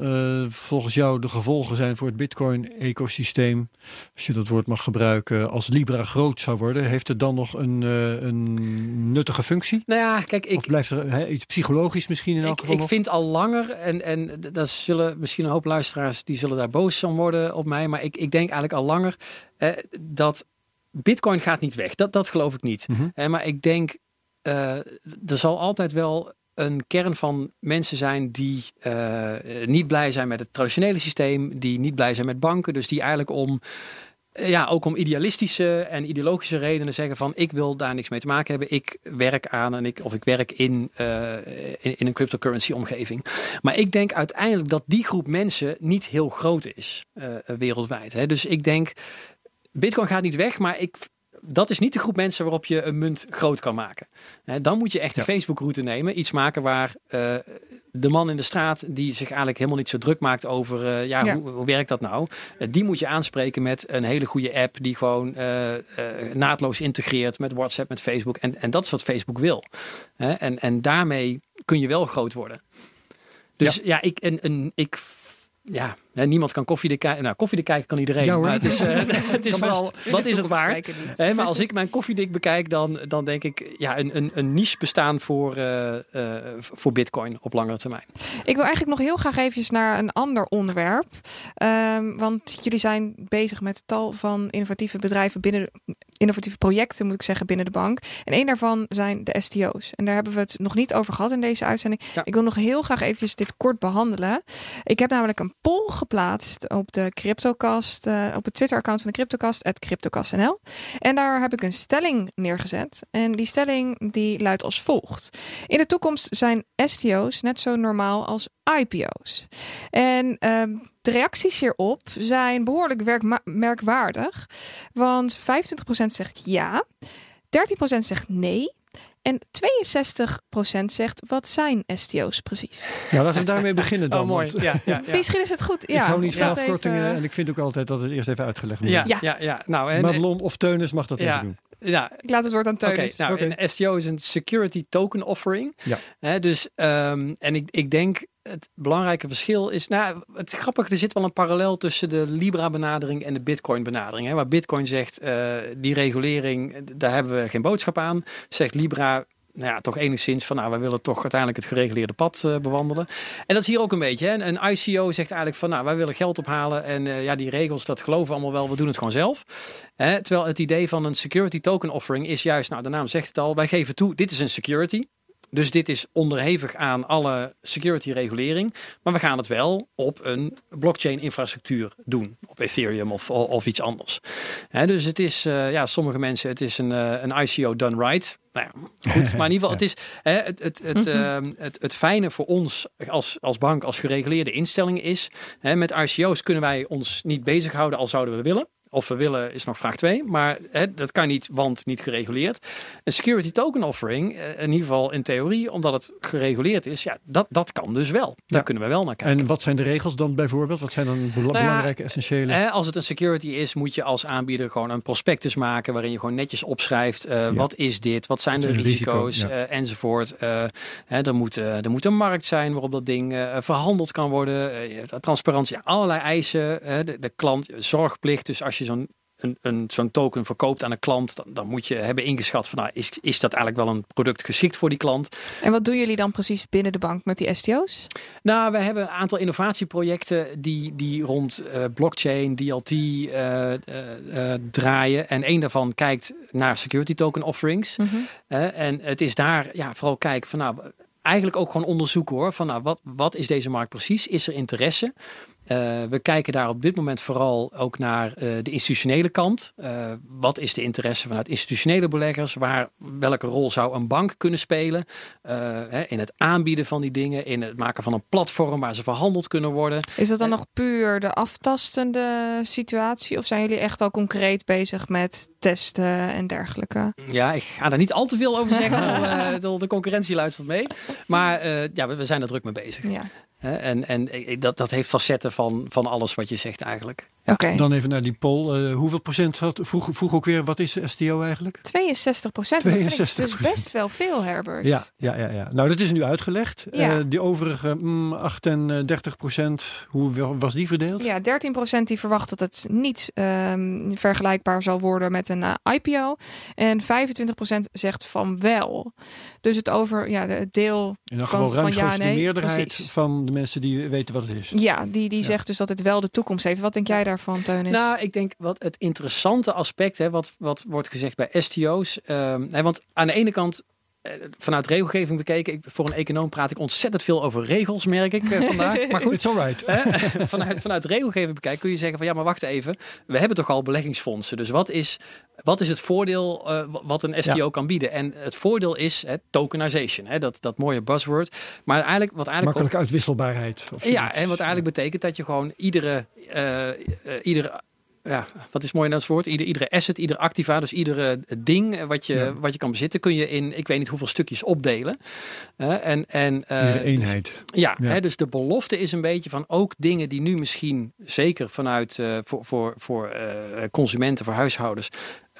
[0.49, 3.69] volgens jou de gevolgen zijn voor het Bitcoin-ecosysteem,
[4.15, 6.83] als je dat woord mag gebruiken, als Libra groot zou worden?
[6.85, 9.83] Heeft het dan nog een, een nuttige functie?
[9.85, 12.75] Nou ja, kijk, ik, of blijft er he, iets psychologisch misschien in elk geval?
[12.75, 16.69] Ik vind al langer, en, en dat zullen misschien een hoop luisteraars die zullen daar
[16.69, 19.15] boos om worden op mij, maar ik, ik denk eigenlijk al langer
[19.57, 20.45] eh, dat
[20.91, 21.95] Bitcoin gaat niet weg.
[21.95, 22.87] Dat, dat geloof ik niet.
[22.87, 23.01] Mhm.
[23.01, 23.29] Mm -hmm.
[23.29, 23.97] maar ik denk,
[24.43, 24.75] uh,
[25.25, 29.33] er zal altijd wel een kern van mensen zijn die uh,
[29.65, 32.99] niet blij zijn met het traditionele systeem, die niet blij zijn met banken, dus die
[32.99, 33.61] eigenlijk om
[34.33, 38.27] ja, ook om idealistische en ideologische redenen zeggen van ik wil daar niks mee te
[38.27, 38.75] maken hebben.
[38.77, 41.33] Ik werk aan en ik of ik werk in, uh,
[41.81, 43.25] in, een cryptocurrency omgeving.
[43.61, 48.13] Maar ik denk uiteindelijk dat die groep mensen niet heel groot is uh, wereldwijd.
[48.13, 48.25] Hè.
[48.25, 48.93] Dus ik denk,
[49.71, 50.95] Bitcoin gaat niet weg, maar ik
[51.41, 54.07] dat is niet de groep mensen waarop je een munt groot kan maken.
[54.61, 55.25] Dan moet je echt de ja.
[55.25, 56.19] Facebook-route nemen.
[56.19, 57.35] Iets maken waar uh,
[57.91, 61.07] de man in de straat, die zich eigenlijk helemaal niet zo druk maakt over uh,
[61.07, 61.35] ja, ja.
[61.35, 62.27] Hoe, hoe, werkt dat nou?
[62.59, 65.35] Uh, die moet je aanspreken met een hele goede app die gewoon
[66.33, 68.37] naadloos integreert met WhatsApp, met Facebook.
[68.37, 69.63] En, en dat is wat Facebook wil.
[70.17, 72.61] En, en daarmee kun je wel groot worden.
[73.55, 74.99] Dus ja, ja ik, en, en, ik
[75.63, 77.23] ja, niemand kan koffiedik kijken.
[77.23, 78.25] Nou, koffiedik kijken kan iedereen.
[78.25, 78.89] Ja, maar het is, uh,
[79.37, 80.89] het is vooral, wat is het waard?
[81.15, 84.53] He, maar als ik mijn koffiedik bekijk, dan, dan denk ik, ja, een, een, een
[84.53, 88.05] niche bestaan voor, uh, uh, voor bitcoin op langere termijn.
[88.43, 91.05] Ik wil eigenlijk nog heel graag even naar een ander onderwerp.
[91.63, 95.71] Um, want jullie zijn bezig met tal van innovatieve bedrijven binnen,
[96.17, 97.99] innovatieve projecten moet ik zeggen, binnen de bank.
[98.23, 99.93] En één daarvan zijn de STO's.
[99.95, 102.01] En daar hebben we het nog niet over gehad in deze uitzending.
[102.13, 102.21] Ja.
[102.25, 104.41] Ik wil nog heel graag eventjes dit kort behandelen.
[104.83, 109.17] Ik heb namelijk een poll geplaatst op de CryptoCast, uh, op het Twitter-account van de
[109.17, 110.59] CryptoCast, at CryptoCastNL.
[110.99, 113.05] En daar heb ik een stelling neergezet.
[113.11, 115.37] En die stelling die luidt als volgt.
[115.67, 118.47] In de toekomst zijn STO's net zo normaal als
[118.79, 119.47] IPO's.
[119.89, 120.63] En uh,
[121.01, 124.49] de reacties hierop zijn behoorlijk merkwaardig.
[124.93, 125.41] Want 25%
[126.05, 126.85] zegt ja,
[127.95, 128.79] 13% zegt nee.
[129.21, 129.39] En
[130.81, 132.81] 62% zegt, wat zijn STO's precies?
[133.11, 134.21] Ja, laten we daarmee beginnen dan.
[134.21, 134.47] Oh, mooi.
[134.51, 135.15] Want, ja, ja, ja.
[135.15, 135.83] Misschien is het goed.
[135.87, 138.27] Ja, ik hou niet van afkortingen even- en ik vind ook altijd dat het eerst
[138.27, 139.17] even uitgelegd moet Ja, worden.
[139.21, 139.61] ja, ja.
[139.65, 141.57] Nou, en, Madelon of Teunis mag dat ja, even doen.
[141.85, 143.15] Ja, Ik laat het woord aan Oké, Teunis.
[143.15, 145.77] nou, een STO is een Security Token Offering.
[145.83, 145.97] Ja.
[146.19, 150.97] Hè, dus, ehm, en ik, ik denk het belangrijke verschil is, nou, het grappige, er
[150.97, 154.27] zit wel een parallel tussen de Libra-benadering en de Bitcoin-benadering.
[154.27, 158.23] Hè, waar Bitcoin zegt, eh, die regulering, daar hebben we geen boodschap aan.
[158.49, 162.43] Zegt Libra, nou ja, toch enigszins van, nou, wij willen toch uiteindelijk het gereguleerde pad
[162.45, 163.07] uh, bewandelen.
[163.45, 164.27] En dat is hier ook een beetje.
[164.27, 164.33] Hè.
[164.33, 167.85] Een ICO zegt eigenlijk van, nou, wij willen geld ophalen en uh, ja, die regels,
[167.85, 169.43] dat geloven we allemaal wel, we doen het gewoon zelf.
[169.95, 170.21] Hè.
[170.21, 173.37] Terwijl het idee van een security token offering is juist, nou, de naam zegt het
[173.37, 175.03] al, wij geven toe, dit is een security.
[175.53, 178.73] Dus dit is onderhevig aan alle security regulering.
[179.03, 182.37] Maar we gaan het wel op een blockchain infrastructuur doen.
[182.47, 184.19] Op Ethereum of, of iets anders.
[184.85, 188.39] dus het is, uh, ja, sommige mensen, het is een, uh, een ICO done right.
[188.53, 189.37] Nou ja, goed.
[189.37, 189.93] Maar in ieder geval, het is
[190.29, 194.51] hè, het, het, het, uh, het, het fijne voor ons als, als bank, als gereguleerde
[194.51, 195.29] instelling is.
[195.59, 198.67] Hè, met ICO's kunnen wij ons niet bezighouden al zouden we willen.
[198.93, 200.23] Of we willen is nog vraag 2.
[200.23, 202.65] Maar hè, dat kan niet, want niet gereguleerd.
[203.03, 207.17] Een security token offering, eh, in ieder geval in theorie, omdat het gereguleerd is, ja,
[207.23, 208.37] dat, dat kan dus wel.
[208.47, 209.39] Daar kunnen we wel naar kijken.
[209.39, 210.79] En wat zijn de regels dan bijvoorbeeld?
[210.79, 212.51] Wat zijn dan nou belangrijke, essentiële?
[212.51, 216.11] Hè, als het een security is, moet je als aanbieder gewoon een prospectus maken waarin
[216.11, 217.27] je gewoon netjes opschrijft.
[217.27, 218.27] Uh, wat is dit?
[218.27, 219.35] Wat zijn de risico's?
[219.35, 220.33] Risico, uh, enzovoort.
[221.05, 224.71] hè, er, moet, er moet een markt zijn waarop dat ding verhandeld kan worden.
[225.19, 226.79] transparantie, allerlei eisen.
[227.05, 228.45] de, de klant, zorgplicht.
[228.45, 229.07] Dus als je zo'n
[229.41, 232.79] een, een, zo'n token verkoopt aan een klant, dan, dan, moet je hebben ingeschat van
[232.79, 235.37] nou, is, is dat eigenlijk wel een product geschikt voor die klant.
[235.61, 238.07] En wat doen jullie dan precies binnen de bank met die STO's?
[238.43, 245.29] Nou, we hebben een aantal innovatieprojecten die, die rond uh, blockchain, DLT uh, uh, draaien.
[245.29, 247.97] En een daarvan kijkt naar security token offerings.
[247.97, 248.27] Mm -hmm.
[248.57, 250.75] en het is daar ja, vooral kijken van nou,
[251.21, 252.53] eigenlijk ook gewoon onderzoeken hoor.
[252.53, 254.27] Van nou, wat, wat is deze markt precies?
[254.27, 255.13] Is er interesse?
[255.67, 259.73] Uh, we kijken daar op dit moment vooral ook naar uh, de institutionele kant.
[259.77, 262.53] Uh, wat is de interesse vanuit institutionele beleggers?
[262.53, 265.05] Waar, welke rol zou een bank kunnen spelen
[265.41, 269.03] hè, in het aanbieden van die dingen, in het maken van een platform waar ze
[269.03, 269.99] verhandeld kunnen worden?
[270.15, 273.37] Is dat dan nog puur de aftastende situatie?
[273.37, 277.13] Of zijn jullie echt al concreet bezig met testen en dergelijke?
[277.29, 279.61] Ja, ik ga daar niet al te veel over zeggen.
[279.79, 280.87] de concurrentie luistert mee.
[281.27, 283.09] Maar ja, we, we zijn er druk mee bezig.
[283.09, 283.23] Ja.
[283.61, 287.29] En, en dat, dat heeft facetten van, van alles wat je zegt eigenlijk.
[287.45, 287.77] Okay.
[287.77, 288.79] Dan even naar die poll.
[288.79, 291.79] Uh, hoeveel procent had, vroeg, vroeg ook weer, wat is STO eigenlijk?
[291.81, 292.81] 62 procent.
[292.81, 294.85] 62 dus best wel veel, Herbert.
[294.85, 295.67] Ja, ja, ja, ja.
[295.71, 296.85] nou dat is nu uitgelegd.
[296.91, 297.17] Ja.
[297.17, 301.23] Uh, die overige mm, 38 procent, hoe was die verdeeld?
[301.23, 305.73] Ja, 13 procent die verwacht dat het niet um, vergelijkbaar zal worden met een uh,
[305.93, 306.35] IPO.
[306.75, 309.13] En 25 procent zegt van wel.
[309.61, 312.33] Dus het over, ja, het deel en van, van ja nee.
[312.35, 313.11] de meerderheid Precies.
[313.11, 314.71] van de mensen die weten wat het is.
[314.75, 315.45] Ja, die, die ja.
[315.45, 316.81] zegt dus dat het wel de toekomst heeft.
[316.81, 317.30] Wat denk jij daar?
[317.31, 317.91] Daarvan, Teunis?
[317.91, 322.19] Nou, ik denk wat het interessante aspect, hè, wat, wat wordt gezegd bij STO's.
[322.27, 323.83] Um, hè, want aan de ene kant
[324.57, 328.43] vanuit regelgeving bekeken, ik, voor een econoom praat ik ontzettend veel over regels, merk ik
[328.43, 329.07] uh, vandaag.
[329.07, 329.83] Maar goed, It's alright.
[330.49, 332.97] vanuit, vanuit regelgeving bekijken kun je zeggen van ja, maar wacht even,
[333.27, 334.57] we hebben toch al beleggingsfondsen.
[334.57, 335.19] Dus wat is,
[335.63, 337.69] wat is het voordeel uh, wat een STO ja.
[337.69, 338.11] kan bieden?
[338.11, 341.55] En het voordeel is hè, tokenization, hè, dat, dat mooie buzzword.
[341.85, 343.89] Maar eigenlijk wat eigenlijk makkelijke uitwisselbaarheid.
[343.97, 346.25] ja, en wat eigenlijk betekent dat je gewoon iedere,
[347.41, 347.81] iedere
[348.23, 349.45] ja, wat is mooi in dat woord?
[349.45, 352.53] Ieder, iedere asset, ieder activa, dus iedere ding wat je, ja.
[352.53, 355.17] wat je kan bezitten, kun je in ik weet niet hoeveel stukjes opdelen.
[355.77, 357.43] Uh, en, en, uh, iedere eenheid.
[357.43, 358.09] Dus, ja, ja.
[358.09, 362.17] Hè, dus de belofte is een beetje van ook dingen die nu misschien zeker vanuit
[362.17, 363.33] uh, voor, voor, voor
[363.91, 365.09] consumenten, voor huishoudens,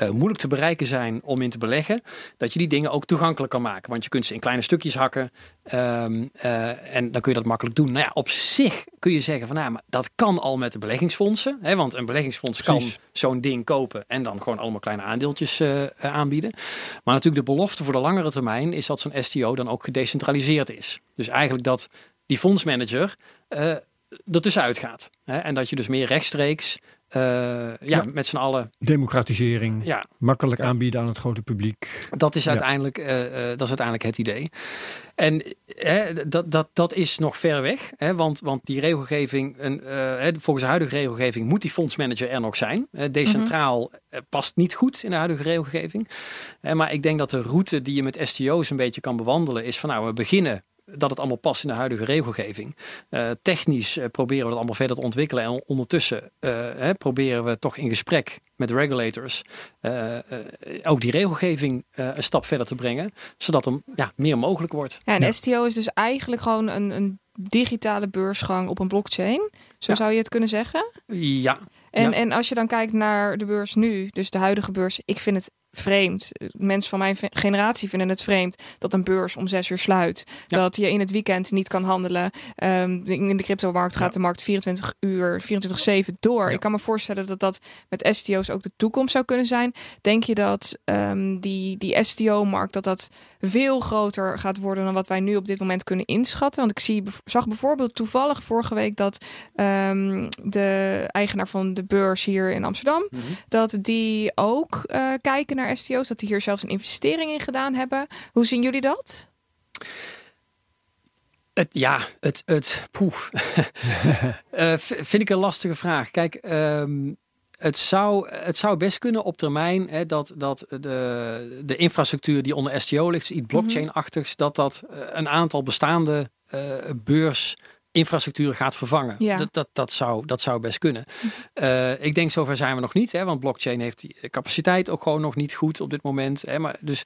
[0.02, 2.02] uh, moeilijk te bereiken zijn om in te beleggen,
[2.38, 3.90] dat je die dingen ook toegankelijk kan maken.
[3.90, 5.32] Want je kunt ze in kleine stukjes hakken
[5.74, 7.92] um, uh, en dan kun je dat makkelijk doen.
[7.92, 10.80] Nou ja, op zich kun je zeggen van nou, maar dat kan al met de
[10.80, 11.58] beleggingsfondsen.
[11.62, 12.96] Hè, want een beleggingsfonds Precies.
[12.96, 16.52] kan zo'n ding kopen en dan gewoon allemaal kleine aandeeltjes uh, aanbieden.
[17.04, 20.70] Maar natuurlijk de belofte voor de langere termijn is dat zo'n STO dan ook gedecentraliseerd
[20.70, 21.00] is.
[21.14, 21.88] Dus eigenlijk dat
[22.26, 23.16] die fondsmanager
[24.32, 25.10] ertussenuit gaat.
[25.24, 26.78] Hè, en dat je dus meer rechtstreeks
[27.16, 28.72] uh, ja, ja, met z'n allen.
[28.78, 29.86] Democratisering.
[29.86, 30.06] Ja.
[30.18, 32.08] Makkelijk aanbieden aan het grote publiek.
[32.10, 33.06] Dat is uiteindelijk, ja.
[33.06, 34.50] uh, uh, dat is uiteindelijk het idee.
[35.16, 35.44] En
[36.28, 37.92] dat, dat, dat is nog ver weg.
[37.96, 39.82] Hè, want, want die regelgeving, een,
[40.40, 42.88] volgens de huidige regelgeving, moet die fondsmanager er nog zijn.
[43.12, 44.22] decentraal mm -hmm.
[44.30, 46.08] past niet goed in de huidige regelgeving.
[46.74, 49.80] maar ik denk dat de route die je met STO's een beetje kan bewandelen, is
[49.80, 50.64] van nou, we beginnen
[50.96, 52.76] dat het allemaal past in de huidige regelgeving.
[53.10, 55.44] Uh, technisch uh, proberen we dat allemaal verder te ontwikkelen.
[55.44, 59.42] En ondertussen uh, hè, proberen we toch in gesprek met regulators
[60.84, 63.12] ook die regelgeving een stap verder te brengen.
[63.38, 64.98] Zodat er ja, meer mogelijk wordt.
[65.04, 65.32] Ja, en ja.
[65.32, 69.50] STO is dus eigenlijk gewoon een, een digitale beursgang op een blockchain.
[69.78, 69.96] Zo ja.
[69.96, 70.92] zou je het kunnen zeggen?
[71.06, 71.58] Ja.
[71.92, 72.16] En, ja.
[72.16, 75.36] en als je dan kijkt naar de beurs nu, dus de huidige beurs, ik vind
[75.36, 76.30] het vreemd.
[76.52, 80.24] Mensen van mijn generatie vinden het vreemd dat een beurs om zes uur sluit.
[80.48, 82.32] Dat je in het weekend niet kan handelen.
[82.64, 85.44] Um, in de cryptomarkt gaat de markt 24 uur,
[86.10, 86.52] 24-7 door.
[86.52, 87.60] Ik kan me voorstellen dat dat
[87.90, 89.74] met STO's ook de toekomst zou kunnen zijn.
[90.02, 93.10] Denk je dat um, die, die STO-markt dat dat
[93.40, 96.60] veel groter gaat worden dan wat wij nu op dit moment kunnen inschatten?
[96.60, 99.26] Want ik zie, zag bijvoorbeeld toevallig vorige week dat
[99.56, 103.22] um, de eigenaar van de beurs hier in Amsterdam, mhm.
[103.48, 107.74] dat die ook uh, kijken naar STO's, dat die hier zelfs een investering in gedaan
[107.74, 108.08] hebben.
[108.32, 109.30] Hoe zien jullie dat?
[111.54, 113.14] Het, ja, het, het poeh.
[114.54, 116.12] uh, vind ik een lastige vraag.
[116.12, 117.18] Kijk, um,
[117.62, 122.56] het zou, het zou best kunnen op termijn hè, dat, dat de, de infrastructuur die
[122.56, 123.48] onder STO ligt, iets mhm.
[123.48, 126.62] blockchain-achtigs, dat dat eh, een aantal bestaande uh,
[127.92, 129.16] beursinfrastructuren gaat vervangen.
[129.20, 129.38] Ja.
[129.38, 131.06] Dat, dat, dat, zou, dat zou best kunnen.
[131.54, 135.02] Uh, ik denk zover zijn we nog niet, hè, want blockchain heeft die capaciteit ook
[135.02, 136.42] gewoon nog niet goed op dit moment.
[136.42, 137.04] Hè, maar dus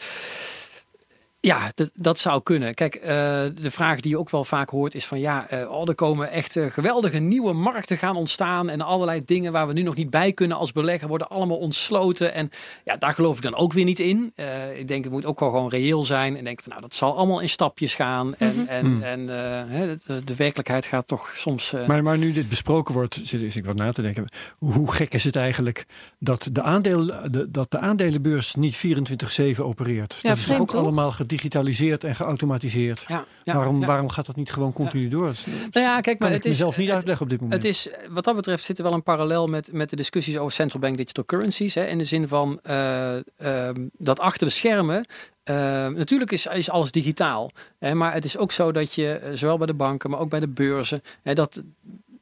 [1.46, 2.74] ja, dat, dat zou kunnen.
[2.74, 3.02] Kijk, uh,
[3.62, 6.32] de vraag die je ook wel vaak hoort is van ja, uh, oh, er komen
[6.32, 10.10] echt uh, geweldige nieuwe markten gaan ontstaan en allerlei dingen waar we nu nog niet
[10.10, 12.34] bij kunnen als belegger worden allemaal ontsloten.
[12.34, 12.50] En
[12.84, 14.34] ja, daar geloof ik dan ook weer niet in.
[14.78, 17.18] ik denk het moet ook wel gewoon reëel zijn en denk van nou, dat zal
[17.18, 18.36] allemaal in stapjes gaan.
[18.36, 19.04] En, mm en, hmm.
[19.04, 21.74] en de, de, werkelijkheid gaat toch soms.
[21.88, 24.28] Maar, maar nu dit besproken wordt, zit ik wat na te denken.
[24.58, 25.86] Hoe gek is het eigenlijk
[26.20, 28.86] dat de, aandeel, de, dat de aandelenbeurs niet
[29.58, 30.20] 24-7 opereert?
[30.22, 33.06] Ja, dat is ook allemaal gediend gedigitaliseerd en geautomatiseerd.
[33.08, 35.26] Ja, waarom, waarom gaat dat niet gewoon continu door?
[35.26, 37.64] Dat nou ja, kijk, maar het is mezelf niet uitleggen op dit moment.
[37.64, 40.52] Het is, wat dat betreft zit er wel een parallel met, met de discussies over
[40.52, 41.74] central bank digital currencies.
[41.74, 45.06] Hè, in de zin van uh, uh, dat achter de schermen
[45.50, 45.56] uh,
[45.88, 47.52] natuurlijk is, is alles digitaal.
[47.80, 50.30] Hè, maar het is ook zo dat je, eh, zowel bij de banken, maar ook
[50.30, 51.64] bij de beurzen, hè, dat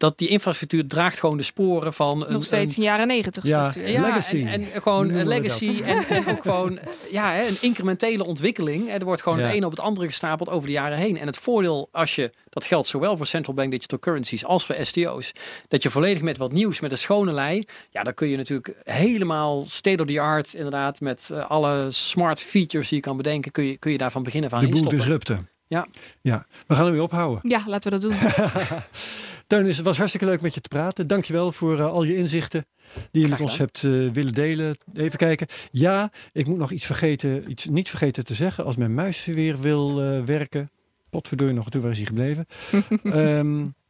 [0.04, 3.90] dat die infrastructuur draagt gewoon de sporen van een, nog steeds een jaren negentig structuur.
[3.90, 4.46] Ja, legacy.
[4.46, 6.80] En, en gewoon een legacy en, en, ook gewoon
[7.12, 8.92] ja, een incrementele ontwikkeling.
[8.92, 11.18] Er wordt gewoon het een op het andere gestapeld over de jaren heen.
[11.18, 14.76] En het voordeel als je, dat geldt zowel voor central bank digital currencies als voor
[14.82, 15.32] STO's,
[15.68, 18.76] dat je volledig met wat nieuws, met een schone lei, ja, dan kun je natuurlijk
[18.84, 23.52] helemaal state of the art inderdaad met uh, alle smart features die je kan bedenken,
[23.52, 25.48] kun je, kun je daarvan beginnen van De boel disrupten.
[25.68, 25.88] Ja.
[26.22, 27.50] ja, we gaan er weer ophouden.
[27.50, 28.18] Ja, laten we dat doen.
[29.54, 31.08] Teun, het was hartstikke leuk met je te praten.
[31.08, 32.66] Dankjewel voor uh, al je inzichten
[33.12, 34.76] die je met ons hebt uh, willen delen.
[34.94, 35.48] Even kijken.
[35.72, 38.66] Ja, ik moet nog iets vergeten, iets niet vergeten te zeggen.
[38.66, 40.72] Als mijn muis weer wil uh, werken.
[41.10, 42.46] Potverdorie nog, toen was hij gebleven.
[43.04, 43.74] um,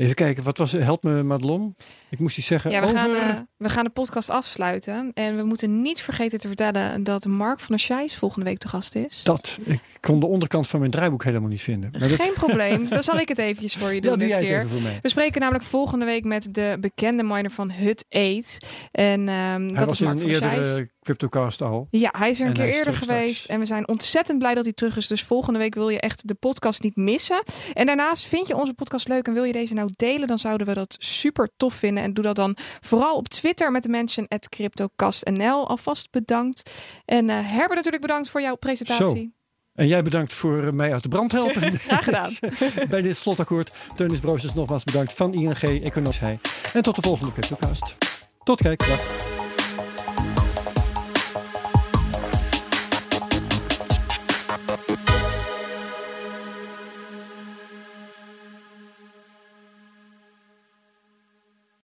[0.00, 1.76] Even kijken, wat was Help me Madelon.
[2.10, 2.98] Ik moest iets zeggen ja, we over...
[2.98, 5.10] Gaan, uh, we gaan de podcast afsluiten.
[5.14, 8.68] En we moeten niet vergeten te vertellen dat Mark van der Scheijs volgende week te
[8.68, 9.22] gast is.
[9.22, 9.58] Dat.
[9.64, 11.90] Ik kon de onderkant van mijn draaiboek helemaal niet vinden.
[11.98, 12.88] Maar Geen probleem.
[12.88, 14.66] Dan zal ik het eventjes voor je doen ja, dit keer.
[15.02, 18.66] We spreken namelijk volgende week met de bekende miner van Hut 8.
[18.92, 20.86] En um, dat is Mark van der Scheijs.
[21.02, 21.86] CryptoCast al.
[21.90, 23.44] Ja, hij is er een keer eerder geweest.
[23.44, 25.06] En we zijn ontzettend blij dat hij terug is.
[25.06, 27.42] Dus volgende week wil je echt de podcast niet missen.
[27.72, 30.66] En daarnaast vind je onze podcast leuk en wil je deze nou delen, dan zouden
[30.66, 32.02] we dat super tof vinden.
[32.02, 35.68] En doe dat dan vooral op Twitter met de mensen at CryptoCastNL.
[35.68, 36.70] Alvast bedankt.
[37.04, 39.32] En uh, Herbert natuurlijk bedankt voor jouw presentatie.
[39.32, 39.38] Zo.
[39.74, 41.78] En jij bedankt voor eh, mij uit de brand helpen.
[41.78, 42.32] Graag gedaan.
[42.90, 43.70] Bij dit slotakkoord.
[43.96, 46.38] Teunis Broos nogmaals bedankt van ING, Economische
[46.72, 47.96] En tot de volgende CryptoCast.
[48.42, 48.78] Tot kijk.
[48.78, 49.48] Dag.